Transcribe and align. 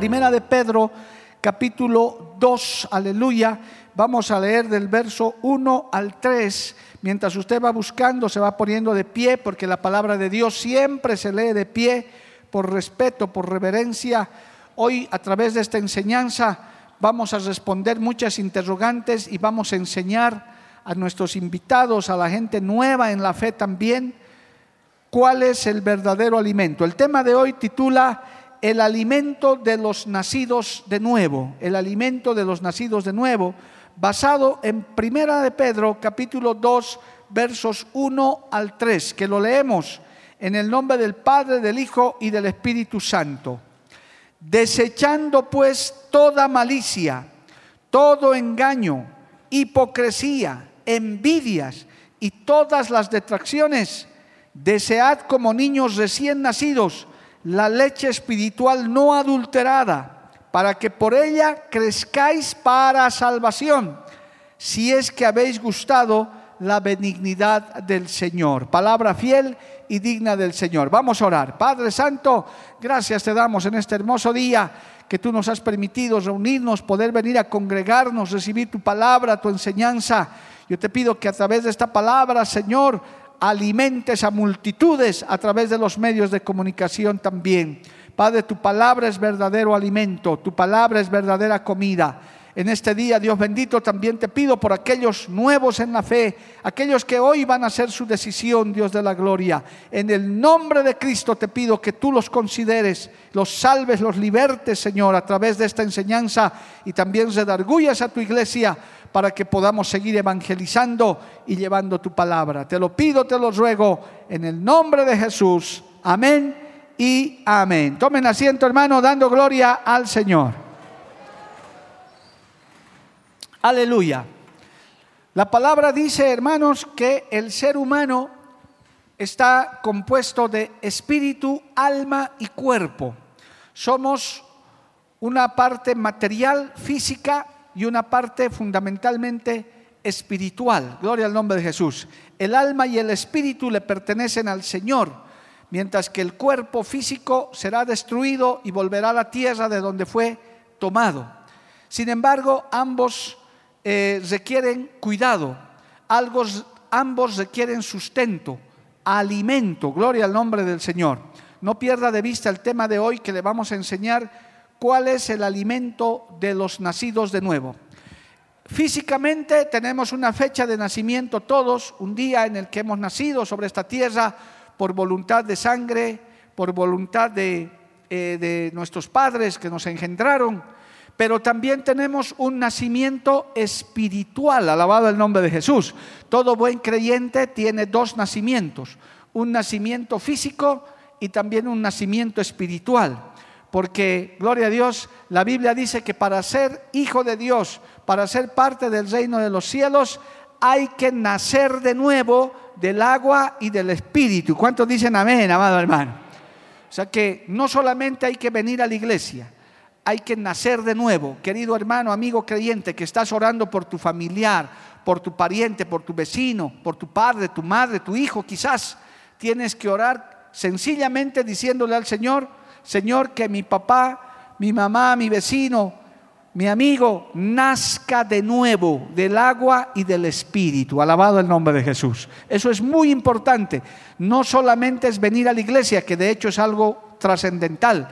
Primera 0.00 0.30
de 0.30 0.40
Pedro, 0.40 0.90
capítulo 1.42 2.34
2, 2.38 2.88
aleluya. 2.90 3.60
Vamos 3.94 4.30
a 4.30 4.40
leer 4.40 4.66
del 4.66 4.88
verso 4.88 5.34
1 5.42 5.90
al 5.92 6.18
3. 6.18 6.76
Mientras 7.02 7.36
usted 7.36 7.60
va 7.60 7.70
buscando, 7.70 8.26
se 8.30 8.40
va 8.40 8.56
poniendo 8.56 8.94
de 8.94 9.04
pie, 9.04 9.36
porque 9.36 9.66
la 9.66 9.82
palabra 9.82 10.16
de 10.16 10.30
Dios 10.30 10.58
siempre 10.58 11.18
se 11.18 11.34
lee 11.34 11.52
de 11.52 11.66
pie 11.66 12.06
por 12.50 12.72
respeto, 12.72 13.30
por 13.30 13.50
reverencia. 13.50 14.26
Hoy, 14.74 15.06
a 15.10 15.18
través 15.18 15.52
de 15.52 15.60
esta 15.60 15.76
enseñanza, 15.76 16.58
vamos 16.98 17.34
a 17.34 17.38
responder 17.38 18.00
muchas 18.00 18.38
interrogantes 18.38 19.30
y 19.30 19.36
vamos 19.36 19.74
a 19.74 19.76
enseñar 19.76 20.46
a 20.82 20.94
nuestros 20.94 21.36
invitados, 21.36 22.08
a 22.08 22.16
la 22.16 22.30
gente 22.30 22.62
nueva 22.62 23.12
en 23.12 23.22
la 23.22 23.34
fe 23.34 23.52
también, 23.52 24.14
cuál 25.10 25.42
es 25.42 25.66
el 25.66 25.82
verdadero 25.82 26.38
alimento. 26.38 26.86
El 26.86 26.94
tema 26.94 27.22
de 27.22 27.34
hoy 27.34 27.52
titula 27.52 28.39
el 28.60 28.80
alimento 28.80 29.56
de 29.56 29.76
los 29.76 30.06
nacidos 30.06 30.84
de 30.86 31.00
nuevo, 31.00 31.54
el 31.60 31.76
alimento 31.76 32.34
de 32.34 32.44
los 32.44 32.60
nacidos 32.62 33.04
de 33.04 33.12
nuevo, 33.12 33.54
basado 33.96 34.60
en 34.62 34.82
Primera 34.82 35.42
de 35.42 35.50
Pedro, 35.50 35.98
capítulo 36.00 36.54
2, 36.54 37.00
versos 37.30 37.86
1 37.92 38.48
al 38.50 38.76
3, 38.76 39.14
que 39.14 39.28
lo 39.28 39.40
leemos 39.40 40.00
en 40.38 40.54
el 40.54 40.70
nombre 40.70 40.98
del 40.98 41.14
Padre, 41.14 41.60
del 41.60 41.78
Hijo 41.78 42.16
y 42.20 42.30
del 42.30 42.46
Espíritu 42.46 43.00
Santo. 43.00 43.60
Desechando 44.38 45.48
pues 45.48 45.94
toda 46.10 46.48
malicia, 46.48 47.26
todo 47.90 48.34
engaño, 48.34 49.06
hipocresía, 49.50 50.68
envidias 50.86 51.86
y 52.18 52.30
todas 52.30 52.90
las 52.90 53.10
detracciones, 53.10 54.08
desead 54.54 55.20
como 55.20 55.52
niños 55.52 55.96
recién 55.96 56.42
nacidos, 56.42 57.06
la 57.44 57.68
leche 57.68 58.08
espiritual 58.08 58.92
no 58.92 59.14
adulterada, 59.14 60.30
para 60.50 60.74
que 60.74 60.90
por 60.90 61.14
ella 61.14 61.64
crezcáis 61.70 62.54
para 62.54 63.10
salvación, 63.10 63.98
si 64.58 64.92
es 64.92 65.10
que 65.10 65.24
habéis 65.24 65.60
gustado 65.60 66.28
la 66.60 66.80
benignidad 66.80 67.76
del 67.82 68.08
Señor. 68.08 68.68
Palabra 68.68 69.14
fiel 69.14 69.56
y 69.88 69.98
digna 69.98 70.36
del 70.36 70.52
Señor. 70.52 70.90
Vamos 70.90 71.20
a 71.20 71.26
orar. 71.26 71.56
Padre 71.56 71.90
Santo, 71.90 72.46
gracias 72.80 73.22
te 73.22 73.34
damos 73.34 73.64
en 73.66 73.74
este 73.74 73.94
hermoso 73.94 74.32
día 74.32 74.70
que 75.08 75.18
tú 75.18 75.32
nos 75.32 75.48
has 75.48 75.60
permitido 75.60 76.20
reunirnos, 76.20 76.82
poder 76.82 77.10
venir 77.10 77.36
a 77.38 77.48
congregarnos, 77.48 78.30
recibir 78.30 78.70
tu 78.70 78.78
palabra, 78.78 79.40
tu 79.40 79.48
enseñanza. 79.48 80.28
Yo 80.68 80.78
te 80.78 80.88
pido 80.88 81.18
que 81.18 81.28
a 81.28 81.32
través 81.32 81.64
de 81.64 81.70
esta 81.70 81.92
palabra, 81.92 82.44
Señor, 82.44 83.02
alimentes 83.40 84.22
a 84.22 84.30
multitudes 84.30 85.24
a 85.26 85.38
través 85.38 85.70
de 85.70 85.78
los 85.78 85.98
medios 85.98 86.30
de 86.30 86.42
comunicación 86.42 87.18
también. 87.18 87.80
Padre, 88.14 88.42
tu 88.42 88.56
palabra 88.56 89.08
es 89.08 89.18
verdadero 89.18 89.74
alimento, 89.74 90.38
tu 90.38 90.54
palabra 90.54 91.00
es 91.00 91.10
verdadera 91.10 91.64
comida. 91.64 92.20
En 92.56 92.68
este 92.68 92.96
día, 92.96 93.20
Dios 93.20 93.38
bendito, 93.38 93.80
también 93.80 94.18
te 94.18 94.28
pido 94.28 94.58
por 94.58 94.72
aquellos 94.72 95.28
nuevos 95.28 95.78
en 95.78 95.92
la 95.92 96.02
fe, 96.02 96.36
aquellos 96.64 97.04
que 97.04 97.20
hoy 97.20 97.44
van 97.44 97.62
a 97.62 97.68
hacer 97.68 97.92
su 97.92 98.04
decisión, 98.04 98.72
Dios 98.72 98.90
de 98.90 99.02
la 99.02 99.14
gloria. 99.14 99.62
En 99.90 100.10
el 100.10 100.40
nombre 100.40 100.82
de 100.82 100.96
Cristo 100.96 101.36
te 101.36 101.46
pido 101.46 101.80
que 101.80 101.92
tú 101.92 102.10
los 102.10 102.28
consideres, 102.28 103.08
los 103.32 103.56
salves, 103.56 104.00
los 104.00 104.16
libertes, 104.16 104.80
Señor, 104.80 105.14
a 105.14 105.24
través 105.24 105.58
de 105.58 105.66
esta 105.66 105.84
enseñanza 105.84 106.52
y 106.84 106.92
también 106.92 107.32
redargullas 107.32 108.02
a 108.02 108.08
tu 108.08 108.20
iglesia 108.20 108.76
para 109.12 109.30
que 109.30 109.44
podamos 109.44 109.88
seguir 109.88 110.16
evangelizando 110.16 111.20
y 111.46 111.54
llevando 111.54 112.00
tu 112.00 112.12
palabra. 112.12 112.66
Te 112.66 112.80
lo 112.80 112.94
pido, 112.96 113.26
te 113.26 113.38
lo 113.38 113.52
ruego, 113.52 114.00
en 114.28 114.44
el 114.44 114.62
nombre 114.62 115.04
de 115.04 115.16
Jesús. 115.16 115.84
Amén 116.02 116.56
y 116.98 117.42
amén. 117.46 117.96
Tomen 117.96 118.26
asiento, 118.26 118.66
hermano, 118.66 119.00
dando 119.00 119.30
gloria 119.30 119.80
al 119.84 120.08
Señor. 120.08 120.69
Aleluya. 123.62 124.24
La 125.34 125.50
palabra 125.50 125.92
dice, 125.92 126.30
hermanos, 126.30 126.86
que 126.96 127.28
el 127.30 127.52
ser 127.52 127.76
humano 127.76 128.30
está 129.18 129.80
compuesto 129.82 130.48
de 130.48 130.72
espíritu, 130.80 131.62
alma 131.76 132.32
y 132.38 132.46
cuerpo. 132.46 133.14
Somos 133.72 134.42
una 135.20 135.54
parte 135.54 135.94
material, 135.94 136.72
física, 136.74 137.46
y 137.74 137.84
una 137.84 138.02
parte 138.02 138.50
fundamentalmente 138.50 139.96
espiritual. 140.02 140.98
Gloria 141.00 141.26
al 141.26 141.32
nombre 141.32 141.58
de 141.58 141.64
Jesús. 141.64 142.08
El 142.38 142.54
alma 142.54 142.86
y 142.86 142.98
el 142.98 143.10
espíritu 143.10 143.70
le 143.70 143.80
pertenecen 143.80 144.48
al 144.48 144.62
Señor, 144.62 145.12
mientras 145.70 146.10
que 146.10 146.20
el 146.20 146.34
cuerpo 146.34 146.82
físico 146.82 147.50
será 147.52 147.84
destruido 147.84 148.60
y 148.64 148.70
volverá 148.70 149.10
a 149.10 149.14
la 149.14 149.30
tierra 149.30 149.68
de 149.68 149.80
donde 149.80 150.06
fue 150.06 150.38
tomado. 150.78 151.30
Sin 151.88 152.08
embargo, 152.08 152.64
ambos 152.72 153.36
eh, 153.82 154.22
requieren 154.28 154.90
cuidado, 155.00 155.56
ambos 156.08 157.36
requieren 157.36 157.82
sustento, 157.82 158.58
alimento. 159.04 159.92
Gloria 159.92 160.24
al 160.24 160.32
nombre 160.32 160.64
del 160.64 160.80
Señor. 160.80 161.18
No 161.60 161.78
pierda 161.78 162.10
de 162.10 162.22
vista 162.22 162.48
el 162.48 162.60
tema 162.60 162.88
de 162.88 162.98
hoy 162.98 163.18
que 163.18 163.32
le 163.32 163.42
vamos 163.42 163.72
a 163.72 163.76
enseñar 163.76 164.30
cuál 164.78 165.08
es 165.08 165.30
el 165.30 165.42
alimento 165.42 166.26
de 166.40 166.54
los 166.54 166.80
nacidos 166.80 167.32
de 167.32 167.40
nuevo. 167.40 167.76
Físicamente 168.66 169.66
tenemos 169.66 170.12
una 170.12 170.32
fecha 170.32 170.66
de 170.66 170.76
nacimiento 170.76 171.40
todos, 171.40 171.94
un 171.98 172.14
día 172.14 172.46
en 172.46 172.56
el 172.56 172.68
que 172.68 172.80
hemos 172.80 172.98
nacido 172.98 173.44
sobre 173.44 173.66
esta 173.66 173.84
tierra 173.84 174.34
por 174.76 174.92
voluntad 174.92 175.44
de 175.44 175.56
sangre, 175.56 176.20
por 176.54 176.72
voluntad 176.72 177.30
de, 177.30 177.70
eh, 178.08 178.38
de 178.40 178.70
nuestros 178.72 179.08
padres 179.08 179.58
que 179.58 179.68
nos 179.68 179.86
engendraron, 179.86 180.62
pero 181.20 181.38
también 181.38 181.84
tenemos 181.84 182.34
un 182.38 182.58
nacimiento 182.58 183.52
espiritual, 183.54 184.70
alabado 184.70 185.06
el 185.10 185.18
nombre 185.18 185.42
de 185.42 185.50
Jesús. 185.50 185.94
Todo 186.30 186.56
buen 186.56 186.78
creyente 186.78 187.46
tiene 187.46 187.84
dos 187.84 188.16
nacimientos, 188.16 188.96
un 189.34 189.52
nacimiento 189.52 190.18
físico 190.18 190.82
y 191.20 191.28
también 191.28 191.68
un 191.68 191.82
nacimiento 191.82 192.40
espiritual 192.40 193.22
porque, 193.70 194.38
gloria 194.40 194.68
a 194.68 194.70
Dios, 194.70 195.10
la 195.28 195.44
Biblia 195.44 195.74
dice 195.74 196.02
que 196.02 196.14
para 196.14 196.42
ser 196.42 196.88
hijo 196.94 197.22
de 197.22 197.36
Dios, 197.36 197.82
para 198.06 198.26
ser 198.26 198.54
parte 198.54 198.88
del 198.88 199.10
reino 199.10 199.36
de 199.36 199.50
los 199.50 199.66
cielos, 199.66 200.20
hay 200.58 200.88
que 200.88 201.12
nacer 201.12 201.82
de 201.82 201.94
nuevo 201.94 202.72
del 202.76 203.02
agua 203.02 203.58
y 203.60 203.68
del 203.68 203.90
espíritu. 203.90 204.56
¿Cuántos 204.56 204.88
dicen 204.88 205.14
amén, 205.14 205.50
amado 205.50 205.78
hermano? 205.78 206.12
O 206.88 206.92
sea 206.92 207.10
que 207.10 207.44
no 207.48 207.68
solamente 207.68 208.24
hay 208.24 208.36
que 208.36 208.48
venir 208.48 208.80
a 208.80 208.86
la 208.86 208.94
iglesia, 208.94 209.52
hay 210.04 210.18
que 210.18 210.36
nacer 210.36 210.82
de 210.82 210.94
nuevo. 210.94 211.36
Querido 211.42 211.76
hermano, 211.76 212.12
amigo 212.12 212.44
creyente, 212.44 212.94
que 212.94 213.04
estás 213.04 213.32
orando 213.32 213.70
por 213.70 213.84
tu 213.84 213.98
familiar, 213.98 214.68
por 215.04 215.20
tu 215.20 215.34
pariente, 215.36 215.86
por 215.86 216.02
tu 216.02 216.14
vecino, 216.14 216.72
por 216.82 216.96
tu 216.96 217.06
padre, 217.08 217.48
tu 217.48 217.62
madre, 217.62 218.00
tu 218.00 218.16
hijo, 218.16 218.42
quizás 218.42 218.96
tienes 219.38 219.74
que 219.74 219.88
orar 219.88 220.48
sencillamente 220.52 221.44
diciéndole 221.44 221.94
al 221.94 222.06
Señor, 222.06 222.48
Señor, 222.82 223.30
que 223.30 223.48
mi 223.48 223.62
papá, 223.62 224.56
mi 224.58 224.72
mamá, 224.72 225.16
mi 225.16 225.28
vecino, 225.28 225.94
mi 226.52 226.66
amigo, 226.66 227.30
nazca 227.34 228.24
de 228.24 228.42
nuevo 228.42 229.08
del 229.14 229.38
agua 229.38 229.92
y 229.94 230.04
del 230.04 230.24
espíritu. 230.24 231.00
Alabado 231.00 231.38
el 231.38 231.46
nombre 231.46 231.72
de 231.74 231.84
Jesús. 231.84 232.28
Eso 232.48 232.70
es 232.70 232.80
muy 232.80 233.10
importante. 233.10 233.82
No 234.18 234.42
solamente 234.42 235.08
es 235.08 235.20
venir 235.20 235.48
a 235.48 235.52
la 235.52 235.60
iglesia, 235.60 236.04
que 236.04 236.16
de 236.16 236.30
hecho 236.30 236.48
es 236.48 236.58
algo 236.58 237.16
trascendental, 237.20 238.08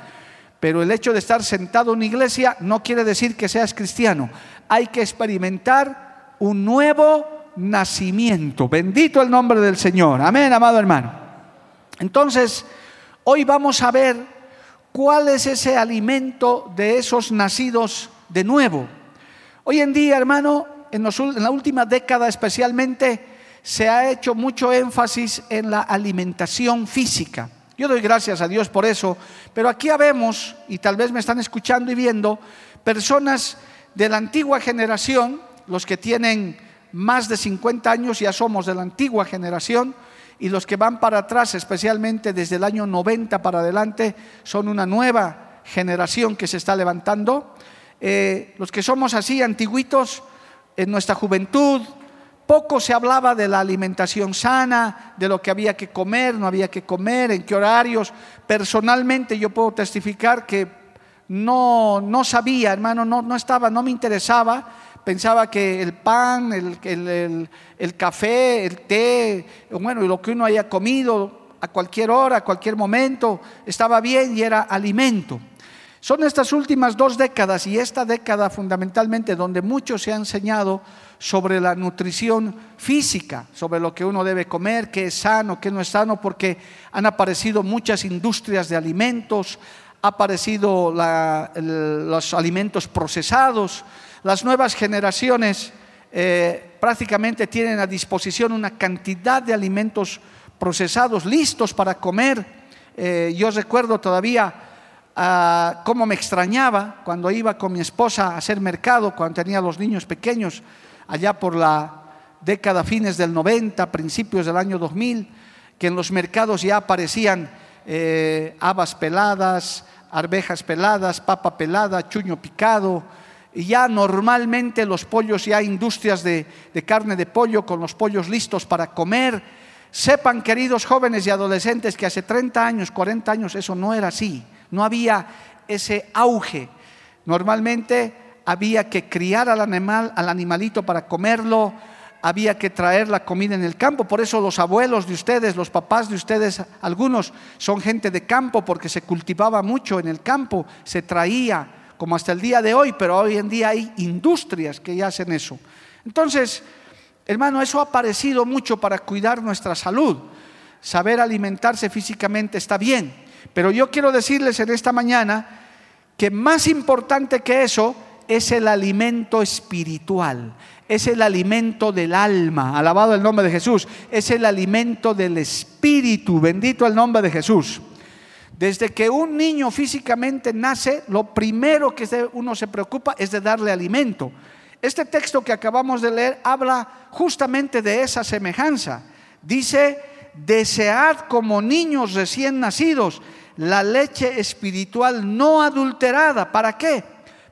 pero 0.61 0.83
el 0.83 0.91
hecho 0.91 1.13
de 1.13 1.19
estar 1.21 1.43
sentado 1.43 1.93
en 1.93 1.99
una 1.99 2.07
iglesia 2.07 2.57
no 2.61 2.83
quiere 2.83 3.05
decir 3.05 3.37
que 3.37 3.49
seas 3.49 3.75
cristiano. 3.75 4.31
Hay 4.69 4.89
que 4.89 5.01
experimentar 5.01 6.35
un 6.39 6.65
nuevo 6.65 7.53
nacimiento. 7.57 8.69
Bendito 8.69 9.23
el 9.23 9.31
nombre 9.31 9.61
del 9.61 9.77
Señor. 9.77 10.21
Amén, 10.21 10.53
amado 10.53 10.79
hermano. 10.79 11.13
Entonces, 11.99 12.65
hoy 13.25 13.45
vamos 13.45 13.83
a 13.83 13.91
ver 13.91 14.39
¿Cuál 14.93 15.29
es 15.29 15.47
ese 15.47 15.77
alimento 15.77 16.73
de 16.75 16.99
esos 16.99 17.31
nacidos 17.31 18.11
de 18.29 18.43
nuevo? 18.43 18.89
Hoy 19.65 19.81
en 19.81 19.93
día, 19.93 20.17
hermano, 20.17 20.67
en, 20.91 21.07
en 21.07 21.43
la 21.43 21.51
última 21.51 21.85
década 21.85 22.27
especialmente, 22.27 23.25
se 23.63 23.89
ha 23.89 24.11
hecho 24.11 24.35
mucho 24.35 24.73
énfasis 24.73 25.43
en 25.51 25.71
la 25.71 25.83
alimentación 25.83 26.87
física. 26.87 27.49
Yo 27.79 27.87
doy 27.87 28.01
gracias 28.01 28.41
a 28.41 28.49
Dios 28.49 28.69
por 28.69 28.85
eso, 28.85 29.17
pero 29.55 29.69
aquí 29.69 29.89
habemos, 29.89 30.57
y 30.67 30.79
tal 30.79 30.97
vez 30.97 31.13
me 31.13 31.21
están 31.21 31.39
escuchando 31.39 31.93
y 31.93 31.95
viendo, 31.95 32.37
personas 32.83 33.57
de 33.95 34.09
la 34.09 34.17
antigua 34.17 34.59
generación, 34.59 35.41
los 35.69 35.87
que 35.87 35.97
tienen 35.97 36.59
más 36.91 37.29
de 37.29 37.37
50 37.37 37.89
años 37.89 38.19
ya 38.19 38.33
somos 38.33 38.67
de 38.67 38.75
la 38.75 38.83
antigua 38.83 39.25
generación, 39.25 39.95
y 40.41 40.49
los 40.49 40.67
que 40.67 40.75
van 40.75 40.99
para 40.99 41.19
atrás, 41.19 41.55
especialmente 41.55 42.33
desde 42.33 42.57
el 42.57 42.65
año 42.65 42.85
90 42.85 43.41
para 43.41 43.61
adelante, 43.61 44.17
son 44.43 44.67
una 44.67 44.85
nueva 44.85 45.61
generación 45.63 46.35
que 46.35 46.49
se 46.49 46.57
está 46.57 46.75
levantando. 46.75 47.55
Eh, 48.01 48.57
los 48.59 48.73
que 48.73 48.83
somos 48.83 49.15
así 49.15 49.41
antiguitos, 49.41 50.25
en 50.77 50.91
nuestra 50.91 51.15
juventud, 51.15 51.83
poco 52.49 52.81
se 52.81 52.95
hablaba 52.95 53.35
de 53.35 53.47
la 53.47 53.61
alimentación 53.61 54.33
sana, 54.33 55.13
de 55.19 55.29
lo 55.29 55.43
que 55.43 55.51
había 55.51 55.77
que 55.77 55.89
comer, 55.89 56.35
no 56.35 56.47
había 56.47 56.69
que 56.69 56.81
comer, 56.81 57.31
en 57.31 57.43
qué 57.43 57.55
horarios. 57.55 58.11
Personalmente 58.47 59.39
yo 59.39 59.51
puedo 59.51 59.73
testificar 59.73 60.47
que 60.47 60.67
no, 61.29 62.01
no 62.01 62.25
sabía, 62.25 62.73
hermano, 62.73 63.05
no, 63.05 63.21
no 63.21 63.37
estaba, 63.37 63.69
no 63.69 63.83
me 63.83 63.91
interesaba. 63.91 64.67
Pensaba 65.05 65.51
que 65.51 65.83
el 65.83 65.93
pan, 65.93 66.55
el, 66.55 66.79
el, 66.85 67.51
el, 67.79 67.97
café, 67.97 68.65
el 68.65 68.81
té, 68.81 69.47
bueno, 69.71 70.01
lo 70.01 70.23
que 70.23 70.31
uno 70.31 70.47
haya 70.47 70.71
comido 70.71 71.49
a 71.61 71.69
cualquier 71.69 72.11
hora, 72.11 72.39
a 72.39 72.45
cualquier 72.45 72.77
momento, 72.77 73.43
estaba 73.67 74.01
bien 74.01 74.39
y 74.39 74.41
era 74.41 74.63
alimento. 74.63 75.39
Son 76.01 76.23
estas 76.23 76.53
últimas 76.55 76.97
dos 76.97 77.19
décadas 77.19 77.67
y 77.67 77.79
esta 77.79 78.07
década 78.07 78.49
fundamentalmente 78.49 79.37
donde 79.37 79.61
mucho 79.61 79.99
se 79.99 80.13
ha 80.13 80.17
enseñado 80.17 80.81
sobre 81.19 81.61
la 81.61 81.75
nutrición 81.75 82.55
física, 82.77 83.47
sobre 83.53 83.81
lo 83.81 83.95
que 83.95 84.05
uno 84.05 84.23
debe 84.23 84.47
comer, 84.47 84.91
qué 84.91 85.07
es 85.07 85.15
sano, 85.15 85.61
qué 85.61 85.71
no 85.71 85.81
es 85.81 85.89
sano, 85.89 86.21
porque 86.21 86.57
han 86.93 87.07
aparecido 87.07 87.63
muchas 87.63 88.05
industrias 88.05 88.69
de 88.69 88.77
alimentos, 88.77 89.59
ha 90.01 90.09
aparecido 90.09 90.95
los 90.95 92.35
alimentos 92.35 92.87
procesados, 92.87 93.85
las 94.23 94.45
nuevas 94.45 94.75
generaciones 94.75 95.73
eh, 96.13 96.77
prácticamente 96.81 97.49
tienen 97.49 97.81
a 97.81 97.87
disposición 97.87 98.53
una 98.53 98.79
cantidad 98.79 99.43
de 99.43 99.53
alimentos 99.53 100.21
procesados 100.59 101.27
listos 101.27 101.75
para 101.75 101.95
comer. 101.97 102.45
Eh, 102.97 103.35
yo 103.37 103.51
recuerdo 103.51 104.01
todavía 104.01 104.55
ah, 105.15 105.83
cómo 105.85 106.07
me 106.07 106.15
extrañaba 106.15 107.03
cuando 107.05 107.31
iba 107.31 107.59
con 107.59 107.73
mi 107.73 107.81
esposa 107.81 108.29
a 108.29 108.37
hacer 108.39 108.61
mercado, 108.61 109.15
cuando 109.15 109.43
tenía 109.43 109.61
los 109.61 109.79
niños 109.79 110.07
pequeños 110.07 110.63
allá 111.09 111.39
por 111.39 111.57
la 111.57 112.05
década 112.41 112.85
fines 112.85 113.17
del 113.17 113.33
90, 113.33 113.91
principios 113.91 114.47
del 114.47 114.57
año 114.57 114.79
2000, 114.79 115.29
que 115.79 115.89
en 115.89 115.97
los 115.97 116.13
mercados 116.13 116.63
ya 116.63 116.77
aparecían 116.77 117.51
eh, 117.87 118.57
habas 118.61 118.95
peladas, 118.95 119.85
arvejas 120.11 120.63
peladas, 120.63 121.21
papa 121.21 121.57
pelada, 121.57 122.09
chuño 122.09 122.41
picado, 122.41 123.03
y 123.55 123.65
ya 123.65 123.89
normalmente 123.89 124.85
los 124.85 125.05
pollos, 125.05 125.47
ya 125.47 125.63
industrias 125.63 126.23
de, 126.23 126.47
de 126.73 126.85
carne 126.85 127.17
de 127.17 127.27
pollo 127.27 127.65
con 127.65 127.81
los 127.81 127.95
pollos 127.95 128.29
listos 128.29 128.67
para 128.67 128.89
comer. 128.89 129.43
Sepan, 129.91 130.43
queridos 130.43 130.85
jóvenes 130.85 131.27
y 131.27 131.31
adolescentes, 131.31 131.97
que 131.97 132.07
hace 132.07 132.23
30 132.23 132.65
años, 132.65 132.91
40 132.91 133.33
años 133.33 133.55
eso 133.55 133.75
no 133.75 133.95
era 133.95 134.09
así, 134.09 134.45
no 134.71 134.85
había 134.85 135.27
ese 135.67 136.11
auge. 136.13 136.69
Normalmente 137.25 138.28
había 138.49 138.89
que 138.89 139.11
criar 139.11 139.51
al 139.51 139.61
animal, 139.61 140.11
al 140.17 140.27
animalito 140.27 140.83
para 140.83 141.07
comerlo, 141.07 141.71
había 142.23 142.59
que 142.59 142.71
traer 142.71 143.07
la 143.07 143.23
comida 143.23 143.55
en 143.55 143.63
el 143.63 143.77
campo. 143.77 144.05
Por 144.05 144.23
eso 144.23 144.41
los 144.41 144.59
abuelos 144.59 145.07
de 145.07 145.13
ustedes, 145.13 145.55
los 145.55 145.69
papás 145.69 146.09
de 146.09 146.15
ustedes, 146.15 146.63
algunos 146.81 147.35
son 147.59 147.79
gente 147.79 148.11
de 148.11 148.25
campo 148.25 148.65
porque 148.65 148.89
se 148.89 149.03
cultivaba 149.03 149.61
mucho 149.61 150.01
en 150.01 150.09
el 150.09 150.23
campo, 150.23 150.65
se 150.83 151.03
traía 151.03 151.93
como 151.99 152.17
hasta 152.17 152.33
el 152.33 152.41
día 152.41 152.63
de 152.63 152.73
hoy, 152.73 152.95
pero 152.99 153.19
hoy 153.19 153.37
en 153.37 153.51
día 153.51 153.69
hay 153.69 153.93
industrias 153.99 154.81
que 154.81 154.97
ya 154.97 155.09
hacen 155.09 155.31
eso. 155.31 155.59
Entonces, 156.07 156.63
hermano, 157.27 157.61
eso 157.61 157.83
ha 157.83 157.93
parecido 157.93 158.47
mucho 158.47 158.79
para 158.79 158.99
cuidar 159.01 159.43
nuestra 159.43 159.75
salud. 159.75 160.17
Saber 160.81 161.21
alimentarse 161.21 161.91
físicamente 161.91 162.57
está 162.57 162.79
bien, 162.79 163.13
pero 163.53 163.71
yo 163.71 163.91
quiero 163.91 164.11
decirles 164.11 164.59
en 164.59 164.71
esta 164.71 164.91
mañana 164.91 165.67
que 166.17 166.31
más 166.31 166.67
importante 166.67 167.41
que 167.41 167.65
eso 167.65 167.95
es 168.29 168.53
el 168.53 168.69
alimento 168.69 169.43
espiritual, 169.43 170.55
es 170.87 171.07
el 171.07 171.23
alimento 171.23 171.91
del 171.91 172.15
alma, 172.15 172.79
alabado 172.79 173.15
el 173.15 173.23
nombre 173.23 173.47
de 173.47 173.51
Jesús, 173.51 173.89
es 174.11 174.31
el 174.31 174.45
alimento 174.45 175.15
del 175.15 175.39
espíritu, 175.39 176.41
bendito 176.41 176.87
el 176.87 176.95
nombre 176.95 177.23
de 177.23 177.31
Jesús. 177.31 177.81
Desde 178.57 178.91
que 178.91 179.09
un 179.09 179.37
niño 179.37 179.71
físicamente 179.71 180.53
nace, 180.53 181.05
lo 181.09 181.33
primero 181.33 181.95
que 181.95 182.29
uno 182.33 182.55
se 182.55 182.67
preocupa 182.67 183.15
es 183.17 183.31
de 183.31 183.41
darle 183.41 183.71
alimento. 183.71 184.33
Este 184.83 185.05
texto 185.05 185.43
que 185.43 185.53
acabamos 185.53 186.03
de 186.03 186.11
leer 186.11 186.41
habla 186.45 187.09
justamente 187.11 187.83
de 187.83 188.03
esa 188.03 188.23
semejanza. 188.23 189.03
Dice, 189.43 189.99
desead 190.35 191.21
como 191.29 191.63
niños 191.63 192.15
recién 192.15 192.61
nacidos 192.61 193.23
la 193.59 193.83
leche 193.83 194.39
espiritual 194.39 195.37
no 195.37 195.63
adulterada. 195.63 196.51
¿Para 196.51 196.79
qué? 196.79 197.03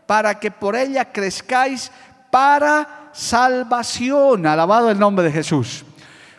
Para 0.06 0.38
que 0.38 0.50
por 0.50 0.76
ella 0.76 1.12
crezcáis 1.12 1.90
para 2.30 3.10
salvación. 3.12 4.46
Alabado 4.46 4.90
el 4.90 4.98
nombre 4.98 5.24
de 5.24 5.32
Jesús. 5.32 5.84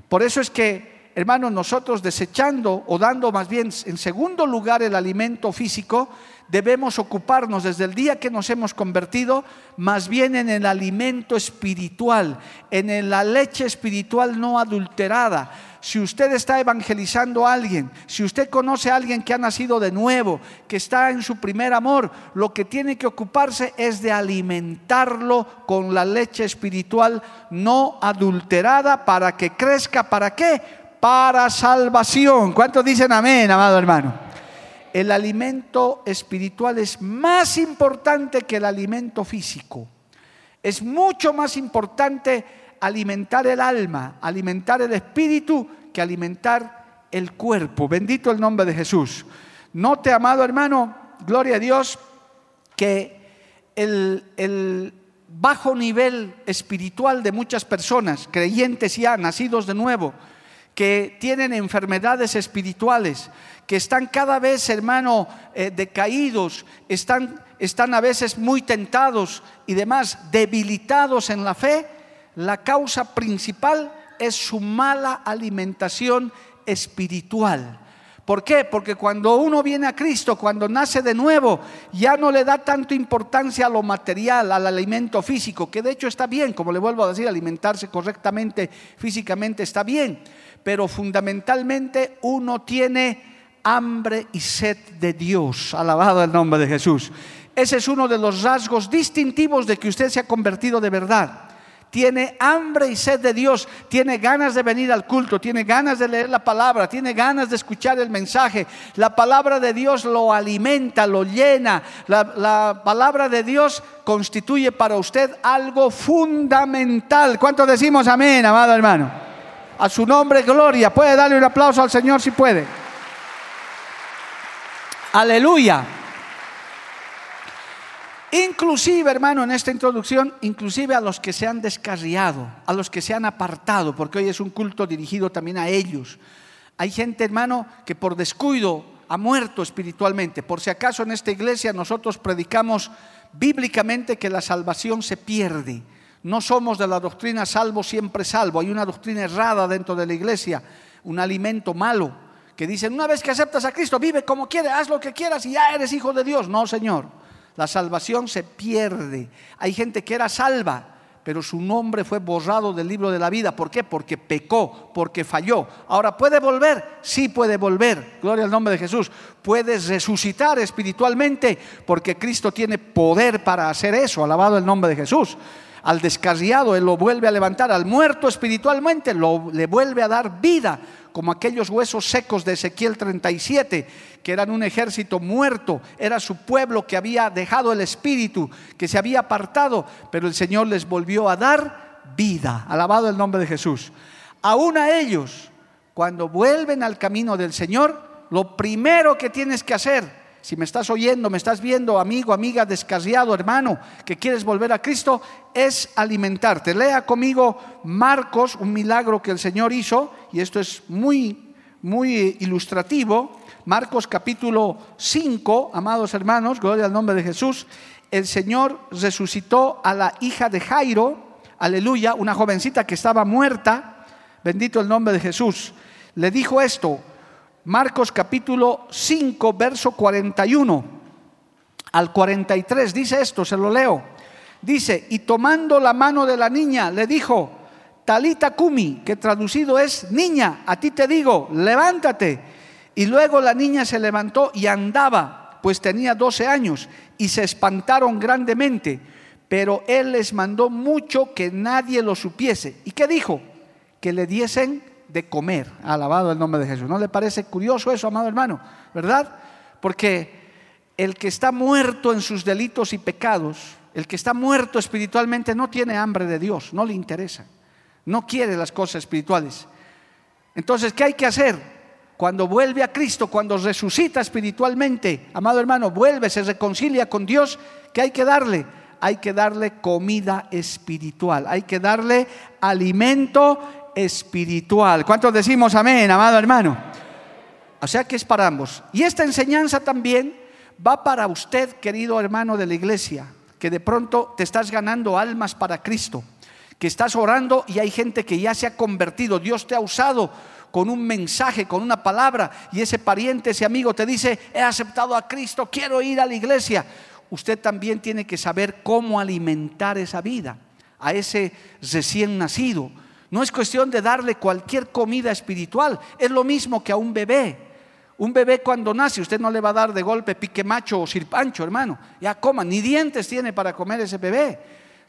Por 0.08 0.24
eso 0.24 0.40
es 0.40 0.50
que, 0.50 1.12
hermanos, 1.16 1.52
nosotros 1.52 2.02
desechando 2.02 2.84
o 2.88 2.98
dando 2.98 3.32
más 3.32 3.50
bien 3.50 3.70
en 3.86 3.98
segundo 3.98 4.46
lugar 4.46 4.82
el 4.82 4.96
alimento 4.96 5.52
físico, 5.52 6.10
debemos 6.48 7.00
ocuparnos 7.00 7.64
desde 7.64 7.86
el 7.86 7.94
día 7.94 8.20
que 8.20 8.32
nos 8.32 8.50
hemos 8.50 8.74
convertido 8.74 9.44
más 9.76 10.08
bien 10.08 10.36
en 10.36 10.50
el 10.50 10.66
alimento 10.66 11.36
espiritual, 11.36 12.38
en 12.72 13.10
la 13.10 13.24
leche 13.24 13.66
espiritual 13.66 14.40
no 14.40 14.60
adulterada. 14.60 15.52
Si 15.80 16.00
usted 16.00 16.34
está 16.34 16.60
evangelizando 16.60 17.46
a 17.46 17.54
alguien, 17.54 17.92
si 18.08 18.24
usted 18.24 18.50
conoce 18.50 18.90
a 18.90 18.96
alguien 18.96 19.22
que 19.22 19.34
ha 19.34 19.38
nacido 19.38 19.80
de 19.80 19.92
nuevo, 19.92 20.40
que 20.68 20.78
está 20.78 21.12
en 21.12 21.22
su 21.22 21.38
primer 21.38 21.74
amor, 21.74 22.12
lo 22.34 22.54
que 22.54 22.66
tiene 22.66 22.98
que 22.98 23.08
ocuparse 23.08 23.74
es 23.78 24.02
de 24.02 24.12
alimentarlo 24.12 25.46
con 25.66 25.94
la 25.94 26.04
leche 26.04 26.44
espiritual 26.44 27.22
no 27.52 28.00
adulterada 28.02 29.06
para 29.06 29.38
que 29.38 29.52
crezca. 29.52 30.10
¿Para 30.10 30.36
qué? 30.36 30.62
Para 31.00 31.50
salvación. 31.50 32.54
¿Cuántos 32.54 32.84
dicen 32.84 33.12
amén, 33.12 33.50
amado 33.52 33.78
hermano? 33.78 34.27
El 34.94 35.12
alimento 35.12 36.04
espiritual 36.06 36.78
es 36.78 37.02
más 37.02 37.58
importante 37.58 38.42
que 38.42 38.58
el 38.58 38.66
alimento 38.66 39.24
físico. 39.24 39.88
Es 40.64 40.82
mucho 40.82 41.34
más 41.34 41.58
importante 41.58 42.44
alimentar 42.80 43.48
el 43.48 43.62
alma, 43.62 44.18
alimentar 44.22 44.82
el 44.82 44.94
espíritu, 44.94 45.68
que 45.94 46.02
alimentar 46.02 47.06
el 47.12 47.34
cuerpo. 47.34 47.88
Bendito 47.88 48.32
el 48.32 48.40
nombre 48.40 48.66
de 48.66 48.74
Jesús. 48.74 49.26
Note, 49.74 50.12
amado 50.12 50.44
hermano, 50.44 50.96
gloria 51.26 51.56
a 51.56 51.60
Dios, 51.60 52.00
que 52.76 53.18
el, 53.76 54.94
bajo 55.28 55.76
nivel 55.76 56.34
espiritual 56.46 57.22
de 57.22 57.32
muchas 57.32 57.66
personas, 57.66 58.28
creyentes 58.32 58.96
ya, 58.96 59.18
nacidos 59.18 59.68
de 59.68 59.74
nuevo, 59.74 60.14
que 60.74 61.18
tienen 61.20 61.54
enfermedades 61.54 62.36
espirituales, 62.36 63.30
que 63.68 63.76
están 63.76 64.08
cada 64.08 64.40
vez, 64.40 64.70
hermano, 64.70 65.28
eh, 65.54 65.72
decaídos, 65.76 66.66
están, 66.88 67.44
están 67.60 67.94
a 67.94 68.02
veces 68.02 68.38
muy 68.38 68.62
tentados 68.62 69.44
y 69.66 69.74
demás, 69.74 70.32
debilitados 70.32 71.30
en 71.30 71.44
la 71.44 71.54
fe, 71.54 71.86
la 72.36 72.64
causa 72.64 73.14
principal 73.14 73.92
es 74.20 74.36
su 74.36 74.62
mala 74.62 75.22
alimentación 75.26 76.32
espiritual. 76.66 77.82
¿Por 78.24 78.44
qué? 78.44 78.66
Porque 78.66 78.96
cuando 78.96 79.38
uno 79.38 79.64
viene 79.64 79.88
a 79.88 79.96
Cristo, 79.96 80.38
cuando 80.38 80.68
nace 80.68 81.02
de 81.02 81.14
nuevo, 81.14 81.60
ya 81.94 82.18
no 82.18 82.32
le 82.32 82.44
da 82.44 82.58
tanto 82.58 82.94
importancia 82.94 83.66
a 83.66 83.70
lo 83.70 83.84
material, 83.84 84.52
al 84.52 84.68
alimento 84.68 85.22
físico, 85.22 85.72
que 85.72 85.82
de 85.82 85.92
hecho 85.92 86.08
está 86.08 86.28
bien, 86.28 86.54
como 86.54 86.72
le 86.72 86.80
vuelvo 86.80 87.04
a 87.04 87.10
decir, 87.10 87.28
alimentarse 87.28 87.88
correctamente 87.90 88.70
físicamente 88.98 89.64
está 89.64 89.84
bien, 89.84 90.20
pero 90.64 90.88
fundamentalmente 90.90 92.18
uno 92.22 92.64
tiene 92.64 93.37
hambre 93.68 94.28
y 94.32 94.40
sed 94.40 94.78
de 95.00 95.12
Dios. 95.12 95.74
Alabado 95.74 96.24
el 96.24 96.32
nombre 96.32 96.60
de 96.60 96.68
Jesús. 96.68 97.12
Ese 97.54 97.78
es 97.78 97.88
uno 97.90 98.08
de 98.08 98.18
los 98.18 98.42
rasgos 98.42 98.90
distintivos 98.90 99.68
de 99.68 99.78
que 99.78 99.90
usted 99.90 100.10
se 100.10 100.22
ha 100.22 100.28
convertido 100.28 100.80
de 100.80 100.90
verdad. 100.90 101.44
tiene 101.90 102.36
hambre 102.40 102.90
y 102.90 102.96
sed 102.96 103.20
de 103.22 103.34
Dios, 103.34 103.68
tiene 103.88 104.18
ganas 104.18 104.54
de 104.54 104.62
venir 104.62 104.92
al 104.92 105.08
culto, 105.08 105.40
tiene 105.40 105.64
ganas 105.64 105.98
de 105.98 106.08
leer 106.08 106.30
la 106.30 106.44
palabra, 106.44 106.88
tiene 106.88 107.14
ganas 107.14 107.50
de 107.50 107.56
escuchar 107.56 107.98
el 107.98 108.10
mensaje. 108.10 108.68
La 108.96 109.16
palabra 109.16 109.60
de 109.60 109.74
Dios 109.74 110.06
lo 110.06 110.32
alimenta, 110.32 111.08
lo 111.08 111.24
llena. 111.24 111.82
La, 112.08 112.82
palabra 112.84 113.28
de 113.30 113.42
Dios 113.42 113.82
constituye 114.04 114.72
para 114.72 114.96
usted 114.98 115.32
algo 115.42 115.90
fundamental. 115.90 117.40
¿Cuánto 117.40 117.66
decimos 117.66 118.08
amén, 118.08 118.46
amado 118.46 118.74
hermano? 118.74 119.10
A 119.80 119.90
su 119.90 120.06
nombre, 120.06 120.44
gloria. 120.44 120.94
Puede 120.94 121.16
darle 121.16 121.38
un 121.38 121.44
aplauso 121.44 121.82
al 121.82 121.90
Señor 121.90 122.22
si 122.22 122.32
puede. 122.32 122.87
Aleluya. 125.18 125.84
Inclusive, 128.32 129.10
hermano, 129.10 129.44
en 129.44 129.50
esta 129.50 129.72
introducción, 129.72 130.32
inclusive 130.42 130.94
a 130.94 131.02
los 131.02 131.20
que 131.20 131.34
se 131.34 131.48
han 131.48 131.60
descarriado, 131.60 132.48
a 132.68 132.72
los 132.72 132.92
que 132.92 133.02
se 133.02 133.16
han 133.16 133.26
apartado, 133.26 133.96
porque 133.96 134.20
hoy 134.20 134.30
es 134.30 134.40
un 134.40 134.52
culto 134.52 134.86
dirigido 134.86 135.32
también 135.32 135.58
a 135.58 135.70
ellos. 135.70 136.20
Hay 136.78 136.92
gente, 136.92 137.24
hermano, 137.24 137.66
que 137.84 137.96
por 137.96 138.16
descuido 138.16 138.86
ha 139.08 139.18
muerto 139.18 139.64
espiritualmente. 139.64 140.44
Por 140.44 140.62
si 140.62 140.70
acaso 140.70 141.02
en 141.02 141.12
esta 141.12 141.32
iglesia 141.32 141.74
nosotros 141.74 142.20
predicamos 142.20 142.92
bíblicamente 143.34 144.20
que 144.20 144.30
la 144.30 144.42
salvación 144.42 145.02
se 145.02 145.18
pierde. 145.18 145.82
No 146.22 146.42
somos 146.42 146.78
de 146.78 146.86
la 146.86 147.00
doctrina 147.00 147.48
salvo, 147.48 147.82
siempre 147.82 148.24
salvo. 148.24 148.60
Hay 148.60 148.70
una 148.70 148.86
doctrina 148.86 149.24
errada 149.24 149.68
dentro 149.68 149.96
de 149.96 150.06
la 150.06 150.14
iglesia, 150.14 150.62
un 151.04 151.18
alimento 151.18 151.74
malo, 151.74 152.27
que 152.58 152.66
dicen, 152.66 152.92
una 152.92 153.06
vez 153.06 153.22
que 153.22 153.30
aceptas 153.30 153.64
a 153.66 153.72
Cristo, 153.72 154.00
vive 154.00 154.26
como 154.26 154.50
quieres, 154.50 154.72
haz 154.72 154.90
lo 154.90 155.00
que 155.00 155.14
quieras 155.14 155.46
y 155.46 155.52
ya 155.52 155.76
eres 155.76 155.94
hijo 155.94 156.12
de 156.12 156.24
Dios. 156.24 156.50
No, 156.50 156.66
Señor. 156.66 157.06
La 157.56 157.68
salvación 157.68 158.28
se 158.28 158.42
pierde. 158.42 159.30
Hay 159.60 159.74
gente 159.74 160.04
que 160.04 160.16
era 160.16 160.28
salva, 160.28 160.96
pero 161.24 161.44
su 161.44 161.62
nombre 161.62 162.04
fue 162.04 162.18
borrado 162.18 162.74
del 162.74 162.88
libro 162.88 163.12
de 163.12 163.20
la 163.20 163.30
vida. 163.30 163.56
¿Por 163.56 163.70
qué? 163.70 163.84
Porque 163.84 164.18
pecó, 164.18 164.92
porque 164.92 165.24
falló. 165.24 165.68
Ahora, 165.88 166.18
¿puede 166.18 166.40
volver? 166.40 166.98
Sí 167.04 167.30
puede 167.30 167.58
volver. 167.58 168.18
Gloria 168.24 168.46
al 168.46 168.52
nombre 168.52 168.72
de 168.72 168.80
Jesús. 168.80 169.12
Puedes 169.44 169.88
resucitar 169.88 170.58
espiritualmente 170.58 171.60
porque 171.86 172.18
Cristo 172.18 172.52
tiene 172.52 172.80
poder 172.80 173.44
para 173.44 173.70
hacer 173.70 173.94
eso. 173.94 174.24
Alabado 174.24 174.58
el 174.58 174.66
nombre 174.66 174.90
de 174.90 174.96
Jesús. 174.96 175.38
Al 175.84 176.02
descarriado 176.02 176.76
Él 176.76 176.86
lo 176.86 176.98
vuelve 176.98 177.28
a 177.28 177.32
levantar. 177.32 177.72
Al 177.72 177.86
muerto 177.86 178.28
espiritualmente 178.28 179.14
lo, 179.14 179.50
le 179.54 179.68
vuelve 179.68 180.02
a 180.02 180.08
dar 180.08 180.42
vida 180.42 180.80
como 181.18 181.32
aquellos 181.32 181.72
huesos 181.72 182.08
secos 182.08 182.46
de 182.46 182.54
Ezequiel 182.54 182.96
37, 182.96 183.88
que 184.22 184.32
eran 184.32 184.52
un 184.52 184.62
ejército 184.62 185.20
muerto, 185.20 185.82
era 185.98 186.20
su 186.20 186.36
pueblo 186.36 186.86
que 186.86 186.96
había 186.96 187.32
dejado 187.32 187.74
el 187.74 187.82
espíritu, 187.82 188.52
que 188.78 188.88
se 188.88 189.00
había 189.00 189.22
apartado, 189.22 189.84
pero 190.12 190.28
el 190.28 190.36
Señor 190.36 190.68
les 190.68 190.88
volvió 190.88 191.28
a 191.28 191.36
dar 191.36 192.04
vida. 192.16 192.68
Alabado 192.70 193.10
el 193.10 193.18
nombre 193.18 193.40
de 193.42 193.48
Jesús. 193.48 193.92
Aún 194.44 194.78
a 194.78 194.92
ellos, 194.92 195.50
cuando 195.96 196.30
vuelven 196.30 196.84
al 196.84 197.00
camino 197.00 197.36
del 197.36 197.52
Señor, 197.52 198.00
lo 198.30 198.56
primero 198.56 199.18
que 199.18 199.32
tienes 199.32 199.64
que 199.64 199.74
hacer 199.74 200.27
si 200.48 200.56
me 200.56 200.64
estás 200.64 200.90
oyendo, 200.90 201.30
me 201.30 201.36
estás 201.36 201.60
viendo, 201.60 202.00
amigo, 202.00 202.32
amiga, 202.32 202.66
descarriado, 202.66 203.34
hermano, 203.34 203.78
que 204.06 204.16
quieres 204.16 204.46
volver 204.46 204.72
a 204.72 204.82
Cristo, 204.82 205.22
es 205.54 205.90
alimentarte. 205.94 206.74
Lea 206.74 207.06
conmigo 207.06 207.82
Marcos, 207.84 208.56
un 208.56 208.72
milagro 208.72 209.22
que 209.22 209.32
el 209.32 209.40
Señor 209.40 209.74
hizo, 209.74 210.14
y 210.32 210.40
esto 210.40 210.62
es 210.62 210.84
muy, 210.88 211.54
muy 211.82 212.38
ilustrativo. 212.40 213.42
Marcos 213.66 214.08
capítulo 214.08 214.78
5, 214.96 215.72
amados 215.74 216.14
hermanos, 216.14 216.62
gloria 216.62 216.86
al 216.86 216.94
nombre 216.94 217.14
de 217.18 217.24
Jesús. 217.24 217.68
El 218.10 218.26
Señor 218.26 218.80
resucitó 218.90 219.82
a 219.84 219.94
la 219.94 220.14
hija 220.22 220.48
de 220.48 220.62
Jairo, 220.62 221.40
aleluya, 221.60 222.14
una 222.14 222.34
jovencita 222.34 222.88
que 222.88 222.96
estaba 222.96 223.26
muerta, 223.26 224.06
bendito 224.46 224.80
el 224.80 224.88
nombre 224.88 225.14
de 225.14 225.20
Jesús. 225.20 225.74
Le 226.16 226.32
dijo 226.32 226.62
esto, 226.62 227.02
Marcos 227.68 228.14
capítulo 228.14 228.88
5, 228.90 229.52
verso 229.52 229.92
41 229.92 230.86
al 231.92 232.14
43, 232.14 232.94
dice 232.94 233.20
esto, 233.20 233.44
se 233.44 233.58
lo 233.58 233.70
leo. 233.70 234.02
Dice, 234.62 235.06
y 235.10 235.20
tomando 235.20 235.78
la 235.78 235.92
mano 235.92 236.26
de 236.26 236.38
la 236.38 236.50
niña, 236.50 236.90
le 236.90 237.06
dijo, 237.06 237.52
Talita 238.06 238.52
Kumi, 238.52 239.02
que 239.04 239.18
traducido 239.18 239.78
es, 239.78 240.10
niña, 240.12 240.64
a 240.66 240.80
ti 240.80 240.92
te 240.92 241.10
digo, 241.10 241.50
levántate. 241.52 242.40
Y 242.96 243.06
luego 243.06 243.42
la 243.42 243.54
niña 243.54 243.84
se 243.84 244.00
levantó 244.00 244.50
y 244.54 244.68
andaba, 244.68 245.60
pues 245.62 245.82
tenía 245.82 246.16
12 246.16 246.48
años, 246.48 246.88
y 247.18 247.28
se 247.28 247.44
espantaron 247.44 248.18
grandemente. 248.18 248.98
Pero 249.50 249.84
él 249.90 250.14
les 250.14 250.32
mandó 250.32 250.70
mucho 250.70 251.34
que 251.34 251.52
nadie 251.52 252.02
lo 252.02 252.16
supiese. 252.16 252.78
¿Y 252.86 252.92
qué 252.92 253.08
dijo? 253.08 253.42
Que 254.00 254.14
le 254.14 254.26
diesen 254.26 254.87
de 255.08 255.28
comer. 255.30 255.72
Alabado 255.84 256.32
el 256.32 256.40
nombre 256.40 256.62
de 256.62 256.68
Jesús. 256.68 256.90
¿No 256.90 257.00
le 257.00 257.10
parece 257.10 257.46
curioso 257.46 257.92
eso, 257.92 258.08
amado 258.08 258.28
hermano? 258.28 258.60
¿Verdad? 258.94 259.36
Porque 259.82 260.48
el 260.98 261.16
que 261.16 261.28
está 261.28 261.52
muerto 261.52 262.12
en 262.12 262.22
sus 262.22 262.44
delitos 262.44 262.92
y 262.94 262.98
pecados, 262.98 263.76
el 263.94 264.08
que 264.08 264.16
está 264.16 264.34
muerto 264.34 264.80
espiritualmente 264.80 265.56
no 265.56 265.70
tiene 265.70 265.96
hambre 265.96 266.26
de 266.26 266.40
Dios, 266.40 266.74
no 266.74 266.86
le 266.86 266.94
interesa, 266.94 267.46
no 268.06 268.26
quiere 268.26 268.58
las 268.58 268.72
cosas 268.72 269.04
espirituales. 269.04 269.68
Entonces, 270.56 270.94
¿qué 270.94 271.04
hay 271.04 271.14
que 271.14 271.28
hacer? 271.28 271.78
Cuando 272.18 272.48
vuelve 272.48 272.82
a 272.82 272.92
Cristo, 272.92 273.28
cuando 273.28 273.58
resucita 273.58 274.22
espiritualmente, 274.22 275.28
amado 275.36 275.60
hermano, 275.60 275.92
vuelve, 275.92 276.32
se 276.32 276.42
reconcilia 276.42 277.08
con 277.08 277.28
Dios, 277.28 277.60
¿qué 277.94 278.02
hay 278.02 278.12
que 278.12 278.26
darle? 278.26 278.66
Hay 279.00 279.18
que 279.18 279.34
darle 279.34 279.80
comida 279.80 280.48
espiritual, 280.50 281.46
hay 281.48 281.62
que 281.62 281.80
darle 281.80 282.28
alimento 282.60 283.60
espiritual. 283.98 285.04
¿Cuántos 285.04 285.34
decimos 285.34 285.74
amén, 285.74 286.10
amado 286.12 286.38
hermano? 286.38 286.78
O 287.82 287.88
sea 287.88 288.04
que 288.04 288.16
es 288.16 288.24
para 288.24 288.46
ambos. 288.46 288.84
Y 288.94 289.02
esta 289.02 289.24
enseñanza 289.24 289.80
también 289.80 290.38
va 290.86 291.04
para 291.04 291.26
usted, 291.26 291.72
querido 291.78 292.20
hermano 292.20 292.58
de 292.58 292.68
la 292.68 292.76
iglesia, 292.76 293.26
que 293.58 293.72
de 293.72 293.80
pronto 293.80 294.36
te 294.38 294.44
estás 294.44 294.70
ganando 294.70 295.18
almas 295.18 295.56
para 295.56 295.82
Cristo, 295.82 296.24
que 296.78 296.86
estás 296.86 297.16
orando 297.16 297.66
y 297.68 297.80
hay 297.80 297.90
gente 297.90 298.24
que 298.24 298.40
ya 298.40 298.54
se 298.54 298.68
ha 298.68 298.78
convertido, 298.78 299.40
Dios 299.40 299.66
te 299.66 299.74
ha 299.74 299.80
usado 299.80 300.32
con 300.70 300.92
un 300.92 301.02
mensaje, 301.02 301.66
con 301.66 301.82
una 301.82 302.04
palabra, 302.04 302.52
y 302.72 302.82
ese 302.82 303.00
pariente, 303.00 303.50
ese 303.50 303.66
amigo 303.66 303.96
te 303.96 304.06
dice, 304.06 304.38
he 304.54 304.62
aceptado 304.62 305.16
a 305.16 305.28
Cristo, 305.28 305.70
quiero 305.72 306.04
ir 306.04 306.20
a 306.20 306.26
la 306.26 306.36
iglesia. 306.36 306.86
Usted 307.32 307.58
también 307.58 308.00
tiene 308.00 308.28
que 308.28 308.38
saber 308.38 308.84
cómo 308.84 309.20
alimentar 309.20 309.98
esa 309.98 310.22
vida, 310.22 310.60
a 311.00 311.14
ese 311.14 311.52
recién 311.82 312.38
nacido 312.38 312.92
no 313.30 313.44
es 313.44 313.52
cuestión 313.52 313.92
de 313.92 314.02
darle 314.02 314.36
cualquier 314.36 314.88
comida 314.88 315.32
espiritual. 315.32 316.00
Es 316.18 316.32
lo 316.32 316.44
mismo 316.44 316.84
que 316.84 316.92
a 316.92 316.96
un 316.96 317.14
bebé. 317.14 317.58
Un 318.20 318.34
bebé 318.34 318.60
cuando 318.60 318.94
nace, 318.94 319.22
usted 319.22 319.40
no 319.40 319.52
le 319.52 319.62
va 319.62 319.70
a 319.70 319.74
dar 319.74 319.94
de 319.94 320.02
golpe 320.02 320.34
pique 320.34 320.64
macho 320.64 321.02
o 321.02 321.08
sirpancho, 321.08 321.64
hermano. 321.64 322.00
Ya 322.20 322.36
coma, 322.36 322.64
ni 322.64 322.82
dientes 322.82 323.28
tiene 323.28 323.54
para 323.54 323.74
comer 323.74 324.00
ese 324.00 324.18
bebé. 324.18 324.60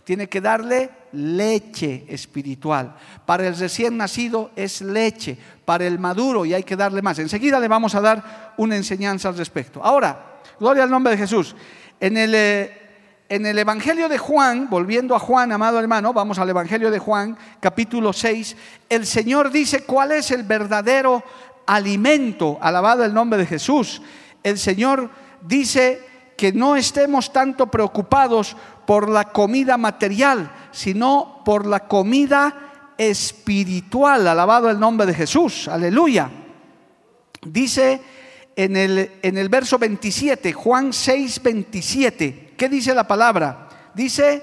Tiene 0.04 0.28
que 0.28 0.40
darle 0.40 0.90
leche 1.12 2.04
espiritual. 2.08 2.96
Para 3.24 3.46
el 3.46 3.56
recién 3.56 3.96
nacido 3.96 4.50
es 4.56 4.82
leche. 4.82 5.38
Para 5.64 5.86
el 5.86 5.98
maduro 5.98 6.44
y 6.44 6.54
hay 6.54 6.64
que 6.64 6.76
darle 6.76 7.02
más. 7.02 7.18
Enseguida 7.18 7.60
le 7.60 7.68
vamos 7.68 7.94
a 7.94 8.00
dar 8.00 8.54
una 8.58 8.76
enseñanza 8.76 9.28
al 9.28 9.36
respecto. 9.36 9.82
Ahora, 9.82 10.40
gloria 10.58 10.82
al 10.82 10.90
nombre 10.90 11.12
de 11.12 11.18
Jesús. 11.18 11.54
En 12.00 12.16
el, 12.16 12.34
eh, 12.34 12.87
en 13.28 13.44
el 13.44 13.58
Evangelio 13.58 14.08
de 14.08 14.16
Juan, 14.16 14.68
volviendo 14.70 15.14
a 15.14 15.18
Juan, 15.18 15.52
amado 15.52 15.78
hermano, 15.78 16.12
vamos 16.12 16.38
al 16.38 16.48
Evangelio 16.48 16.90
de 16.90 16.98
Juan, 16.98 17.36
capítulo 17.60 18.12
6, 18.12 18.56
el 18.88 19.06
Señor 19.06 19.50
dice 19.50 19.84
cuál 19.84 20.12
es 20.12 20.30
el 20.30 20.44
verdadero 20.44 21.22
alimento, 21.66 22.58
alabado 22.60 23.04
el 23.04 23.12
nombre 23.12 23.38
de 23.38 23.46
Jesús. 23.46 24.00
El 24.42 24.58
Señor 24.58 25.10
dice 25.42 26.00
que 26.38 26.52
no 26.52 26.76
estemos 26.76 27.32
tanto 27.32 27.66
preocupados 27.70 28.56
por 28.86 29.10
la 29.10 29.24
comida 29.26 29.76
material, 29.76 30.50
sino 30.70 31.42
por 31.44 31.66
la 31.66 31.80
comida 31.80 32.94
espiritual, 32.96 34.26
alabado 34.26 34.70
el 34.70 34.80
nombre 34.80 35.06
de 35.06 35.14
Jesús, 35.14 35.68
aleluya. 35.68 36.30
Dice 37.42 38.00
en 38.58 38.76
el, 38.76 39.12
en 39.22 39.38
el 39.38 39.48
verso 39.48 39.78
27, 39.78 40.52
Juan 40.52 40.92
6, 40.92 41.42
27. 41.44 42.54
¿Qué 42.56 42.68
dice 42.68 42.92
la 42.92 43.06
palabra? 43.06 43.68
Dice, 43.94 44.42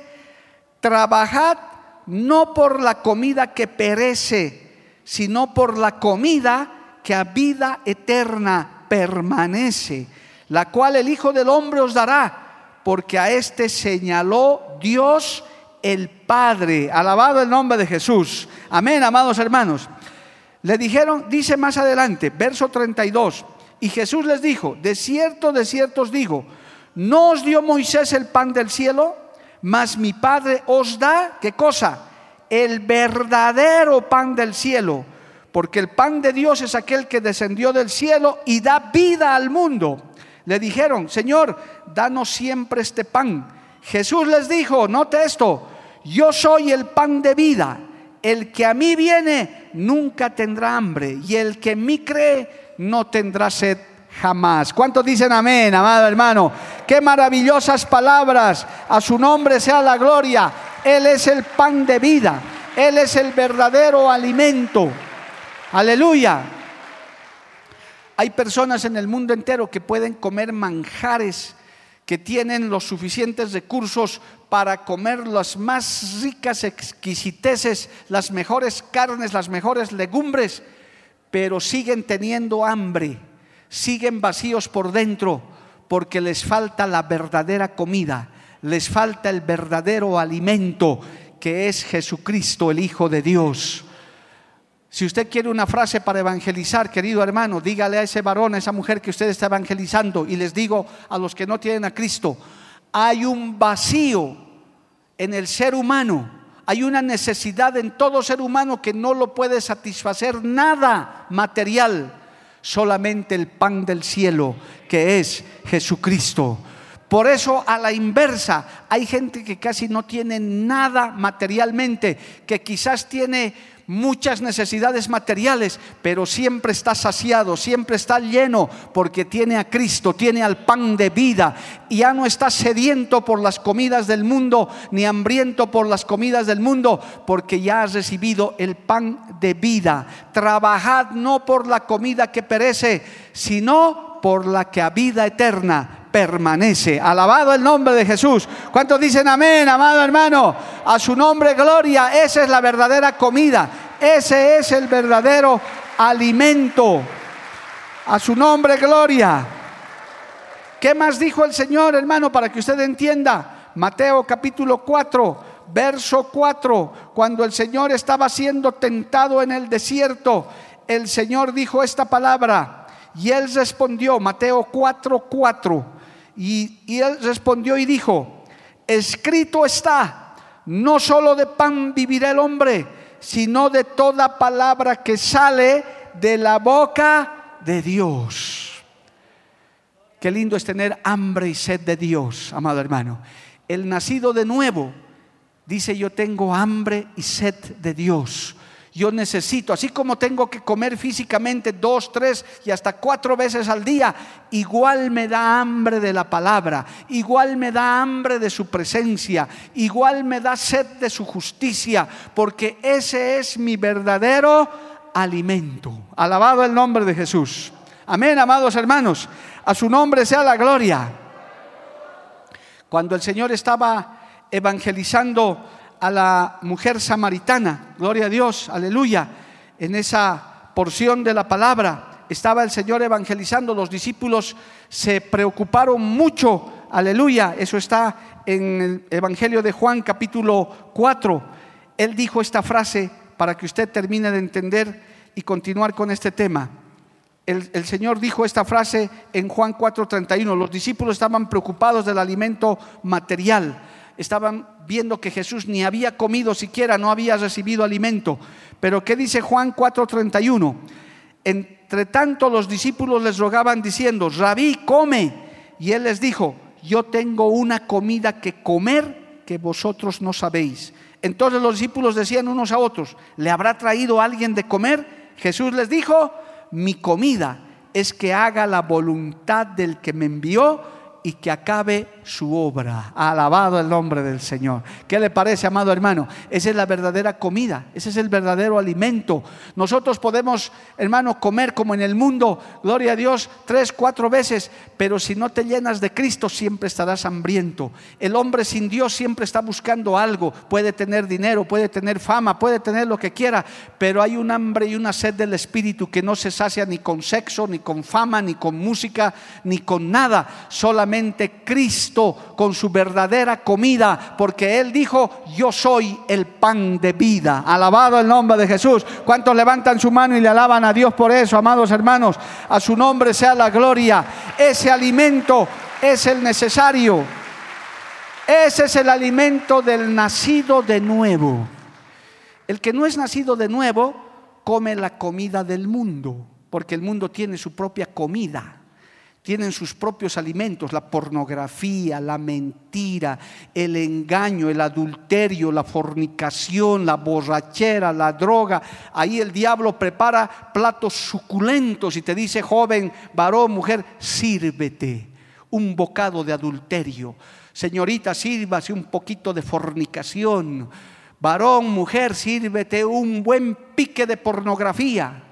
trabajad 0.80 1.58
no 2.06 2.54
por 2.54 2.82
la 2.82 3.02
comida 3.02 3.54
que 3.54 3.68
perece, 3.68 4.72
sino 5.04 5.54
por 5.54 5.78
la 5.78 6.00
comida 6.00 7.00
que 7.04 7.14
a 7.14 7.26
vida 7.26 7.82
eterna 7.84 8.86
permanece, 8.88 10.08
la 10.48 10.72
cual 10.72 10.96
el 10.96 11.10
Hijo 11.10 11.34
del 11.34 11.50
Hombre 11.50 11.82
os 11.82 11.94
dará, 11.94 12.80
porque 12.86 13.20
a 13.20 13.30
este 13.30 13.68
señaló 13.68 14.78
Dios 14.80 15.44
el 15.84 16.08
Padre. 16.08 16.90
Alabado 16.90 17.42
el 17.42 17.50
nombre 17.50 17.78
de 17.78 17.86
Jesús. 17.86 18.48
Amén, 18.70 19.04
amados 19.04 19.38
hermanos. 19.40 19.90
Le 20.62 20.78
dijeron, 20.78 21.26
dice 21.30 21.58
más 21.58 21.76
adelante, 21.78 22.30
verso 22.30 22.70
32, 22.70 23.46
y 23.80 23.90
Jesús 23.90 24.26
les 24.26 24.42
dijo, 24.42 24.78
de 24.82 24.96
cierto, 24.96 25.52
de 25.52 25.66
cierto 25.66 26.02
os 26.02 26.12
digo, 26.12 26.46
¿No 26.96 27.32
os 27.32 27.44
dio 27.44 27.62
Moisés 27.62 28.14
el 28.14 28.28
pan 28.28 28.54
del 28.54 28.70
cielo? 28.70 29.18
Mas 29.62 29.98
mi 29.98 30.14
Padre 30.14 30.64
os 30.66 30.98
da, 30.98 31.38
¿qué 31.42 31.52
cosa? 31.52 32.06
el 32.50 32.80
verdadero 32.80 34.08
pan 34.08 34.36
del 34.36 34.54
cielo, 34.54 35.06
porque 35.52 35.80
el 35.80 35.90
pan 35.90 36.22
de 36.22 36.34
Dios 36.34 36.62
es 36.62 36.76
aquel 36.76 37.08
que 37.08 37.22
descendió 37.22 37.74
del 37.74 37.90
cielo 37.90 38.40
y 38.46 38.62
da 38.62 38.92
vida 38.94 39.36
al 39.36 39.50
mundo. 39.50 40.12
Le 40.46 40.60
dijeron, 40.60 41.10
Señor, 41.10 41.58
danos 41.94 42.30
siempre 42.30 42.82
este 42.82 43.04
pan. 43.04 43.48
Jesús 43.82 44.28
les 44.28 44.48
dijo, 44.48 44.88
note 44.88 45.24
esto, 45.24 45.68
yo 46.04 46.32
soy 46.34 46.72
el 46.72 46.86
pan 46.88 47.22
de 47.22 47.36
vida. 47.36 47.80
El 48.22 48.52
que 48.52 48.66
a 48.66 48.74
mí 48.74 48.96
viene 48.96 49.70
nunca 49.74 50.34
tendrá 50.34 50.76
hambre 50.76 51.20
y 51.28 51.36
el 51.36 51.60
que 51.60 51.72
en 51.72 51.86
mí 51.86 52.00
cree 52.00 52.65
no 52.78 53.08
tendrá 53.08 53.50
sed 53.50 53.78
jamás. 54.22 54.74
¿Cuántos 54.74 55.04
dicen 55.04 55.32
amén, 55.32 55.74
amado 55.74 56.08
hermano? 56.08 56.52
Qué 56.88 57.02
maravillosas 57.02 57.86
palabras. 57.86 58.66
A 58.90 59.02
su 59.02 59.18
nombre 59.18 59.60
sea 59.60 59.82
la 59.82 59.98
gloria. 59.98 60.52
Él 60.84 61.08
es 61.08 61.28
el 61.28 61.44
pan 61.44 61.86
de 61.86 62.00
vida. 62.00 62.42
Él 62.76 62.98
es 62.98 63.16
el 63.16 63.32
verdadero 63.34 64.10
alimento. 64.10 64.90
Aleluya. 65.72 66.42
Hay 68.18 68.30
personas 68.30 68.86
en 68.86 68.96
el 68.96 69.08
mundo 69.08 69.34
entero 69.34 69.70
que 69.70 69.82
pueden 69.82 70.14
comer 70.14 70.54
manjares, 70.54 71.56
que 72.06 72.18
tienen 72.18 72.70
los 72.70 72.88
suficientes 72.88 73.52
recursos 73.52 74.22
para 74.48 74.86
comer 74.86 75.28
las 75.28 75.58
más 75.58 76.22
ricas 76.22 76.64
exquisiteces, 76.64 77.90
las 78.08 78.32
mejores 78.32 78.84
carnes, 78.92 79.34
las 79.34 79.50
mejores 79.50 79.92
legumbres, 79.92 80.62
pero 81.36 81.60
siguen 81.60 82.04
teniendo 82.04 82.66
hambre, 82.66 83.20
siguen 83.68 84.22
vacíos 84.22 84.70
por 84.70 84.94
dentro, 84.94 85.42
porque 85.90 86.22
les 86.22 86.46
falta 86.46 86.88
la 86.88 87.02
verdadera 87.02 87.76
comida, 87.76 88.30
les 88.62 88.88
falta 88.88 89.30
el 89.30 89.42
verdadero 89.42 90.18
alimento, 90.18 91.02
que 91.38 91.68
es 91.68 91.84
Jesucristo, 91.84 92.72
el 92.72 92.80
Hijo 92.80 93.10
de 93.10 93.22
Dios. 93.22 93.84
Si 94.88 95.06
usted 95.06 95.30
quiere 95.30 95.50
una 95.50 95.68
frase 95.68 96.00
para 96.00 96.22
evangelizar, 96.22 96.90
querido 96.90 97.22
hermano, 97.22 97.60
dígale 97.60 97.98
a 97.98 98.04
ese 98.04 98.22
varón, 98.22 98.56
a 98.56 98.60
esa 98.60 98.72
mujer 98.72 99.02
que 99.02 99.10
usted 99.10 99.28
está 99.28 99.48
evangelizando, 99.48 100.26
y 100.26 100.38
les 100.38 100.54
digo 100.54 100.86
a 101.10 101.18
los 101.18 101.36
que 101.36 101.46
no 101.46 101.60
tienen 101.60 101.84
a 101.84 101.94
Cristo, 101.94 102.38
hay 102.94 103.26
un 103.26 103.60
vacío 103.60 104.38
en 105.18 105.34
el 105.34 105.48
ser 105.48 105.76
humano, 105.76 106.32
hay 106.66 106.84
una 106.84 107.02
necesidad 107.02 107.78
en 107.78 107.92
todo 107.92 108.24
ser 108.24 108.42
humano 108.42 108.82
que 108.82 108.94
no 108.94 109.14
lo 109.14 109.34
puede 109.34 109.62
satisfacer 109.62 110.44
nada 110.44 111.28
material, 111.30 112.14
solamente 112.62 113.36
el 113.36 113.48
pan 113.48 113.86
del 113.86 114.04
cielo, 114.04 114.56
que 114.90 115.20
es 115.20 115.44
Jesucristo. 115.66 116.58
Por 117.08 117.28
eso 117.28 117.64
a 117.68 117.78
la 117.78 117.92
inversa, 117.92 118.86
hay 118.90 119.06
gente 119.06 119.44
que 119.44 119.60
casi 119.60 119.88
no 119.88 120.04
tiene 120.04 120.40
nada 120.40 121.12
materialmente, 121.12 122.18
que 122.48 122.62
quizás 122.62 123.08
tiene 123.08 123.54
muchas 123.88 124.42
necesidades 124.42 125.10
materiales, 125.10 125.80
pero 126.02 126.26
siempre 126.26 126.72
está 126.72 126.96
saciado, 126.96 127.56
siempre 127.56 127.96
está 127.96 128.20
lleno, 128.20 128.70
porque 128.94 129.26
tiene 129.26 129.58
a 129.58 129.70
Cristo, 129.70 130.14
tiene 130.14 130.44
al 130.44 130.58
pan 130.66 130.98
de 130.98 131.10
vida, 131.10 131.56
y 131.90 131.98
ya 131.98 132.14
no 132.14 132.26
está 132.26 132.50
sediento 132.50 133.24
por 133.24 133.40
las 133.40 133.60
comidas 133.60 134.08
del 134.08 134.24
mundo, 134.24 134.70
ni 134.92 135.06
hambriento 135.06 135.70
por 135.70 135.88
las 135.88 136.06
comidas 136.06 136.48
del 136.48 136.60
mundo, 136.60 137.00
porque 137.28 137.62
ya 137.62 137.84
ha 137.84 137.88
recibido 137.88 138.56
el 138.58 138.76
pan 138.76 139.38
de 139.40 139.54
vida. 139.54 140.08
Trabajad 140.32 141.12
no 141.12 141.46
por 141.46 141.68
la 141.68 141.82
comida 141.82 142.32
que 142.32 142.44
perece, 142.44 143.04
sino 143.34 144.20
por 144.22 144.48
la 144.48 144.72
que 144.72 144.82
a 144.82 144.90
vida 144.90 145.26
eterna 145.26 146.05
permanece. 146.16 146.98
Alabado 146.98 147.54
el 147.54 147.62
nombre 147.62 147.94
de 147.94 148.06
Jesús. 148.06 148.48
¿Cuántos 148.72 148.98
dicen 149.02 149.28
amén, 149.28 149.68
amado 149.68 150.02
hermano? 150.02 150.56
A 150.86 150.98
su 150.98 151.14
nombre, 151.14 151.54
gloria. 151.56 152.24
Esa 152.24 152.44
es 152.44 152.50
la 152.50 152.62
verdadera 152.62 153.18
comida. 153.18 153.70
Ese 154.00 154.60
es 154.60 154.72
el 154.72 154.88
verdadero 154.88 155.60
alimento. 155.98 157.02
A 158.06 158.18
su 158.18 158.34
nombre, 158.34 158.78
gloria. 158.78 159.46
¿Qué 160.80 160.96
más 160.96 161.20
dijo 161.20 161.44
el 161.44 161.54
Señor, 161.54 161.96
hermano, 161.96 162.32
para 162.32 162.48
que 162.50 162.60
usted 162.60 162.80
entienda? 162.80 163.72
Mateo 163.76 164.24
capítulo 164.24 164.86
4, 164.86 165.38
verso 165.74 166.30
4, 166.32 166.94
cuando 167.14 167.44
el 167.44 167.52
Señor 167.52 167.92
estaba 167.92 168.30
siendo 168.30 168.72
tentado 168.72 169.42
en 169.42 169.52
el 169.52 169.68
desierto, 169.68 170.48
el 170.88 171.10
Señor 171.10 171.52
dijo 171.52 171.84
esta 171.84 172.06
palabra 172.06 172.88
y 173.16 173.32
él 173.32 173.54
respondió, 173.54 174.18
Mateo 174.22 174.64
4, 174.72 175.20
4, 175.20 175.95
y, 176.38 176.80
él 176.88 177.18
respondió 177.22 177.78
y 177.78 177.86
dijo, 177.86 178.44
escrito 178.88 179.66
está, 179.66 180.36
no 180.66 181.00
solo 181.00 181.36
de 181.36 181.46
pan 181.46 181.94
vivirá 181.94 182.32
el 182.32 182.40
hombre, 182.40 182.88
sino 183.20 183.70
de 183.70 183.84
toda 183.84 184.38
palabra 184.38 184.98
que 184.98 185.18
sale 185.18 185.84
de 186.20 186.38
la 186.38 186.60
boca 186.60 187.58
de 187.66 187.82
Dios. 187.82 188.84
Qué 190.20 190.32
lindo 190.32 190.56
es 190.56 190.66
tener 190.66 191.00
hambre 191.04 191.50
y 191.50 191.56
sed 191.56 191.82
de 191.82 191.98
Dios, 191.98 192.52
amado 192.54 192.80
hermano. 192.80 193.20
El 193.68 193.88
nacido 193.88 194.34
de 194.34 194.46
nuevo 194.46 194.94
dice 195.66 195.98
yo 195.98 196.12
tengo 196.12 196.54
hambre 196.54 197.08
y 197.16 197.22
sed 197.22 197.56
de 197.56 197.94
Dios 197.94 198.56
yo 198.96 199.12
necesito, 199.12 199.74
así 199.74 199.90
como 199.90 200.18
tengo 200.18 200.50
que 200.50 200.62
comer 200.62 200.98
físicamente 200.98 201.74
dos, 201.74 202.14
tres 202.14 202.46
y 202.64 202.72
hasta 202.72 202.94
cuatro 202.94 203.36
veces 203.36 203.68
al 203.68 203.84
día, 203.84 204.16
igual 204.52 205.12
me 205.12 205.28
da 205.28 205.60
hambre 205.60 206.00
de 206.00 206.14
la 206.14 206.30
palabra, 206.30 206.86
igual 207.10 207.58
me 207.58 207.74
da 207.74 208.02
hambre 208.02 208.40
de 208.40 208.50
su 208.50 208.68
presencia, 208.68 209.50
igual 209.74 210.24
me 210.24 210.40
da 210.40 210.56
sed 210.56 210.86
de 210.98 211.10
su 211.10 211.26
justicia, 211.26 212.08
porque 212.34 212.78
ese 212.82 213.38
es 213.38 213.58
mi 213.58 213.76
verdadero 213.76 214.70
alimento. 215.14 216.00
Alabado 216.16 216.64
el 216.64 216.74
nombre 216.74 217.04
de 217.04 217.16
Jesús. 217.16 217.74
Amén, 218.06 218.40
amados 218.40 218.78
hermanos. 218.78 219.28
A 219.66 219.76
su 219.76 219.90
nombre 219.90 220.26
sea 220.26 220.42
la 220.42 220.56
gloria. 220.56 221.10
Cuando 222.88 223.14
el 223.14 223.22
Señor 223.22 223.52
estaba 223.52 224.22
evangelizando 224.50 225.75
a 226.06 226.12
la 226.12 226.60
mujer 226.62 227.02
samaritana, 227.02 227.96
gloria 227.98 228.28
a 228.28 228.30
Dios, 228.30 228.70
aleluya, 228.70 229.28
en 229.80 229.96
esa 229.96 230.70
porción 230.76 231.24
de 231.24 231.34
la 231.34 231.48
palabra 231.48 232.26
estaba 232.30 232.62
el 232.62 232.70
Señor 232.70 233.02
evangelizando, 233.02 233.74
los 233.74 233.90
discípulos 233.90 234.56
se 234.88 235.20
preocuparon 235.20 236.00
mucho, 236.00 236.86
aleluya, 236.92 237.56
eso 237.58 237.78
está 237.78 238.44
en 238.46 238.82
el 238.84 239.06
Evangelio 239.10 239.64
de 239.64 239.72
Juan 239.72 240.04
capítulo 240.04 240.92
4. 240.94 241.42
Él 241.98 242.16
dijo 242.16 242.40
esta 242.40 242.62
frase 242.62 243.10
para 243.36 243.58
que 243.58 243.66
usted 243.66 243.90
termine 243.90 244.30
de 244.30 244.38
entender 244.38 245.02
y 245.34 245.42
continuar 245.42 245.96
con 245.96 246.12
este 246.12 246.32
tema. 246.32 246.70
El, 247.48 247.68
el, 247.74 247.86
Señor 247.86 248.20
dijo 248.20 248.46
esta 248.46 248.64
frase 248.64 249.10
en 249.34 249.48
Juan 249.48 249.76
4:31. 249.76 250.56
Los 250.56 250.70
discípulos 250.70 251.14
estaban 251.14 251.50
preocupados 251.50 252.06
del 252.06 252.20
alimento 252.20 252.78
material 253.02 253.82
estaban 254.18 254.68
viendo 254.88 255.20
que 255.20 255.32
Jesús 255.32 255.68
ni 255.68 255.84
había 255.84 256.18
comido 256.18 256.54
siquiera, 256.54 256.98
no 256.98 257.12
había 257.12 257.38
recibido 257.38 257.84
alimento. 257.84 258.40
Pero 258.80 259.04
¿qué 259.04 259.16
dice 259.16 259.42
Juan 259.42 259.76
4:31? 259.76 260.76
Entre 261.44 262.06
tanto 262.08 262.50
los 262.50 262.68
discípulos 262.68 263.22
les 263.22 263.38
rogaban 263.38 263.82
diciendo, 263.82 264.30
Rabí, 264.30 264.82
come. 264.86 265.46
Y 265.80 265.92
él 265.92 266.04
les 266.04 266.20
dijo, 266.20 266.56
yo 266.82 267.04
tengo 267.04 267.48
una 267.50 267.86
comida 267.88 268.40
que 268.40 268.64
comer 268.64 269.42
que 269.46 269.58
vosotros 269.58 270.22
no 270.22 270.34
sabéis. 270.34 270.94
Entonces 271.22 271.62
los 271.62 271.76
discípulos 271.76 272.16
decían 272.16 272.48
unos 272.48 272.72
a 272.72 272.78
otros, 272.78 273.18
¿le 273.38 273.50
habrá 273.50 273.78
traído 273.78 274.22
alguien 274.22 274.54
de 274.54 274.68
comer? 274.68 275.34
Jesús 275.38 275.74
les 275.74 275.90
dijo, 275.90 276.32
mi 276.72 276.96
comida 276.96 277.60
es 277.94 278.14
que 278.14 278.34
haga 278.34 278.68
la 278.68 278.82
voluntad 278.82 279.66
del 279.66 279.98
que 279.98 280.14
me 280.14 280.26
envió 280.26 280.82
y 281.26 281.34
que 281.34 281.50
acabe 281.50 282.08
su 282.24 282.56
obra. 282.56 283.12
Alabado 283.16 283.80
el 283.80 283.90
nombre 283.90 284.22
del 284.22 284.40
Señor. 284.40 284.84
¿Qué 285.08 285.20
le 285.20 285.32
parece, 285.32 285.66
amado 285.66 285.92
hermano? 285.92 286.28
Esa 286.52 286.70
es 286.70 286.76
la 286.76 286.86
verdadera 286.86 287.40
comida, 287.40 287.86
ese 287.96 288.10
es 288.10 288.18
el 288.18 288.30
verdadero 288.30 288.78
alimento. 288.78 289.44
Nosotros 289.76 290.20
podemos, 290.20 290.72
hermano, 291.00 291.40
comer 291.40 291.74
como 291.74 291.96
en 291.96 292.02
el 292.04 292.14
mundo, 292.14 292.60
gloria 292.84 293.14
a 293.14 293.16
Dios, 293.16 293.50
tres, 293.66 293.92
cuatro 293.92 294.30
veces, 294.30 294.70
pero 294.98 295.18
si 295.18 295.34
no 295.34 295.50
te 295.50 295.66
llenas 295.66 296.00
de 296.00 296.14
Cristo 296.14 296.48
siempre 296.48 296.88
estarás 296.88 297.26
hambriento. 297.26 297.92
El 298.20 298.36
hombre 298.36 298.64
sin 298.64 298.88
Dios 298.88 299.12
siempre 299.12 299.46
está 299.46 299.62
buscando 299.62 300.20
algo. 300.20 300.52
Puede 300.52 300.94
tener 300.94 301.28
dinero, 301.28 301.66
puede 301.66 301.90
tener 301.90 302.20
fama, 302.20 302.60
puede 302.60 302.80
tener 302.80 303.08
lo 303.08 303.18
que 303.18 303.34
quiera, 303.34 303.66
pero 303.98 304.22
hay 304.22 304.38
un 304.38 304.52
hambre 304.52 304.86
y 304.86 304.96
una 304.96 305.12
sed 305.12 305.34
del 305.34 305.54
Espíritu 305.54 306.08
que 306.08 306.22
no 306.22 306.36
se 306.36 306.52
sacia 306.52 306.86
ni 306.86 307.00
con 307.00 307.24
sexo, 307.24 307.66
ni 307.68 307.80
con 307.80 308.04
fama, 308.04 308.44
ni 308.44 308.54
con 308.54 308.78
música, 308.78 309.34
ni 309.64 309.80
con 309.80 310.12
nada. 310.12 310.68
Solamente 310.70 311.15
Cristo 311.64 312.54
con 312.56 312.74
su 312.74 312.90
verdadera 312.90 313.64
comida, 313.64 314.36
porque 314.38 314.80
Él 314.80 314.92
dijo, 314.92 315.44
yo 315.56 315.72
soy 315.72 316.20
el 316.28 316.46
pan 316.46 316.98
de 316.98 317.14
vida. 317.14 317.64
Alabado 317.66 318.20
el 318.20 318.28
nombre 318.28 318.58
de 318.58 318.68
Jesús. 318.68 319.06
¿Cuántos 319.26 319.56
levantan 319.56 320.00
su 320.00 320.12
mano 320.12 320.36
y 320.36 320.42
le 320.42 320.50
alaban 320.50 320.84
a 320.84 320.94
Dios 320.94 321.14
por 321.14 321.32
eso, 321.32 321.58
amados 321.58 321.92
hermanos? 321.92 322.38
A 322.70 322.80
su 322.80 322.96
nombre 322.96 323.34
sea 323.34 323.56
la 323.56 323.70
gloria. 323.70 324.26
Ese 324.58 324.92
alimento 324.92 325.68
es 326.02 326.26
el 326.28 326.44
necesario. 326.44 327.24
Ese 328.48 328.86
es 328.86 328.96
el 328.96 329.10
alimento 329.10 329.82
del 329.82 330.14
nacido 330.14 330.82
de 330.82 331.00
nuevo. 331.02 331.68
El 332.68 332.80
que 332.82 332.94
no 332.94 333.06
es 333.06 333.18
nacido 333.18 333.56
de 333.56 333.70
nuevo 333.70 334.14
come 334.64 334.96
la 334.96 335.18
comida 335.18 335.64
del 335.64 335.88
mundo, 335.88 336.46
porque 336.70 336.96
el 336.96 337.02
mundo 337.02 337.30
tiene 337.30 337.58
su 337.58 337.76
propia 337.76 338.08
comida 338.08 338.85
tienen 339.46 339.72
sus 339.72 339.94
propios 339.94 340.40
alimentos, 340.40 340.92
la 340.92 341.06
pornografía, 341.06 342.20
la 342.20 342.40
mentira, 342.40 343.38
el 343.76 343.96
engaño, 343.96 344.72
el 344.72 344.82
adulterio, 344.82 345.72
la 345.72 345.84
fornicación, 345.84 347.06
la 347.06 347.14
borrachera, 347.14 348.12
la 348.12 348.34
droga. 348.34 348.82
Ahí 349.14 349.40
el 349.40 349.52
diablo 349.52 350.00
prepara 350.00 350.72
platos 350.74 351.14
suculentos 351.14 352.18
y 352.18 352.24
te 352.24 352.34
dice, 352.34 352.64
joven, 352.64 353.14
varón, 353.36 353.72
mujer, 353.72 354.04
sírvete 354.18 355.28
un 355.70 355.96
bocado 355.96 356.44
de 356.44 356.52
adulterio. 356.52 357.36
Señorita, 357.72 358.34
sírvase 358.34 358.94
un 358.94 359.04
poquito 359.04 359.54
de 359.54 359.62
fornicación. 359.62 360.90
Varón, 361.40 361.92
mujer, 361.92 362.34
sírvete 362.34 363.06
un 363.06 363.44
buen 363.44 363.78
pique 363.96 364.26
de 364.26 364.38
pornografía. 364.38 365.44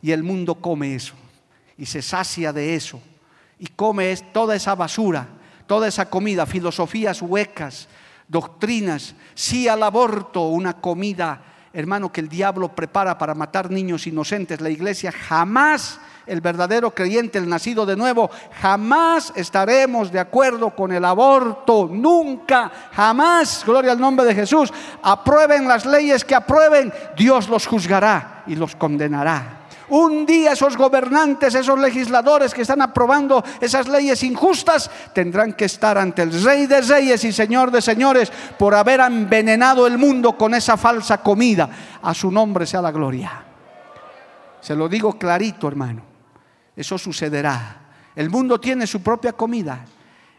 Y 0.00 0.10
el 0.12 0.22
mundo 0.22 0.54
come 0.54 0.94
eso 0.94 1.14
y 1.76 1.84
se 1.84 2.00
sacia 2.00 2.50
de 2.50 2.74
eso 2.74 2.98
y 3.58 3.66
come 3.68 4.14
toda 4.32 4.54
esa 4.54 4.74
basura, 4.74 5.26
toda 5.66 5.88
esa 5.88 6.08
comida, 6.08 6.46
filosofías 6.46 7.22
huecas, 7.22 7.88
doctrinas, 8.28 9.14
sí 9.34 9.68
al 9.68 9.82
aborto, 9.82 10.48
una 10.48 10.74
comida, 10.74 11.42
hermano, 11.72 12.12
que 12.12 12.20
el 12.20 12.28
diablo 12.28 12.74
prepara 12.74 13.16
para 13.16 13.34
matar 13.34 13.70
niños 13.70 14.06
inocentes. 14.06 14.60
La 14.60 14.70
iglesia 14.70 15.12
jamás, 15.12 16.00
el 16.26 16.40
verdadero 16.40 16.90
creyente, 16.92 17.38
el 17.38 17.48
nacido 17.48 17.86
de 17.86 17.96
nuevo, 17.96 18.30
jamás 18.60 19.32
estaremos 19.36 20.10
de 20.10 20.18
acuerdo 20.18 20.70
con 20.70 20.92
el 20.92 21.04
aborto, 21.04 21.88
nunca, 21.90 22.70
jamás, 22.92 23.62
gloria 23.64 23.92
al 23.92 24.00
nombre 24.00 24.26
de 24.26 24.34
Jesús. 24.34 24.72
Aprueben 25.02 25.68
las 25.68 25.86
leyes 25.86 26.24
que 26.24 26.34
aprueben, 26.34 26.92
Dios 27.16 27.48
los 27.48 27.66
juzgará 27.66 28.44
y 28.46 28.54
los 28.54 28.74
condenará. 28.76 29.55
Un 29.88 30.26
día 30.26 30.52
esos 30.52 30.76
gobernantes, 30.76 31.54
esos 31.54 31.78
legisladores 31.78 32.52
que 32.52 32.62
están 32.62 32.82
aprobando 32.82 33.44
esas 33.60 33.88
leyes 33.88 34.22
injustas, 34.24 34.90
tendrán 35.14 35.52
que 35.52 35.66
estar 35.66 35.96
ante 35.96 36.22
el 36.22 36.42
Rey 36.42 36.66
de 36.66 36.80
Reyes 36.80 37.22
y 37.24 37.32
Señor 37.32 37.70
de 37.70 37.80
Señores 37.80 38.32
por 38.58 38.74
haber 38.74 39.00
envenenado 39.00 39.86
el 39.86 39.96
mundo 39.96 40.36
con 40.36 40.54
esa 40.54 40.76
falsa 40.76 41.18
comida. 41.18 41.70
A 42.02 42.12
su 42.14 42.32
nombre 42.32 42.66
sea 42.66 42.82
la 42.82 42.90
gloria. 42.90 43.44
Se 44.60 44.74
lo 44.74 44.88
digo 44.88 45.16
clarito, 45.16 45.68
hermano. 45.68 46.02
Eso 46.74 46.98
sucederá. 46.98 47.82
El 48.16 48.28
mundo 48.28 48.58
tiene 48.58 48.86
su 48.86 49.02
propia 49.02 49.34
comida. 49.34 49.84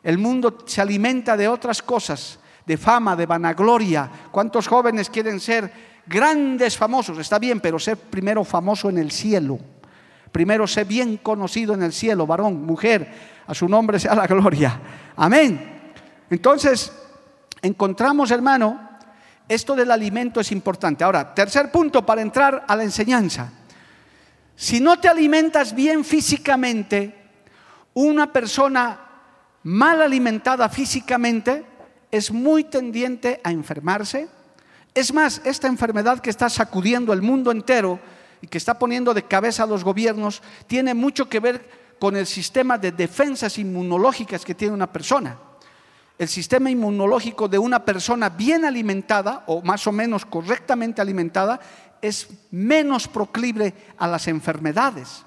El 0.03 0.17
mundo 0.17 0.57
se 0.65 0.81
alimenta 0.81 1.37
de 1.37 1.47
otras 1.47 1.81
cosas, 1.81 2.39
de 2.65 2.75
fama, 2.75 3.15
de 3.15 3.25
vanagloria. 3.25 4.09
¿Cuántos 4.31 4.67
jóvenes 4.67 5.09
quieren 5.09 5.39
ser 5.39 5.86
grandes 6.07 6.77
famosos, 6.77 7.17
está 7.17 7.39
bien, 7.39 7.59
pero 7.59 7.77
ser 7.79 7.97
primero 7.97 8.43
famoso 8.43 8.89
en 8.89 8.97
el 8.97 9.11
cielo. 9.11 9.59
Primero 10.31 10.67
sé 10.67 10.83
bien 10.83 11.17
conocido 11.17 11.73
en 11.73 11.83
el 11.83 11.93
cielo, 11.93 12.27
varón, 12.27 12.65
mujer, 12.65 13.07
a 13.45 13.53
su 13.53 13.67
nombre 13.67 13.99
sea 13.99 14.15
la 14.15 14.27
gloria. 14.27 14.79
Amén. 15.15 15.91
Entonces, 16.29 16.91
encontramos, 17.61 18.31
hermano, 18.31 18.87
esto 19.47 19.75
del 19.75 19.91
alimento 19.91 20.41
es 20.41 20.51
importante. 20.51 21.03
Ahora, 21.03 21.33
tercer 21.33 21.71
punto 21.71 22.05
para 22.05 22.21
entrar 22.21 22.65
a 22.67 22.75
la 22.75 22.83
enseñanza. 22.83 23.51
Si 24.55 24.79
no 24.79 24.99
te 24.99 25.07
alimentas 25.07 25.73
bien 25.73 26.03
físicamente, 26.03 27.15
una 27.93 28.31
persona 28.33 28.99
mal 29.63 30.01
alimentada 30.01 30.67
físicamente 30.69 31.65
es 32.11 32.31
muy 32.31 32.63
tendiente 32.65 33.39
a 33.43 33.51
enfermarse, 33.51 34.27
es 34.97 35.13
más, 35.13 35.41
esta 35.45 35.67
enfermedad 35.67 36.21
que 36.21 36.31
está 36.31 36.49
sacudiendo 36.49 37.13
el 37.13 37.21
mundo 37.21 37.51
entero 37.51 37.99
y 38.41 38.47
que 38.47 38.57
está 38.57 38.79
poniendo 38.79 39.13
de 39.13 39.21
cabeza 39.21 39.61
a 39.61 39.67
los 39.67 39.83
gobiernos, 39.83 40.41
tiene 40.65 40.95
mucho 40.95 41.29
que 41.29 41.39
ver 41.39 41.69
con 41.99 42.15
el 42.15 42.25
sistema 42.25 42.79
de 42.79 42.91
defensas 42.91 43.59
inmunológicas 43.59 44.43
que 44.43 44.55
tiene 44.55 44.73
una 44.73 44.91
persona. 44.91 45.37
El 46.17 46.27
sistema 46.27 46.71
inmunológico 46.71 47.47
de 47.47 47.59
una 47.59 47.85
persona 47.85 48.29
bien 48.29 48.65
alimentada 48.65 49.43
o 49.45 49.61
más 49.61 49.85
o 49.85 49.91
menos 49.91 50.25
correctamente 50.25 50.99
alimentada 50.99 51.59
es 52.01 52.27
menos 52.49 53.07
proclive 53.07 53.75
a 53.99 54.07
las 54.07 54.27
enfermedades, 54.27 55.23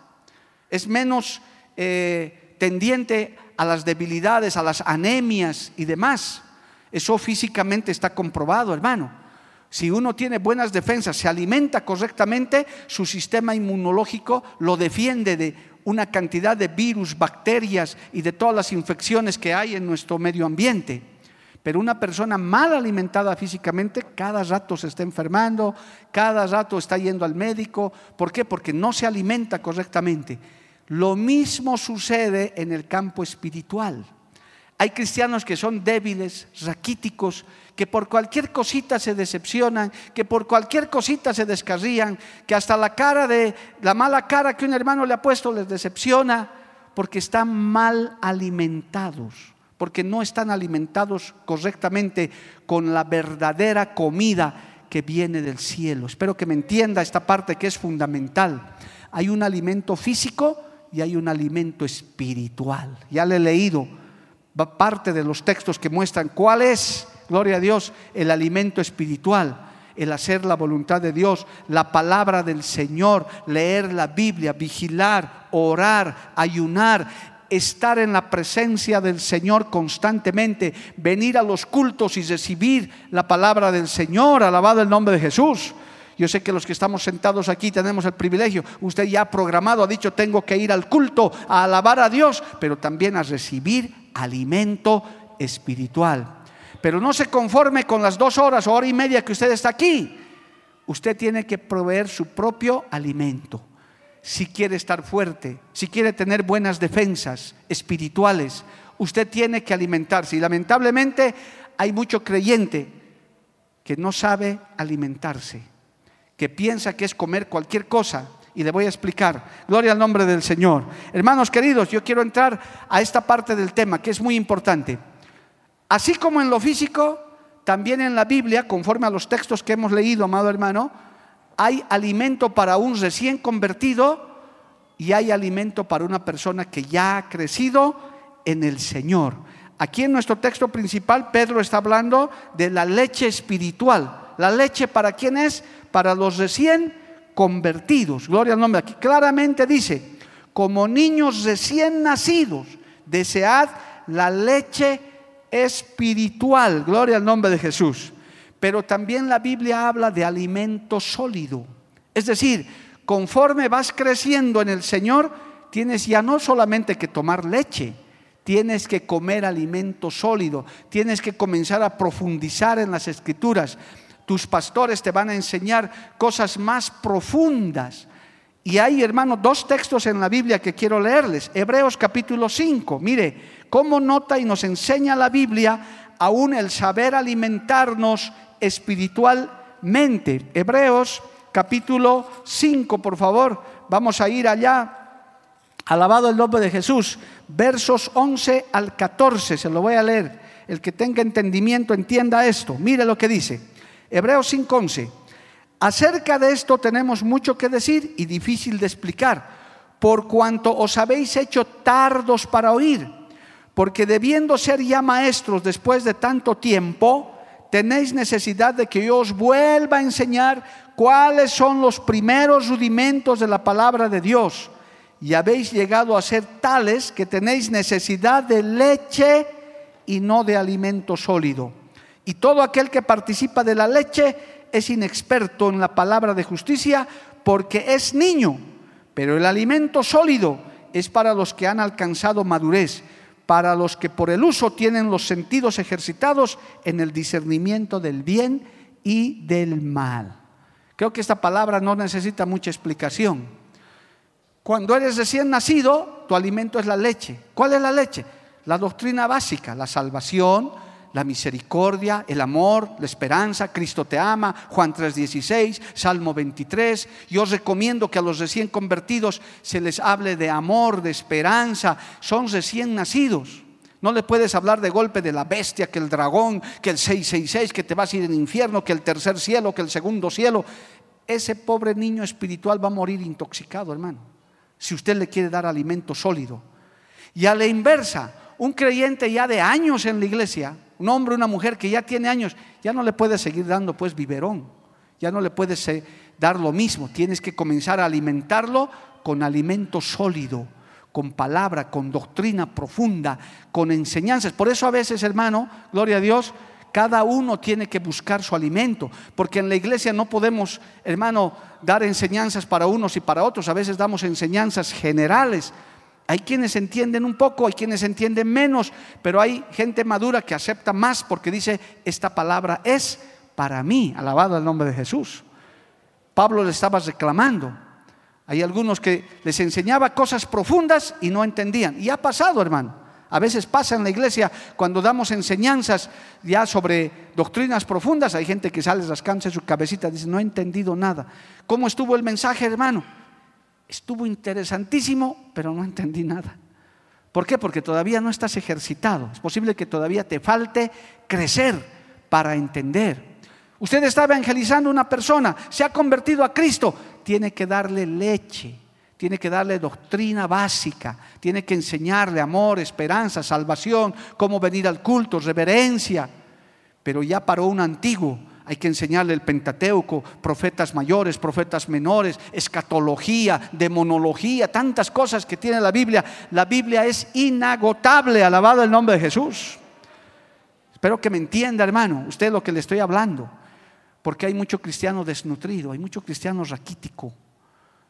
es 0.68 0.88
menos 0.88 1.42
eh, 1.76 2.56
tendiente 2.58 3.38
a 3.56 3.64
las 3.64 3.84
debilidades, 3.84 4.56
a 4.56 4.64
las 4.64 4.80
anemias 4.80 5.70
y 5.76 5.84
demás. 5.84 6.42
Eso 6.90 7.16
físicamente 7.18 7.92
está 7.92 8.12
comprobado, 8.12 8.74
hermano. 8.74 9.19
Si 9.70 9.88
uno 9.88 10.16
tiene 10.16 10.38
buenas 10.38 10.72
defensas, 10.72 11.16
se 11.16 11.28
alimenta 11.28 11.84
correctamente, 11.84 12.66
su 12.88 13.06
sistema 13.06 13.54
inmunológico 13.54 14.42
lo 14.58 14.76
defiende 14.76 15.36
de 15.36 15.54
una 15.84 16.06
cantidad 16.06 16.56
de 16.56 16.66
virus, 16.66 17.16
bacterias 17.16 17.96
y 18.12 18.20
de 18.20 18.32
todas 18.32 18.54
las 18.54 18.72
infecciones 18.72 19.38
que 19.38 19.54
hay 19.54 19.76
en 19.76 19.86
nuestro 19.86 20.18
medio 20.18 20.44
ambiente. 20.44 21.02
Pero 21.62 21.78
una 21.78 22.00
persona 22.00 22.36
mal 22.36 22.74
alimentada 22.74 23.36
físicamente 23.36 24.02
cada 24.14 24.42
rato 24.42 24.76
se 24.76 24.88
está 24.88 25.04
enfermando, 25.04 25.74
cada 26.10 26.46
rato 26.48 26.76
está 26.76 26.98
yendo 26.98 27.24
al 27.24 27.36
médico. 27.36 27.92
¿Por 28.16 28.32
qué? 28.32 28.44
Porque 28.44 28.72
no 28.72 28.92
se 28.92 29.06
alimenta 29.06 29.62
correctamente. 29.62 30.38
Lo 30.88 31.14
mismo 31.14 31.76
sucede 31.76 32.54
en 32.56 32.72
el 32.72 32.88
campo 32.88 33.22
espiritual. 33.22 34.04
Hay 34.80 34.92
cristianos 34.92 35.44
que 35.44 35.58
son 35.58 35.84
débiles, 35.84 36.48
raquíticos, 36.62 37.44
que 37.76 37.86
por 37.86 38.08
cualquier 38.08 38.50
cosita 38.50 38.98
se 38.98 39.14
decepcionan, 39.14 39.92
que 40.14 40.24
por 40.24 40.46
cualquier 40.46 40.88
cosita 40.88 41.34
se 41.34 41.44
descarrían, 41.44 42.18
que 42.46 42.54
hasta 42.54 42.78
la 42.78 42.94
cara 42.94 43.28
de 43.28 43.54
la 43.82 43.92
mala 43.92 44.26
cara 44.26 44.56
que 44.56 44.64
un 44.64 44.72
hermano 44.72 45.04
le 45.04 45.12
ha 45.12 45.20
puesto 45.20 45.52
les 45.52 45.68
decepciona, 45.68 46.50
porque 46.94 47.18
están 47.18 47.54
mal 47.54 48.16
alimentados, 48.22 49.52
porque 49.76 50.02
no 50.02 50.22
están 50.22 50.50
alimentados 50.50 51.34
correctamente 51.44 52.30
con 52.64 52.94
la 52.94 53.04
verdadera 53.04 53.92
comida 53.92 54.86
que 54.88 55.02
viene 55.02 55.42
del 55.42 55.58
cielo. 55.58 56.06
Espero 56.06 56.38
que 56.38 56.46
me 56.46 56.54
entienda 56.54 57.02
esta 57.02 57.26
parte 57.26 57.56
que 57.56 57.66
es 57.66 57.76
fundamental. 57.76 58.76
Hay 59.12 59.28
un 59.28 59.42
alimento 59.42 59.94
físico 59.94 60.56
y 60.90 61.02
hay 61.02 61.16
un 61.16 61.28
alimento 61.28 61.84
espiritual. 61.84 62.96
Ya 63.10 63.26
le 63.26 63.36
he 63.36 63.40
leído 63.40 63.99
parte 64.54 65.12
de 65.12 65.24
los 65.24 65.44
textos 65.44 65.78
que 65.78 65.90
muestran 65.90 66.28
cuál 66.28 66.62
es, 66.62 67.06
gloria 67.28 67.56
a 67.56 67.60
Dios, 67.60 67.92
el 68.14 68.30
alimento 68.30 68.80
espiritual 68.80 69.66
el 69.96 70.12
hacer 70.12 70.46
la 70.46 70.56
voluntad 70.56 71.02
de 71.02 71.12
Dios, 71.12 71.46
la 71.68 71.92
palabra 71.92 72.42
del 72.42 72.62
Señor, 72.62 73.26
leer 73.46 73.92
la 73.92 74.06
Biblia, 74.06 74.54
vigilar, 74.54 75.48
orar, 75.50 76.32
ayunar, 76.36 77.06
estar 77.50 77.98
en 77.98 78.12
la 78.12 78.30
presencia 78.30 79.00
del 79.00 79.20
Señor 79.20 79.68
constantemente, 79.68 80.72
venir 80.96 81.36
a 81.36 81.42
los 81.42 81.66
cultos 81.66 82.16
y 82.16 82.22
recibir 82.22 82.90
la 83.10 83.28
palabra 83.28 83.70
del 83.70 83.88
Señor, 83.88 84.42
alabado 84.42 84.80
el 84.80 84.88
nombre 84.88 85.16
de 85.16 85.20
Jesús. 85.20 85.74
Yo 86.16 86.28
sé 86.28 86.42
que 86.42 86.52
los 86.52 86.64
que 86.64 86.72
estamos 86.72 87.02
sentados 87.02 87.48
aquí 87.48 87.70
tenemos 87.70 88.04
el 88.04 88.12
privilegio. 88.12 88.62
Usted 88.80 89.04
ya 89.04 89.22
ha 89.22 89.30
programado, 89.30 89.82
ha 89.82 89.86
dicho, 89.86 90.12
tengo 90.12 90.42
que 90.42 90.56
ir 90.56 90.70
al 90.70 90.88
culto 90.88 91.32
a 91.48 91.64
alabar 91.64 91.98
a 91.98 92.10
Dios, 92.10 92.42
pero 92.60 92.78
también 92.78 93.16
a 93.16 93.22
recibir 93.22 93.99
alimento 94.14 95.02
espiritual. 95.38 96.42
Pero 96.80 97.00
no 97.00 97.12
se 97.12 97.26
conforme 97.26 97.84
con 97.84 98.02
las 98.02 98.16
dos 98.16 98.38
horas 98.38 98.66
o 98.66 98.72
hora 98.72 98.86
y 98.86 98.92
media 98.92 99.24
que 99.24 99.32
usted 99.32 99.50
está 99.52 99.70
aquí. 99.70 100.18
Usted 100.86 101.16
tiene 101.16 101.46
que 101.46 101.58
proveer 101.58 102.08
su 102.08 102.26
propio 102.26 102.84
alimento. 102.90 103.62
Si 104.22 104.46
quiere 104.46 104.76
estar 104.76 105.02
fuerte, 105.02 105.60
si 105.72 105.88
quiere 105.88 106.12
tener 106.12 106.42
buenas 106.42 106.80
defensas 106.80 107.54
espirituales, 107.68 108.64
usted 108.98 109.28
tiene 109.28 109.62
que 109.62 109.74
alimentarse. 109.74 110.36
Y 110.36 110.40
lamentablemente 110.40 111.34
hay 111.76 111.92
mucho 111.92 112.22
creyente 112.22 112.88
que 113.84 113.96
no 113.96 114.12
sabe 114.12 114.58
alimentarse, 114.76 115.62
que 116.36 116.48
piensa 116.48 116.96
que 116.96 117.04
es 117.04 117.14
comer 117.14 117.48
cualquier 117.48 117.86
cosa 117.88 118.28
y 118.54 118.62
le 118.62 118.70
voy 118.70 118.84
a 118.84 118.88
explicar. 118.88 119.44
Gloria 119.68 119.92
al 119.92 119.98
nombre 119.98 120.24
del 120.26 120.42
Señor. 120.42 120.84
Hermanos 121.12 121.50
queridos, 121.50 121.88
yo 121.88 122.02
quiero 122.02 122.22
entrar 122.22 122.60
a 122.88 123.00
esta 123.00 123.20
parte 123.20 123.54
del 123.54 123.72
tema 123.72 124.00
que 124.00 124.10
es 124.10 124.20
muy 124.20 124.36
importante. 124.36 124.98
Así 125.88 126.14
como 126.14 126.40
en 126.40 126.50
lo 126.50 126.60
físico, 126.60 127.18
también 127.64 128.00
en 128.00 128.14
la 128.14 128.24
Biblia, 128.24 128.66
conforme 128.66 129.06
a 129.06 129.10
los 129.10 129.28
textos 129.28 129.62
que 129.62 129.74
hemos 129.74 129.92
leído, 129.92 130.24
amado 130.24 130.50
hermano, 130.50 130.90
hay 131.56 131.84
alimento 131.88 132.54
para 132.54 132.76
un 132.76 132.98
recién 132.98 133.38
convertido 133.38 134.30
y 134.98 135.12
hay 135.12 135.30
alimento 135.30 135.84
para 135.84 136.04
una 136.04 136.24
persona 136.24 136.64
que 136.64 136.82
ya 136.82 137.16
ha 137.16 137.28
crecido 137.28 137.96
en 138.44 138.64
el 138.64 138.78
Señor. 138.78 139.34
Aquí 139.78 140.04
en 140.04 140.12
nuestro 140.12 140.36
texto 140.36 140.68
principal, 140.68 141.30
Pedro 141.30 141.60
está 141.60 141.78
hablando 141.78 142.30
de 142.54 142.68
la 142.68 142.84
leche 142.84 143.26
espiritual. 143.26 144.34
¿La 144.36 144.50
leche 144.50 144.88
para 144.88 145.12
quién 145.12 145.38
es? 145.38 145.64
Para 145.90 146.14
los 146.14 146.36
recién 146.36 146.99
convertidos. 147.34 148.28
Gloria 148.28 148.54
al 148.54 148.60
nombre. 148.60 148.80
Aquí 148.80 148.94
claramente 148.94 149.66
dice, 149.66 150.02
como 150.52 150.86
niños 150.88 151.44
recién 151.44 152.02
nacidos, 152.02 152.66
desead 153.06 153.68
la 154.06 154.30
leche 154.30 155.00
espiritual. 155.50 156.84
Gloria 156.84 157.16
al 157.16 157.24
nombre 157.24 157.50
de 157.50 157.58
Jesús. 157.58 158.12
pero 158.60 158.82
también 158.82 159.28
la 159.28 159.38
Biblia 159.38 159.88
habla 159.88 160.10
de 160.10 160.22
alimento 160.22 161.00
sólido. 161.00 161.64
Es 162.12 162.26
decir, 162.26 162.66
conforme 163.06 163.68
vas 163.68 163.90
creciendo 163.90 164.60
en 164.60 164.68
el 164.68 164.82
Señor, 164.82 165.32
tienes 165.70 166.06
ya 166.06 166.20
no 166.20 166.38
solamente 166.38 166.96
que 166.96 167.08
tomar 167.08 167.46
leche, 167.46 167.94
tienes 168.44 168.86
que 168.86 169.06
comer 169.06 169.46
alimento 169.46 170.10
sólido, 170.10 170.66
tienes 170.90 171.22
que 171.22 171.32
comenzar 171.32 171.82
a 171.82 171.96
profundizar 171.96 172.78
en 172.78 172.90
las 172.90 173.08
escrituras. 173.08 173.78
Tus 174.30 174.46
pastores 174.46 175.02
te 175.02 175.10
van 175.10 175.28
a 175.28 175.34
enseñar 175.34 176.14
cosas 176.16 176.56
más 176.56 176.88
profundas. 176.88 178.06
Y 178.62 178.78
hay, 178.78 179.02
hermano, 179.02 179.36
dos 179.36 179.66
textos 179.66 180.06
en 180.06 180.20
la 180.20 180.28
Biblia 180.28 180.60
que 180.60 180.72
quiero 180.72 181.00
leerles. 181.00 181.50
Hebreos 181.52 181.96
capítulo 181.96 182.48
5. 182.48 183.00
Mire, 183.00 183.66
cómo 183.68 183.98
nota 183.98 184.38
y 184.38 184.44
nos 184.44 184.62
enseña 184.62 185.16
la 185.16 185.30
Biblia 185.30 186.14
aún 186.16 186.54
el 186.54 186.70
saber 186.70 187.16
alimentarnos 187.16 188.32
espiritualmente. 188.60 190.48
Hebreos 190.54 191.24
capítulo 191.50 192.24
5, 192.44 192.98
por 192.98 193.16
favor. 193.16 193.60
Vamos 193.88 194.20
a 194.20 194.28
ir 194.28 194.46
allá. 194.46 195.24
Alabado 195.86 196.30
el 196.30 196.36
nombre 196.36 196.60
de 196.60 196.70
Jesús. 196.70 197.18
Versos 197.48 198.12
11 198.14 198.66
al 198.70 198.94
14. 198.94 199.58
Se 199.58 199.68
lo 199.68 199.82
voy 199.82 199.94
a 199.94 200.04
leer. 200.04 200.38
El 200.68 200.80
que 200.80 200.92
tenga 200.92 201.20
entendimiento 201.20 201.94
entienda 201.94 202.46
esto. 202.46 202.76
Mire 202.78 203.04
lo 203.04 203.18
que 203.18 203.26
dice. 203.26 203.70
Hebreos 204.10 204.52
5:11. 204.52 205.08
Acerca 205.78 206.38
de 206.38 206.52
esto 206.52 206.78
tenemos 206.78 207.22
mucho 207.22 207.56
que 207.56 207.68
decir 207.68 208.14
y 208.18 208.26
difícil 208.26 208.78
de 208.78 208.86
explicar, 208.86 209.48
por 209.98 210.26
cuanto 210.26 210.76
os 210.76 210.98
habéis 210.98 211.36
hecho 211.36 211.64
tardos 211.64 212.46
para 212.46 212.72
oír, 212.72 213.08
porque 213.72 214.04
debiendo 214.04 214.58
ser 214.58 214.82
ya 214.82 215.00
maestros 215.00 215.62
después 215.62 216.04
de 216.04 216.14
tanto 216.14 216.56
tiempo, 216.56 217.32
tenéis 217.70 218.12
necesidad 218.12 218.74
de 218.74 218.86
que 218.86 219.06
yo 219.06 219.18
os 219.18 219.32
vuelva 219.32 219.98
a 219.98 220.02
enseñar 220.02 220.92
cuáles 220.96 221.52
son 221.52 221.80
los 221.80 222.00
primeros 222.00 222.68
rudimentos 222.68 223.38
de 223.38 223.46
la 223.46 223.62
palabra 223.62 224.08
de 224.08 224.20
Dios. 224.20 224.70
Y 225.22 225.34
habéis 225.34 225.70
llegado 225.70 226.16
a 226.16 226.22
ser 226.22 226.44
tales 226.60 227.12
que 227.12 227.26
tenéis 227.26 227.70
necesidad 227.70 228.42
de 228.42 228.62
leche 228.62 229.46
y 230.04 230.18
no 230.18 230.44
de 230.44 230.56
alimento 230.56 231.16
sólido. 231.16 231.79
Y 232.24 232.34
todo 232.34 232.62
aquel 232.62 232.90
que 232.90 233.02
participa 233.02 233.64
de 233.64 233.74
la 233.74 233.88
leche 233.88 234.36
es 234.72 234.90
inexperto 234.90 235.68
en 235.68 235.80
la 235.80 235.94
palabra 235.94 236.34
de 236.34 236.44
justicia 236.44 237.06
porque 237.44 237.86
es 237.88 238.14
niño. 238.14 238.58
Pero 239.14 239.36
el 239.36 239.46
alimento 239.46 240.02
sólido 240.02 240.60
es 240.92 241.08
para 241.08 241.34
los 241.34 241.54
que 241.54 241.66
han 241.66 241.80
alcanzado 241.80 242.44
madurez 242.44 243.02
para 243.50 243.74
los 243.74 243.96
que 243.96 244.08
por 244.08 244.30
el 244.30 244.44
uso 244.44 244.70
tienen 244.74 245.10
los 245.10 245.26
sentidos 245.26 245.80
ejercitados 245.80 246.56
en 246.84 247.00
el 247.00 247.12
discernimiento 247.12 247.98
del 247.98 248.22
bien 248.22 248.62
y 249.02 249.44
del 249.44 249.80
mal. 249.80 250.36
Creo 250.94 251.12
que 251.12 251.20
esta 251.20 251.40
palabra 251.40 251.80
no 251.80 251.96
necesita 251.96 252.46
mucha 252.46 252.70
explicación. 252.70 253.48
Cuando 254.62 254.94
eres 254.94 255.16
recién 255.16 255.50
nacido, 255.50 256.26
tu 256.28 256.36
alimento 256.36 256.78
es 256.78 256.86
la 256.86 256.96
leche. 256.96 257.40
¿Cuál 257.52 257.72
es 257.72 257.82
la 257.82 257.90
leche? 257.90 258.24
La 258.66 258.78
doctrina 258.78 259.26
básica, 259.26 259.74
la 259.74 259.88
salvación, 259.88 260.70
la 261.12 261.24
misericordia, 261.24 262.24
el 262.28 262.40
amor, 262.40 262.90
la 262.98 263.06
esperanza, 263.06 263.72
Cristo 263.72 264.04
te 264.04 264.18
ama, 264.18 264.54
Juan 264.68 264.94
3:16, 264.94 265.80
Salmo 265.94 266.32
23. 266.32 267.08
Yo 267.28 267.42
os 267.42 267.50
recomiendo 267.50 268.10
que 268.10 268.18
a 268.18 268.22
los 268.22 268.38
recién 268.38 268.68
convertidos 268.68 269.40
se 269.62 269.80
les 269.80 269.98
hable 269.98 270.36
de 270.36 270.50
amor, 270.50 271.02
de 271.02 271.10
esperanza, 271.10 271.96
son 272.20 272.48
recién 272.48 272.94
nacidos. 272.94 273.64
No 274.00 274.12
le 274.12 274.22
puedes 274.22 274.54
hablar 274.54 274.80
de 274.80 274.88
golpe 274.88 275.20
de 275.20 275.32
la 275.32 275.44
bestia, 275.44 275.90
que 275.90 275.98
el 275.98 276.08
dragón, 276.08 276.62
que 276.80 276.90
el 276.90 276.98
666, 276.98 277.72
que 277.72 277.84
te 277.84 277.94
vas 277.94 278.12
a 278.12 278.16
ir 278.16 278.24
en 278.24 278.32
infierno, 278.32 278.82
que 278.82 278.92
el 278.92 279.02
tercer 279.02 279.38
cielo, 279.38 279.74
que 279.74 279.82
el 279.82 279.90
segundo 279.90 280.30
cielo. 280.30 280.64
Ese 281.26 281.54
pobre 281.54 281.94
niño 281.94 282.22
espiritual 282.22 282.82
va 282.82 282.88
a 282.88 282.90
morir 282.90 283.20
intoxicado, 283.20 283.92
hermano, 283.92 284.18
si 284.78 284.94
usted 284.94 285.16
le 285.16 285.28
quiere 285.28 285.50
dar 285.50 285.66
alimento 285.66 286.14
sólido. 286.14 286.62
Y 287.34 287.46
a 287.46 287.54
la 287.54 287.66
inversa, 287.66 288.32
un 288.58 288.72
creyente 288.72 289.30
ya 289.30 289.46
de 289.46 289.60
años 289.60 290.06
en 290.06 290.18
la 290.18 290.26
iglesia, 290.26 290.76
un 291.00 291.08
hombre, 291.08 291.34
una 291.34 291.46
mujer 291.46 291.78
que 291.78 291.88
ya 291.88 292.02
tiene 292.02 292.28
años, 292.28 292.54
ya 292.82 292.92
no 292.92 293.02
le 293.02 293.14
puedes 293.14 293.40
seguir 293.40 293.66
dando 293.66 293.96
pues 293.96 294.14
biberón, 294.14 294.66
ya 295.18 295.30
no 295.30 295.40
le 295.40 295.48
puedes 295.48 295.88
eh, 295.88 296.04
dar 296.38 296.60
lo 296.60 296.72
mismo, 296.72 297.08
tienes 297.08 297.40
que 297.40 297.54
comenzar 297.54 297.98
a 298.00 298.04
alimentarlo 298.04 298.90
con 299.22 299.42
alimento 299.42 300.02
sólido, 300.02 300.68
con 301.10 301.32
palabra, 301.32 301.90
con 301.90 302.12
doctrina 302.12 302.74
profunda, 302.74 303.38
con 303.72 303.90
enseñanzas. 303.90 304.52
Por 304.52 304.68
eso 304.68 304.86
a 304.86 304.90
veces, 304.90 305.22
hermano, 305.22 305.70
gloria 305.90 306.18
a 306.18 306.20
Dios, 306.20 306.52
cada 306.92 307.22
uno 307.22 307.58
tiene 307.58 307.88
que 307.88 307.98
buscar 307.98 308.42
su 308.42 308.54
alimento, 308.54 309.10
porque 309.34 309.60
en 309.60 309.70
la 309.70 309.76
iglesia 309.76 310.12
no 310.12 310.26
podemos, 310.26 310.82
hermano, 311.02 311.54
dar 311.80 312.02
enseñanzas 312.02 312.66
para 312.66 312.86
unos 312.86 313.16
y 313.16 313.20
para 313.20 313.42
otros, 313.42 313.70
a 313.70 313.72
veces 313.72 313.96
damos 313.96 314.22
enseñanzas 314.22 314.92
generales 314.92 315.72
hay 316.30 316.38
quienes 316.38 316.76
entienden 316.76 317.24
un 317.24 317.34
poco, 317.34 317.66
hay 317.66 317.72
quienes 317.72 318.04
entienden 318.04 318.46
menos, 318.46 318.92
pero 319.20 319.40
hay 319.40 319.64
gente 319.72 320.04
madura 320.04 320.42
que 320.42 320.54
acepta 320.54 320.92
más 320.92 321.24
porque 321.24 321.50
dice, 321.50 321.80
esta 322.04 322.32
palabra 322.32 322.82
es 322.84 323.18
para 323.56 323.82
mí, 323.82 324.14
alabado 324.16 324.56
el 324.56 324.62
nombre 324.62 324.90
de 324.90 324.94
Jesús. 324.94 325.42
Pablo 326.32 326.62
le 326.62 326.70
estaba 326.70 327.00
reclamando. 327.00 327.76
Hay 328.46 328.62
algunos 328.62 329.00
que 329.00 329.40
les 329.42 329.58
enseñaba 329.58 330.14
cosas 330.14 330.46
profundas 330.46 331.16
y 331.20 331.30
no 331.30 331.42
entendían. 331.42 332.00
Y 332.00 332.10
ha 332.10 332.16
pasado, 332.16 332.62
hermano. 332.62 332.94
A 333.28 333.40
veces 333.40 333.66
pasa 333.66 333.96
en 333.96 334.04
la 334.04 334.10
iglesia 334.10 334.52
cuando 334.76 335.02
damos 335.02 335.32
enseñanzas 335.32 336.10
ya 336.44 336.64
sobre 336.64 337.10
doctrinas 337.34 337.84
profundas. 337.84 338.36
Hay 338.36 338.44
gente 338.44 338.70
que 338.70 338.82
sale 338.82 339.04
rascándose 339.04 339.50
su 339.50 339.62
cabecita 339.62 340.08
dice, 340.08 340.28
no 340.28 340.38
he 340.38 340.42
entendido 340.42 340.94
nada. 340.94 341.26
¿Cómo 341.66 341.88
estuvo 341.88 342.14
el 342.14 342.22
mensaje, 342.22 342.66
hermano? 342.66 343.02
Estuvo 343.90 344.24
interesantísimo, 344.24 345.50
pero 345.52 345.74
no 345.74 345.82
entendí 345.82 346.22
nada. 346.22 346.56
¿Por 347.32 347.44
qué? 347.44 347.58
Porque 347.58 347.82
todavía 347.82 348.20
no 348.20 348.30
estás 348.30 348.56
ejercitado. 348.56 349.28
Es 349.32 349.40
posible 349.40 349.74
que 349.74 349.86
todavía 349.86 350.26
te 350.26 350.38
falte 350.38 350.90
crecer 351.26 351.84
para 352.28 352.54
entender. 352.54 353.30
Usted 353.80 354.04
está 354.04 354.24
evangelizando 354.24 354.88
a 354.88 354.92
una 354.92 355.08
persona, 355.08 355.56
se 355.68 355.82
ha 355.82 355.92
convertido 355.92 356.44
a 356.44 356.54
Cristo, 356.54 356.94
tiene 357.24 357.52
que 357.52 357.66
darle 357.66 358.06
leche, 358.06 358.78
tiene 359.16 359.38
que 359.38 359.50
darle 359.50 359.78
doctrina 359.78 360.46
básica, 360.46 361.16
tiene 361.40 361.64
que 361.64 361.74
enseñarle 361.74 362.40
amor, 362.40 362.78
esperanza, 362.78 363.42
salvación, 363.42 364.14
cómo 364.36 364.60
venir 364.60 364.86
al 364.86 365.02
culto, 365.02 365.40
reverencia. 365.40 366.28
Pero 367.02 367.22
ya 367.22 367.44
paró 367.44 367.66
un 367.66 367.80
antiguo, 367.80 368.38
hay 368.70 368.76
que 368.76 368.86
enseñarle 368.86 369.34
el 369.34 369.40
Pentateuco, 369.40 370.22
profetas 370.22 370.94
mayores, 370.94 371.38
profetas 371.38 371.88
menores, 371.88 372.38
escatología, 372.52 373.68
demonología, 373.72 374.70
tantas 374.70 375.10
cosas 375.10 375.44
que 375.44 375.56
tiene 375.56 375.80
la 375.80 375.90
Biblia. 375.90 376.24
La 376.52 376.66
Biblia 376.66 377.04
es 377.04 377.26
inagotable, 377.34 378.44
alabado 378.44 378.84
el 378.84 378.90
nombre 378.92 379.16
de 379.16 379.22
Jesús. 379.22 379.76
Espero 380.92 381.20
que 381.20 381.30
me 381.30 381.38
entienda, 381.38 381.82
hermano, 381.82 382.26
usted 382.28 382.52
lo 382.52 382.62
que 382.62 382.70
le 382.70 382.78
estoy 382.78 383.00
hablando. 383.00 383.50
Porque 384.22 384.46
hay 384.46 384.54
mucho 384.54 384.80
cristiano 384.80 385.24
desnutrido, 385.24 385.90
hay 385.90 385.98
mucho 385.98 386.20
cristiano 386.20 386.62
raquítico, 386.62 387.32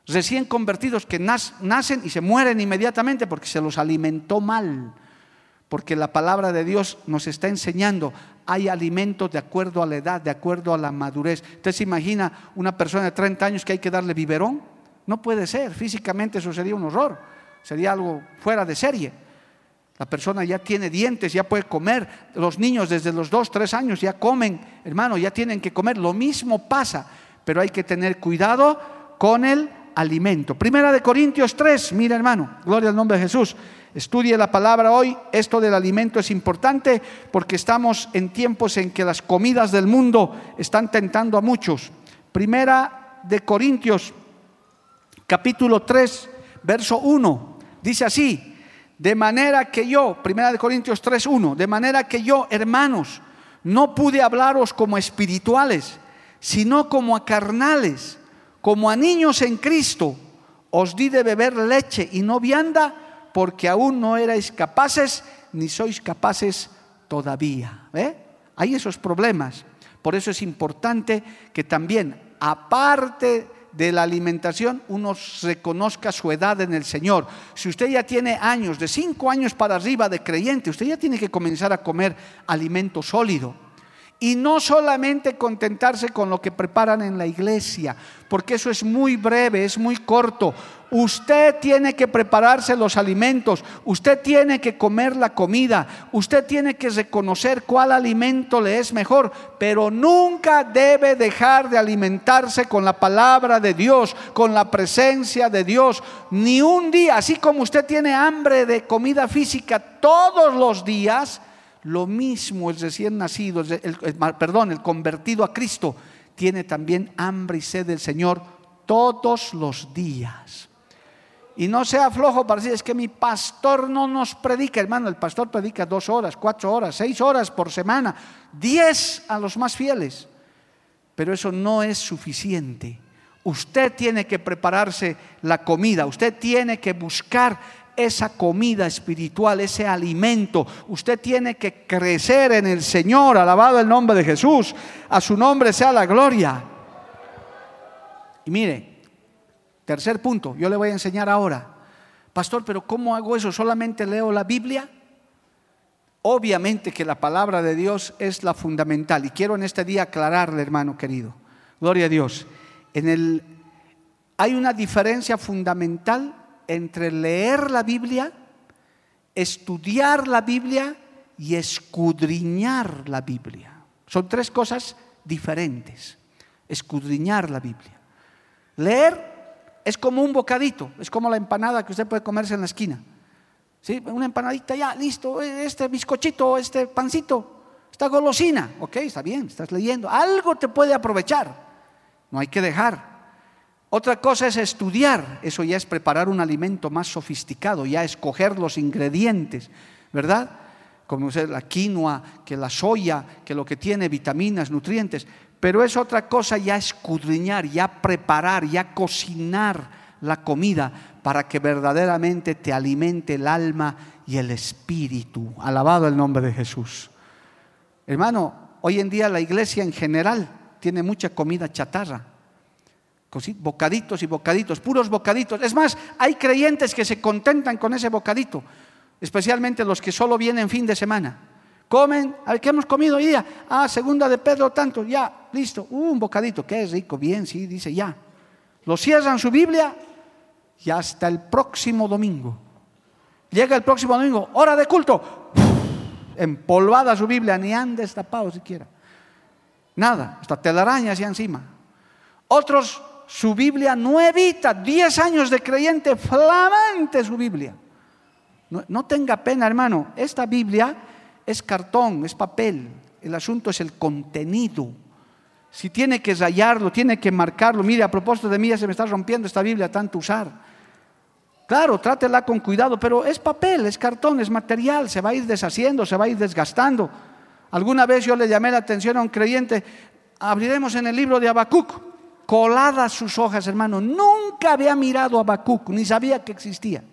recién 0.08 0.44
convertidos 0.44 1.06
que 1.06 1.18
nacen 1.18 2.02
y 2.04 2.10
se 2.10 2.20
mueren 2.20 2.60
inmediatamente 2.60 3.26
porque 3.26 3.46
se 3.46 3.62
los 3.62 3.78
alimentó 3.78 4.42
mal 4.42 4.92
porque 5.70 5.94
la 5.94 6.12
palabra 6.12 6.52
de 6.52 6.64
Dios 6.64 6.98
nos 7.06 7.28
está 7.28 7.46
enseñando, 7.46 8.12
hay 8.50 8.68
alimentos 8.68 9.30
de 9.30 9.38
acuerdo 9.38 9.80
a 9.80 9.86
la 9.86 9.94
edad, 9.94 10.20
de 10.20 10.28
acuerdo 10.28 10.74
a 10.74 10.78
la 10.78 10.90
madurez. 10.90 11.40
¿Usted 11.40 11.70
se 11.70 11.84
imagina 11.84 12.50
una 12.56 12.76
persona 12.76 13.04
de 13.04 13.12
30 13.12 13.46
años 13.46 13.64
que 13.64 13.74
hay 13.74 13.78
que 13.78 13.92
darle 13.92 14.12
biberón? 14.12 14.60
No 15.06 15.22
puede 15.22 15.46
ser, 15.46 15.72
físicamente 15.72 16.38
eso 16.38 16.52
sería 16.52 16.74
un 16.74 16.82
horror, 16.82 17.16
sería 17.62 17.92
algo 17.92 18.20
fuera 18.40 18.64
de 18.64 18.74
serie. 18.74 19.12
La 19.98 20.06
persona 20.06 20.42
ya 20.42 20.58
tiene 20.58 20.90
dientes, 20.90 21.32
ya 21.32 21.44
puede 21.44 21.62
comer. 21.62 22.08
Los 22.34 22.58
niños 22.58 22.88
desde 22.88 23.12
los 23.12 23.30
2, 23.30 23.52
3 23.52 23.74
años 23.74 24.00
ya 24.00 24.14
comen, 24.14 24.60
hermano, 24.84 25.16
ya 25.16 25.30
tienen 25.30 25.60
que 25.60 25.72
comer. 25.72 25.96
Lo 25.96 26.12
mismo 26.12 26.68
pasa, 26.68 27.06
pero 27.44 27.60
hay 27.60 27.68
que 27.68 27.84
tener 27.84 28.18
cuidado 28.18 29.14
con 29.16 29.44
el 29.44 29.70
alimento. 29.94 30.56
Primera 30.56 30.90
de 30.90 31.02
Corintios 31.02 31.54
3, 31.54 31.92
mira 31.92 32.16
hermano, 32.16 32.56
gloria 32.64 32.88
al 32.88 32.96
nombre 32.96 33.16
de 33.16 33.22
Jesús. 33.22 33.54
Estudie 33.94 34.36
la 34.36 34.50
palabra 34.50 34.92
hoy. 34.92 35.16
Esto 35.32 35.60
del 35.60 35.74
alimento 35.74 36.20
es 36.20 36.30
importante 36.30 37.02
porque 37.32 37.56
estamos 37.56 38.08
en 38.12 38.28
tiempos 38.28 38.76
en 38.76 38.90
que 38.90 39.04
las 39.04 39.20
comidas 39.20 39.72
del 39.72 39.86
mundo 39.86 40.36
están 40.58 40.90
tentando 40.90 41.36
a 41.36 41.40
muchos. 41.40 41.90
Primera 42.30 43.20
de 43.24 43.40
Corintios, 43.40 44.12
capítulo 45.26 45.82
3, 45.82 46.30
verso 46.62 46.98
1. 46.98 47.58
Dice 47.82 48.04
así, 48.04 48.56
de 48.96 49.14
manera 49.14 49.70
que 49.70 49.88
yo, 49.88 50.18
Primera 50.22 50.52
de 50.52 50.58
Corintios 50.58 51.00
3, 51.02 51.26
1, 51.26 51.54
de 51.56 51.66
manera 51.66 52.04
que 52.06 52.22
yo, 52.22 52.46
hermanos, 52.50 53.20
no 53.64 53.94
pude 53.94 54.22
hablaros 54.22 54.72
como 54.72 54.98
espirituales, 54.98 55.98
sino 56.38 56.88
como 56.88 57.16
a 57.16 57.24
carnales, 57.24 58.18
como 58.60 58.88
a 58.88 58.96
niños 58.96 59.42
en 59.42 59.56
Cristo. 59.56 60.16
Os 60.70 60.94
di 60.94 61.08
de 61.08 61.24
beber 61.24 61.56
leche 61.56 62.08
y 62.12 62.22
no 62.22 62.38
vianda 62.38 63.09
porque 63.32 63.68
aún 63.68 64.00
no 64.00 64.16
erais 64.16 64.50
capaces 64.52 65.24
ni 65.52 65.68
sois 65.68 66.00
capaces 66.00 66.70
todavía. 67.08 67.88
Hay 68.56 68.74
esos 68.74 68.98
problemas. 68.98 69.64
Por 70.02 70.14
eso 70.14 70.30
es 70.30 70.42
importante 70.42 71.22
que 71.52 71.64
también, 71.64 72.18
aparte 72.40 73.46
de 73.72 73.92
la 73.92 74.02
alimentación, 74.02 74.82
uno 74.88 75.14
reconozca 75.42 76.10
su 76.12 76.32
edad 76.32 76.60
en 76.60 76.74
el 76.74 76.84
Señor. 76.84 77.26
Si 77.54 77.68
usted 77.68 77.88
ya 77.88 78.02
tiene 78.02 78.38
años, 78.40 78.78
de 78.78 78.88
cinco 78.88 79.30
años 79.30 79.54
para 79.54 79.76
arriba 79.76 80.08
de 80.08 80.22
creyente, 80.22 80.70
usted 80.70 80.86
ya 80.86 80.96
tiene 80.96 81.18
que 81.18 81.30
comenzar 81.30 81.72
a 81.72 81.82
comer 81.82 82.16
alimento 82.46 83.02
sólido. 83.02 83.54
Y 84.18 84.36
no 84.36 84.60
solamente 84.60 85.36
contentarse 85.38 86.10
con 86.10 86.28
lo 86.28 86.42
que 86.42 86.52
preparan 86.52 87.00
en 87.00 87.16
la 87.16 87.26
iglesia, 87.26 87.96
porque 88.28 88.54
eso 88.54 88.70
es 88.70 88.84
muy 88.84 89.16
breve, 89.16 89.64
es 89.64 89.78
muy 89.78 89.96
corto. 89.96 90.52
Usted 90.92 91.56
tiene 91.60 91.94
que 91.94 92.08
prepararse 92.08 92.74
los 92.74 92.96
alimentos, 92.96 93.62
usted 93.84 94.20
tiene 94.22 94.60
que 94.60 94.76
comer 94.76 95.14
la 95.14 95.32
comida, 95.32 96.08
usted 96.10 96.44
tiene 96.44 96.74
que 96.74 96.90
reconocer 96.90 97.62
cuál 97.62 97.92
alimento 97.92 98.60
le 98.60 98.78
es 98.78 98.92
mejor, 98.92 99.30
pero 99.56 99.88
nunca 99.88 100.64
debe 100.64 101.14
dejar 101.14 101.70
de 101.70 101.78
alimentarse 101.78 102.64
con 102.64 102.84
la 102.84 102.98
palabra 102.98 103.60
de 103.60 103.72
Dios, 103.72 104.16
con 104.32 104.52
la 104.52 104.68
presencia 104.68 105.48
de 105.48 105.62
Dios. 105.62 106.02
Ni 106.32 106.60
un 106.60 106.90
día, 106.90 107.18
así 107.18 107.36
como 107.36 107.62
usted 107.62 107.84
tiene 107.86 108.12
hambre 108.12 108.66
de 108.66 108.82
comida 108.82 109.28
física 109.28 109.78
todos 109.78 110.54
los 110.54 110.84
días, 110.84 111.40
lo 111.84 112.08
mismo 112.08 112.68
el 112.68 112.80
recién 112.80 113.16
nacido, 113.16 113.62
perdón, 114.38 114.72
el 114.72 114.82
convertido 114.82 115.44
a 115.44 115.52
Cristo, 115.52 115.94
tiene 116.34 116.64
también 116.64 117.12
hambre 117.16 117.58
y 117.58 117.60
sed 117.60 117.86
del 117.86 118.00
Señor 118.00 118.42
todos 118.86 119.54
los 119.54 119.94
días. 119.94 120.69
Y 121.56 121.68
no 121.68 121.84
sea 121.84 122.10
flojo 122.10 122.46
para 122.46 122.60
decir, 122.60 122.74
es 122.74 122.82
que 122.82 122.94
mi 122.94 123.08
pastor 123.08 123.90
no 123.90 124.06
nos 124.06 124.34
predica, 124.34 124.80
hermano, 124.80 125.08
el 125.08 125.16
pastor 125.16 125.50
predica 125.50 125.84
dos 125.84 126.08
horas, 126.08 126.36
cuatro 126.36 126.72
horas, 126.72 126.94
seis 126.94 127.20
horas 127.20 127.50
por 127.50 127.70
semana, 127.70 128.14
diez 128.52 129.24
a 129.28 129.38
los 129.38 129.56
más 129.56 129.76
fieles. 129.76 130.28
Pero 131.14 131.34
eso 131.34 131.52
no 131.52 131.82
es 131.82 131.98
suficiente. 131.98 132.98
Usted 133.42 133.92
tiene 133.94 134.26
que 134.26 134.38
prepararse 134.38 135.16
la 135.42 135.58
comida, 135.58 136.06
usted 136.06 136.38
tiene 136.38 136.78
que 136.78 136.92
buscar 136.92 137.58
esa 137.96 138.30
comida 138.30 138.86
espiritual, 138.86 139.60
ese 139.60 139.86
alimento. 139.86 140.66
Usted 140.88 141.20
tiene 141.20 141.56
que 141.56 141.84
crecer 141.86 142.52
en 142.52 142.66
el 142.66 142.82
Señor, 142.82 143.36
alabado 143.38 143.78
el 143.80 143.88
nombre 143.88 144.16
de 144.16 144.24
Jesús. 144.24 144.74
A 145.08 145.20
su 145.20 145.36
nombre 145.36 145.72
sea 145.72 145.92
la 145.92 146.06
gloria. 146.06 146.62
Y 148.44 148.50
mire, 148.50 148.89
tercer 149.90 150.22
punto, 150.22 150.54
yo 150.56 150.68
le 150.68 150.76
voy 150.76 150.90
a 150.90 150.92
enseñar 150.92 151.28
ahora. 151.28 151.66
Pastor, 152.32 152.64
pero 152.64 152.86
¿cómo 152.86 153.16
hago 153.16 153.34
eso? 153.34 153.50
¿Solamente 153.50 154.06
leo 154.06 154.30
la 154.30 154.44
Biblia? 154.44 154.88
Obviamente 156.22 156.92
que 156.92 157.04
la 157.04 157.16
palabra 157.16 157.60
de 157.60 157.74
Dios 157.74 158.14
es 158.20 158.44
la 158.44 158.54
fundamental. 158.54 159.24
Y 159.24 159.30
quiero 159.30 159.56
en 159.56 159.64
este 159.64 159.84
día 159.84 160.02
aclararle, 160.02 160.62
hermano 160.62 160.96
querido. 160.96 161.34
Gloria 161.80 162.06
a 162.06 162.08
Dios. 162.08 162.46
En 162.94 163.08
el, 163.08 163.42
hay 164.36 164.54
una 164.54 164.72
diferencia 164.72 165.36
fundamental 165.36 166.36
entre 166.68 167.10
leer 167.10 167.68
la 167.72 167.82
Biblia, 167.82 168.30
estudiar 169.34 170.28
la 170.28 170.42
Biblia 170.42 170.94
y 171.36 171.56
escudriñar 171.56 173.08
la 173.08 173.22
Biblia. 173.22 173.72
Son 174.06 174.28
tres 174.28 174.52
cosas 174.52 174.94
diferentes. 175.24 176.16
Escudriñar 176.68 177.50
la 177.50 177.58
Biblia. 177.58 177.98
Leer 178.76 179.29
es 179.90 179.98
como 179.98 180.22
un 180.22 180.32
bocadito, 180.32 180.92
es 180.98 181.10
como 181.10 181.28
la 181.28 181.36
empanada 181.36 181.84
que 181.84 181.92
usted 181.92 182.06
puede 182.06 182.22
comerse 182.22 182.54
en 182.54 182.60
la 182.60 182.66
esquina. 182.66 183.02
¿Sí? 183.80 184.00
Una 184.06 184.26
empanadita 184.26 184.76
ya, 184.76 184.94
listo, 184.94 185.42
este 185.42 185.88
bizcochito, 185.88 186.56
este 186.56 186.86
pancito, 186.86 187.88
esta 187.90 188.06
golosina. 188.06 188.70
Ok, 188.78 188.96
está 188.96 189.20
bien, 189.20 189.48
estás 189.48 189.72
leyendo. 189.72 190.08
Algo 190.08 190.54
te 190.54 190.68
puede 190.68 190.94
aprovechar. 190.94 191.70
No 192.30 192.38
hay 192.38 192.46
que 192.46 192.60
dejar. 192.60 193.10
Otra 193.88 194.20
cosa 194.20 194.46
es 194.46 194.56
estudiar, 194.56 195.40
eso 195.42 195.64
ya 195.64 195.76
es 195.76 195.84
preparar 195.84 196.28
un 196.28 196.40
alimento 196.40 196.88
más 196.88 197.08
sofisticado, 197.08 197.84
ya 197.84 198.04
escoger 198.04 198.56
los 198.56 198.78
ingredientes, 198.78 199.70
¿verdad? 200.12 200.50
Como 201.08 201.30
la 201.30 201.62
quinoa, 201.62 202.22
que 202.44 202.56
la 202.56 202.70
soya, 202.70 203.24
que 203.44 203.56
lo 203.56 203.64
que 203.64 203.76
tiene 203.76 204.08
vitaminas, 204.08 204.70
nutrientes. 204.70 205.26
Pero 205.60 205.84
es 205.84 205.96
otra 205.96 206.28
cosa 206.28 206.56
ya 206.58 206.76
escudriñar, 206.76 207.66
ya 207.66 208.00
preparar, 208.00 208.64
ya 208.64 208.94
cocinar 208.94 210.00
la 210.22 210.42
comida 210.42 210.90
para 211.22 211.46
que 211.46 211.58
verdaderamente 211.58 212.54
te 212.54 212.72
alimente 212.72 213.34
el 213.34 213.46
alma 213.46 213.94
y 214.26 214.38
el 214.38 214.50
espíritu. 214.50 215.54
Alabado 215.58 216.08
el 216.08 216.16
nombre 216.16 216.42
de 216.42 216.52
Jesús. 216.52 217.10
Hermano, 218.06 218.54
hoy 218.80 219.00
en 219.00 219.10
día 219.10 219.28
la 219.28 219.40
iglesia 219.40 219.82
en 219.82 219.92
general 219.92 220.48
tiene 220.80 221.02
mucha 221.02 221.28
comida 221.28 221.70
chatarra 221.70 222.30
bocaditos 223.58 224.22
y 224.22 224.26
bocaditos, 224.26 224.80
puros 224.80 225.08
bocaditos. 225.08 225.62
Es 225.62 225.74
más, 225.74 225.96
hay 226.18 226.34
creyentes 226.34 226.94
que 226.94 227.04
se 227.04 227.20
contentan 227.20 227.76
con 227.76 227.94
ese 227.94 228.08
bocadito, 228.08 228.62
especialmente 229.20 229.84
los 229.84 230.00
que 230.00 230.12
solo 230.12 230.36
vienen 230.36 230.68
fin 230.68 230.86
de 230.86 230.96
semana. 230.96 231.38
Comen, 231.90 232.36
a 232.46 232.52
ver, 232.52 232.60
¿qué 232.60 232.68
hemos 232.68 232.86
comido 232.86 233.16
hoy 233.16 233.26
día? 233.26 233.44
Ah, 233.68 233.88
segunda 233.88 234.28
de 234.28 234.38
Pedro, 234.38 234.70
tanto, 234.70 235.02
ya, 235.02 235.48
listo, 235.50 235.88
uh, 235.90 236.12
un 236.12 236.20
bocadito, 236.20 236.64
es 236.68 236.92
rico, 236.92 237.18
bien, 237.18 237.48
sí, 237.48 237.66
dice 237.66 237.92
ya. 237.92 238.14
Lo 238.84 238.96
cierran 238.96 239.40
su 239.40 239.50
Biblia 239.50 239.92
y 240.84 240.88
hasta 240.88 241.26
el 241.26 241.40
próximo 241.40 242.06
domingo. 242.06 242.56
Llega 243.50 243.74
el 243.74 243.82
próximo 243.82 244.16
domingo, 244.16 244.50
hora 244.52 244.76
de 244.76 244.86
culto, 244.86 245.50
empolvada 246.36 247.16
su 247.16 247.26
Biblia, 247.26 247.58
ni 247.58 247.74
han 247.74 247.96
destapado 247.96 248.52
siquiera. 248.52 248.86
Nada, 249.96 250.38
hasta 250.40 250.62
telarañas 250.62 251.18
ya 251.18 251.26
encima. 251.26 251.60
Otros 252.46 253.02
su 253.26 253.52
Biblia 253.52 253.96
nuevita, 253.96 254.72
10 254.74 255.18
años 255.18 255.50
de 255.50 255.60
creyente, 255.60 256.14
flamante 256.14 257.24
su 257.24 257.36
Biblia. 257.36 257.74
No, 258.86 259.04
tenga 259.06 259.36
pena, 259.38 259.66
hermano, 259.66 260.12
esta 260.14 260.46
Biblia 260.46 260.96
es 261.50 261.62
cartón, 261.62 262.24
es 262.24 262.34
papel, 262.34 262.88
el 263.20 263.34
asunto 263.34 263.70
es 263.70 263.80
el 263.80 263.92
contenido. 263.94 264.88
Si 265.70 265.90
tiene 265.90 266.20
que 266.20 266.34
rayarlo, 266.34 266.90
tiene 266.90 267.18
que 267.18 267.30
marcarlo. 267.30 267.82
Mire, 267.82 268.02
a 268.02 268.10
propósito 268.10 268.48
de 268.48 268.58
mí, 268.58 268.68
ya 268.68 268.78
se 268.78 268.86
me 268.86 268.92
está 268.92 269.06
rompiendo 269.06 269.46
esta 269.46 269.62
Biblia 269.62 269.90
tanto 269.90 270.18
usar. 270.18 270.50
Claro, 271.66 272.00
trátela 272.00 272.44
con 272.44 272.58
cuidado, 272.58 272.98
pero 272.98 273.24
es 273.24 273.38
papel, 273.38 273.86
es 273.86 273.96
cartón, 273.96 274.40
es 274.40 274.50
material, 274.50 275.08
se 275.08 275.20
va 275.20 275.30
a 275.30 275.34
ir 275.34 275.46
deshaciendo, 275.46 276.04
se 276.04 276.16
va 276.16 276.24
a 276.24 276.28
ir 276.28 276.36
desgastando. 276.36 277.08
Alguna 277.70 278.06
vez 278.06 278.24
yo 278.24 278.34
le 278.34 278.48
llamé 278.48 278.72
la 278.72 278.78
atención 278.78 279.16
a 279.16 279.22
un 279.22 279.28
creyente, 279.28 279.84
abriremos 280.40 280.96
en 280.96 281.06
el 281.06 281.14
libro 281.14 281.38
de 281.38 281.48
Habacuc 281.48 282.02
coladas 282.44 283.12
sus 283.12 283.38
hojas, 283.38 283.68
hermano. 283.68 284.00
Nunca 284.00 284.72
había 284.72 284.96
mirado 284.96 285.38
a 285.38 285.42
Habacuc, 285.42 285.90
ni 285.90 286.04
sabía 286.04 286.42
que 286.42 286.50
existía. 286.50 287.04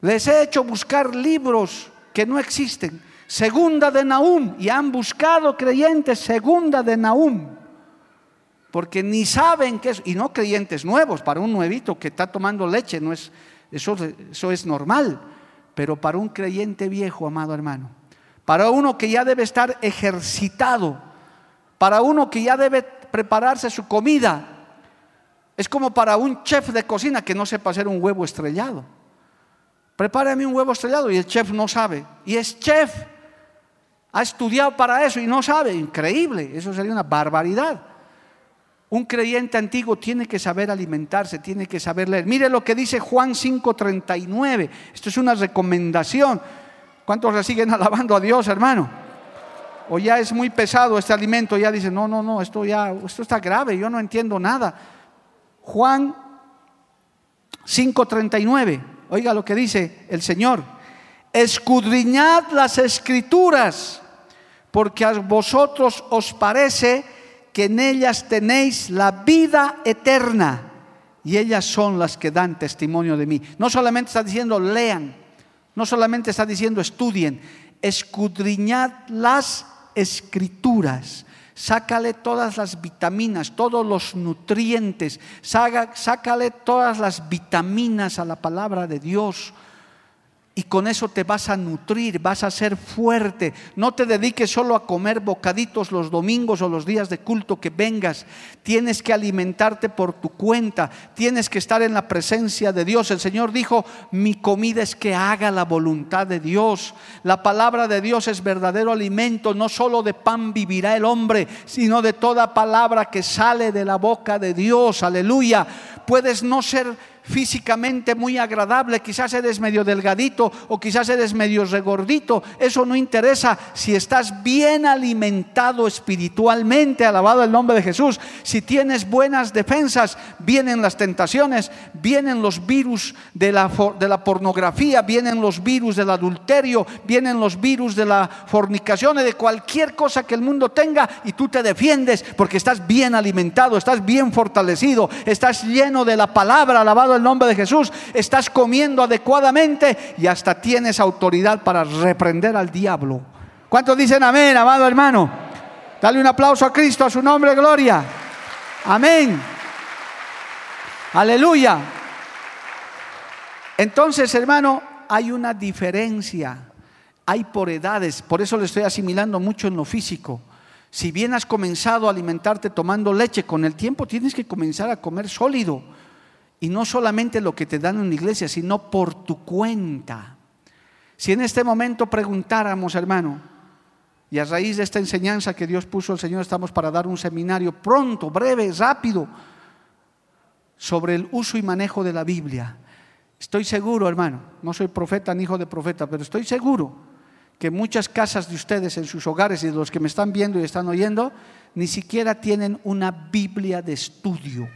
Les 0.00 0.26
he 0.26 0.44
hecho 0.44 0.64
buscar 0.64 1.14
libros 1.14 1.91
que 2.12 2.26
no 2.26 2.38
existen. 2.38 3.02
Segunda 3.26 3.90
de 3.90 4.04
Nahum, 4.04 4.54
y 4.58 4.68
han 4.68 4.92
buscado 4.92 5.56
creyentes 5.56 6.18
segunda 6.18 6.82
de 6.82 6.96
Nahum, 6.96 7.48
porque 8.70 9.02
ni 9.02 9.24
saben 9.24 9.78
qué 9.78 9.90
es, 9.90 10.02
y 10.04 10.14
no 10.14 10.32
creyentes 10.32 10.84
nuevos, 10.84 11.22
para 11.22 11.40
un 11.40 11.52
nuevito 11.52 11.98
que 11.98 12.08
está 12.08 12.26
tomando 12.26 12.66
leche, 12.66 13.00
no 13.00 13.12
es, 13.12 13.32
eso, 13.70 13.96
eso 14.30 14.52
es 14.52 14.66
normal, 14.66 15.18
pero 15.74 15.98
para 15.98 16.18
un 16.18 16.28
creyente 16.28 16.88
viejo, 16.88 17.26
amado 17.26 17.54
hermano, 17.54 17.90
para 18.44 18.70
uno 18.70 18.98
que 18.98 19.08
ya 19.08 19.24
debe 19.24 19.44
estar 19.44 19.78
ejercitado, 19.80 21.00
para 21.78 22.02
uno 22.02 22.28
que 22.28 22.42
ya 22.42 22.56
debe 22.56 22.82
prepararse 22.82 23.70
su 23.70 23.86
comida. 23.86 24.46
Es 25.56 25.68
como 25.68 25.92
para 25.92 26.16
un 26.16 26.42
chef 26.42 26.70
de 26.70 26.84
cocina 26.84 27.22
que 27.22 27.34
no 27.34 27.46
sepa 27.46 27.70
hacer 27.70 27.86
un 27.86 28.02
huevo 28.02 28.24
estrellado. 28.24 28.84
Prepárame 29.96 30.46
un 30.46 30.54
huevo 30.54 30.72
estrellado 30.72 31.10
y 31.10 31.16
el 31.16 31.26
chef 31.26 31.50
no 31.50 31.68
sabe. 31.68 32.04
Y 32.24 32.36
es 32.36 32.58
chef. 32.58 32.92
Ha 34.12 34.22
estudiado 34.22 34.76
para 34.76 35.04
eso 35.04 35.20
y 35.20 35.26
no 35.26 35.42
sabe. 35.42 35.72
Increíble. 35.72 36.50
Eso 36.54 36.72
sería 36.72 36.92
una 36.92 37.02
barbaridad. 37.02 37.80
Un 38.90 39.04
creyente 39.04 39.56
antiguo 39.56 39.96
tiene 39.96 40.26
que 40.26 40.38
saber 40.38 40.70
alimentarse, 40.70 41.38
tiene 41.38 41.66
que 41.66 41.80
saber 41.80 42.08
leer. 42.08 42.26
Mire 42.26 42.48
lo 42.48 42.62
que 42.62 42.74
dice 42.74 43.00
Juan 43.00 43.34
5:39. 43.34 44.68
Esto 44.92 45.08
es 45.08 45.16
una 45.16 45.34
recomendación. 45.34 46.40
¿Cuántos 47.04 47.34
le 47.34 47.42
siguen 47.42 47.70
alabando 47.74 48.14
a 48.14 48.20
Dios, 48.20 48.48
hermano? 48.48 49.02
o 49.88 49.98
ya 49.98 50.18
es 50.18 50.32
muy 50.32 50.48
pesado 50.48 50.96
este 50.96 51.12
alimento, 51.12 51.58
ya 51.58 51.70
dice, 51.70 51.90
no, 51.90 52.08
no, 52.08 52.22
no, 52.22 52.40
esto 52.40 52.64
ya, 52.64 52.92
esto 53.04 53.20
está 53.20 53.40
grave, 53.40 53.76
yo 53.76 53.90
no 53.90 54.00
entiendo 54.00 54.38
nada. 54.38 54.74
Juan 55.60 56.14
5:39, 57.66 58.80
oiga 59.12 59.34
lo 59.34 59.44
que 59.44 59.54
dice 59.54 60.06
el 60.08 60.22
Señor, 60.22 60.64
escudriñad 61.34 62.44
las 62.52 62.78
escrituras, 62.78 64.00
porque 64.70 65.04
a 65.04 65.12
vosotros 65.12 66.02
os 66.08 66.32
parece 66.32 67.04
que 67.52 67.64
en 67.64 67.78
ellas 67.78 68.26
tenéis 68.26 68.88
la 68.88 69.10
vida 69.10 69.80
eterna 69.84 70.62
y 71.22 71.36
ellas 71.36 71.66
son 71.66 71.98
las 71.98 72.16
que 72.16 72.30
dan 72.30 72.58
testimonio 72.58 73.18
de 73.18 73.26
mí. 73.26 73.42
No 73.58 73.68
solamente 73.68 74.08
está 74.08 74.22
diciendo 74.22 74.58
lean, 74.58 75.14
no 75.74 75.84
solamente 75.84 76.30
está 76.30 76.46
diciendo 76.46 76.80
estudien, 76.80 77.38
escudriñad 77.82 78.92
las 79.08 79.66
escrituras. 79.94 81.26
Sácale 81.54 82.14
todas 82.14 82.56
las 82.56 82.80
vitaminas, 82.80 83.54
todos 83.54 83.84
los 83.84 84.14
nutrientes. 84.14 85.20
sácale 85.42 86.50
todas 86.50 86.98
las 86.98 87.28
vitaminas 87.28 88.18
a 88.18 88.24
la 88.24 88.36
palabra 88.36 88.86
de 88.86 88.98
Dios. 88.98 89.52
Y 90.54 90.64
con 90.64 90.86
eso 90.86 91.08
te 91.08 91.24
vas 91.24 91.48
a 91.48 91.56
nutrir, 91.56 92.18
vas 92.18 92.44
a 92.44 92.50
ser 92.50 92.76
fuerte. 92.76 93.54
No 93.74 93.92
te 93.92 94.04
dediques 94.04 94.50
solo 94.50 94.76
a 94.76 94.84
comer 94.84 95.20
bocaditos 95.20 95.90
los 95.90 96.10
domingos 96.10 96.60
o 96.60 96.68
los 96.68 96.84
días 96.84 97.08
de 97.08 97.20
culto 97.20 97.58
que 97.58 97.70
vengas. 97.70 98.26
Tienes 98.62 99.02
que 99.02 99.14
alimentarte 99.14 99.88
por 99.88 100.12
tu 100.12 100.28
cuenta. 100.28 100.90
Tienes 101.14 101.48
que 101.48 101.56
estar 101.56 101.80
en 101.80 101.94
la 101.94 102.06
presencia 102.06 102.70
de 102.70 102.84
Dios. 102.84 103.10
El 103.10 103.20
Señor 103.20 103.50
dijo, 103.50 103.86
mi 104.10 104.34
comida 104.34 104.82
es 104.82 104.94
que 104.94 105.14
haga 105.14 105.50
la 105.50 105.64
voluntad 105.64 106.26
de 106.26 106.38
Dios. 106.38 106.92
La 107.22 107.42
palabra 107.42 107.88
de 107.88 108.02
Dios 108.02 108.28
es 108.28 108.42
verdadero 108.42 108.92
alimento. 108.92 109.54
No 109.54 109.70
solo 109.70 110.02
de 110.02 110.12
pan 110.12 110.52
vivirá 110.52 110.94
el 110.98 111.06
hombre, 111.06 111.48
sino 111.64 112.02
de 112.02 112.12
toda 112.12 112.52
palabra 112.52 113.06
que 113.06 113.22
sale 113.22 113.72
de 113.72 113.86
la 113.86 113.96
boca 113.96 114.38
de 114.38 114.52
Dios. 114.52 115.02
Aleluya. 115.02 115.66
Puedes 116.06 116.42
no 116.42 116.60
ser 116.60 116.94
físicamente 117.22 118.14
muy 118.14 118.38
agradable, 118.38 119.00
quizás 119.00 119.32
eres 119.34 119.60
medio 119.60 119.84
delgadito 119.84 120.50
o 120.68 120.78
quizás 120.78 121.08
eres 121.08 121.34
medio 121.34 121.64
regordito, 121.64 122.42
eso 122.58 122.84
no 122.84 122.96
interesa. 122.96 123.58
Si 123.74 123.94
estás 123.94 124.42
bien 124.42 124.86
alimentado 124.86 125.86
espiritualmente, 125.86 127.06
alabado 127.06 127.42
el 127.42 127.52
nombre 127.52 127.76
de 127.76 127.82
Jesús, 127.82 128.20
si 128.42 128.62
tienes 128.62 129.08
buenas 129.08 129.52
defensas, 129.52 130.18
vienen 130.38 130.82
las 130.82 130.96
tentaciones, 130.96 131.70
vienen 131.94 132.42
los 132.42 132.66
virus 132.66 133.14
de 133.34 133.52
la, 133.52 133.68
pornografía, 133.68 135.02
vienen 135.02 135.40
los 135.40 135.62
virus 135.62 135.96
del 135.96 136.10
adulterio, 136.10 136.86
vienen 137.04 137.38
los 137.38 137.60
virus 137.60 137.94
de 137.94 138.06
la 138.06 138.28
fornicación, 138.46 139.16
de 139.16 139.34
cualquier 139.34 139.94
cosa 139.94 140.24
que 140.24 140.34
el 140.34 140.40
mundo 140.40 140.70
tenga 140.70 141.08
y 141.24 141.32
tú 141.32 141.48
te 141.48 141.62
defiendes 141.62 142.24
porque 142.36 142.56
estás 142.56 142.86
bien 142.86 143.14
alimentado, 143.14 143.76
estás 143.76 144.04
bien 144.04 144.32
fortalecido, 144.32 145.08
estás 145.24 145.64
lleno 145.64 146.04
de 146.04 146.16
la 146.16 146.32
palabra, 146.32 146.80
alabado 146.80 147.11
el 147.14 147.22
nombre 147.22 147.48
de 147.48 147.54
Jesús, 147.54 147.92
estás 148.12 148.50
comiendo 148.50 149.02
adecuadamente 149.02 150.14
y 150.18 150.26
hasta 150.26 150.60
tienes 150.60 151.00
autoridad 151.00 151.62
para 151.62 151.84
reprender 151.84 152.56
al 152.56 152.70
diablo. 152.70 153.20
¿Cuántos 153.68 153.96
dicen 153.96 154.22
amén, 154.22 154.56
amado 154.56 154.86
hermano? 154.86 155.30
Dale 156.00 156.20
un 156.20 156.26
aplauso 156.26 156.66
a 156.66 156.72
Cristo, 156.72 157.04
a 157.04 157.10
su 157.10 157.22
nombre, 157.22 157.54
gloria. 157.54 158.04
Amén. 158.84 159.40
Aleluya. 161.12 161.78
Entonces, 163.76 164.34
hermano, 164.34 164.82
hay 165.08 165.30
una 165.30 165.54
diferencia. 165.54 166.58
Hay 167.26 167.44
por 167.44 167.70
edades. 167.70 168.22
Por 168.22 168.42
eso 168.42 168.56
le 168.56 168.64
estoy 168.64 168.82
asimilando 168.82 169.38
mucho 169.38 169.68
en 169.68 169.76
lo 169.76 169.84
físico. 169.84 170.40
Si 170.90 171.12
bien 171.12 171.32
has 171.34 171.46
comenzado 171.46 172.06
a 172.06 172.10
alimentarte 172.10 172.70
tomando 172.70 173.14
leche, 173.14 173.44
con 173.44 173.64
el 173.64 173.74
tiempo 173.74 174.06
tienes 174.06 174.34
que 174.34 174.46
comenzar 174.46 174.90
a 174.90 174.96
comer 174.96 175.28
sólido. 175.28 175.82
Y 176.62 176.68
no 176.68 176.84
solamente 176.84 177.40
lo 177.40 177.56
que 177.56 177.66
te 177.66 177.80
dan 177.80 177.98
en 177.98 178.08
la 178.08 178.14
iglesia, 178.14 178.46
sino 178.46 178.88
por 178.88 179.24
tu 179.24 179.44
cuenta. 179.44 180.36
Si 181.16 181.32
en 181.32 181.40
este 181.40 181.64
momento 181.64 182.06
preguntáramos, 182.06 182.94
hermano, 182.94 183.40
y 184.30 184.38
a 184.38 184.44
raíz 184.44 184.76
de 184.76 184.84
esta 184.84 185.00
enseñanza 185.00 185.54
que 185.54 185.66
Dios 185.66 185.86
puso 185.86 186.12
el 186.12 186.20
Señor, 186.20 186.40
estamos 186.40 186.70
para 186.70 186.92
dar 186.92 187.08
un 187.08 187.18
seminario 187.18 187.72
pronto, 187.72 188.30
breve, 188.30 188.70
rápido, 188.78 189.26
sobre 190.76 191.16
el 191.16 191.28
uso 191.32 191.58
y 191.58 191.62
manejo 191.62 192.04
de 192.04 192.12
la 192.12 192.22
Biblia. 192.22 192.78
Estoy 193.40 193.64
seguro, 193.64 194.08
hermano, 194.08 194.40
no 194.62 194.72
soy 194.72 194.86
profeta 194.86 195.34
ni 195.34 195.42
hijo 195.42 195.58
de 195.58 195.66
profeta, 195.66 196.06
pero 196.08 196.22
estoy 196.22 196.44
seguro 196.44 196.94
que 197.58 197.72
muchas 197.72 198.08
casas 198.08 198.48
de 198.48 198.54
ustedes 198.54 198.96
en 198.98 199.04
sus 199.04 199.26
hogares 199.26 199.64
y 199.64 199.66
de 199.66 199.72
los 199.72 199.90
que 199.90 199.98
me 199.98 200.06
están 200.06 200.32
viendo 200.32 200.60
y 200.60 200.62
están 200.62 200.86
oyendo, 200.86 201.32
ni 201.74 201.88
siquiera 201.88 202.40
tienen 202.40 202.80
una 202.84 203.10
Biblia 203.10 203.82
de 203.82 203.94
estudio. 203.94 204.68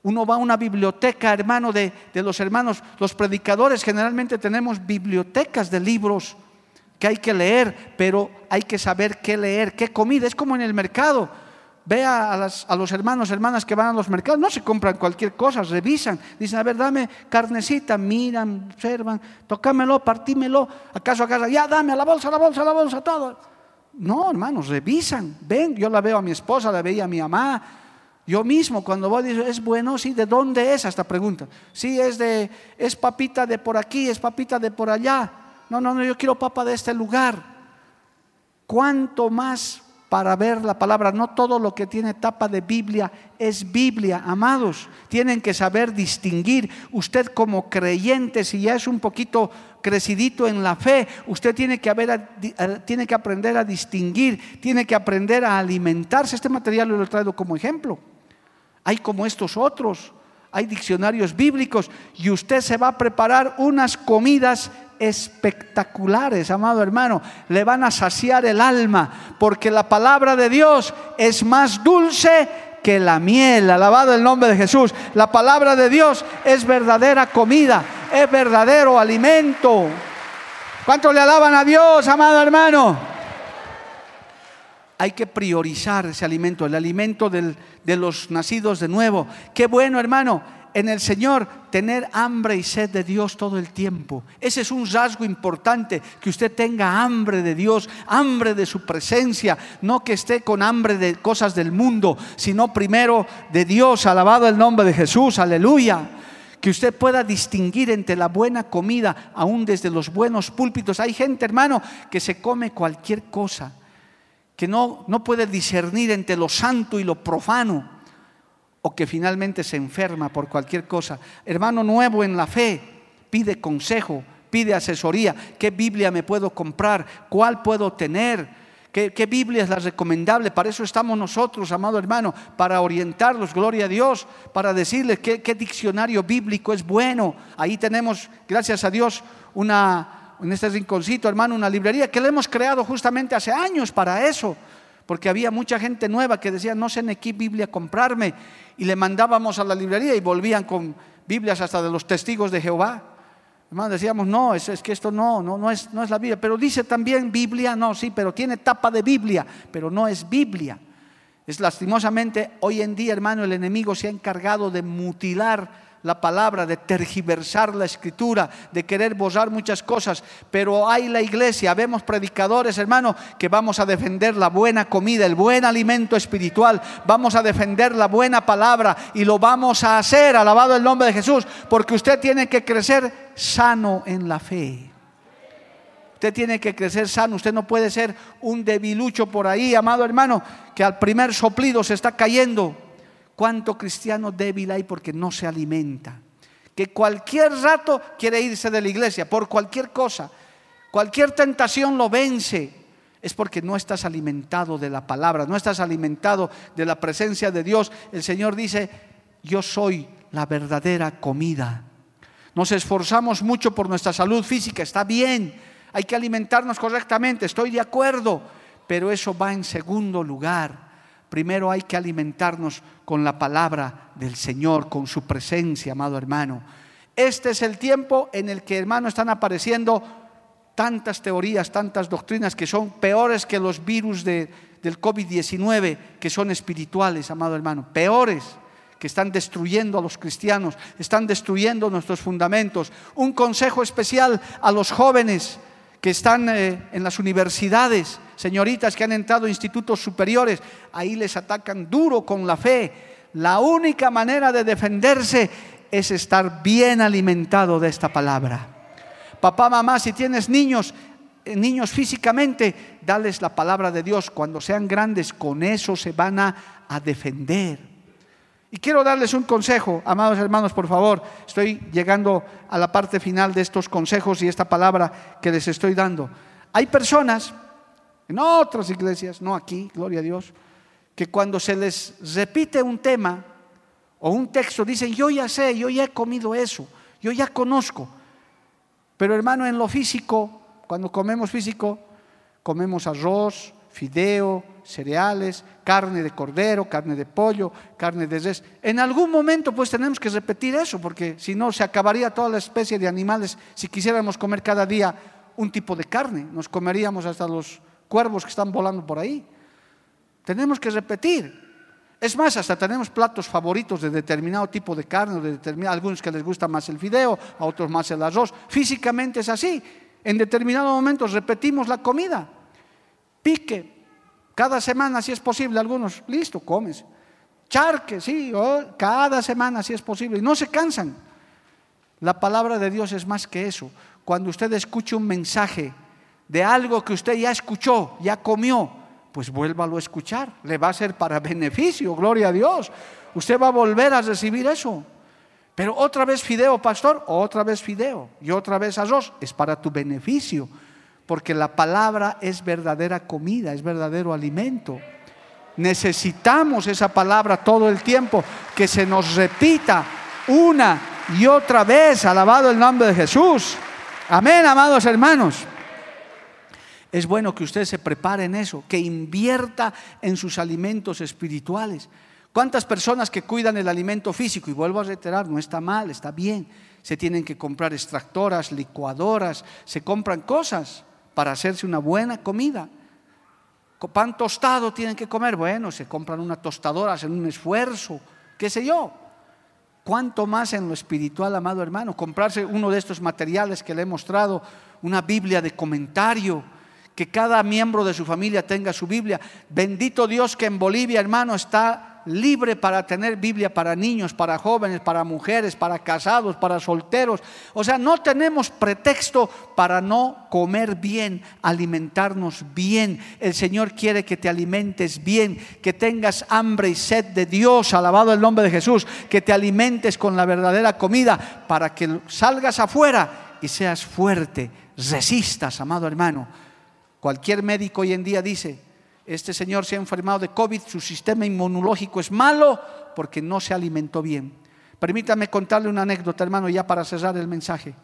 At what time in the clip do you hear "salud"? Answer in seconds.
214.14-214.44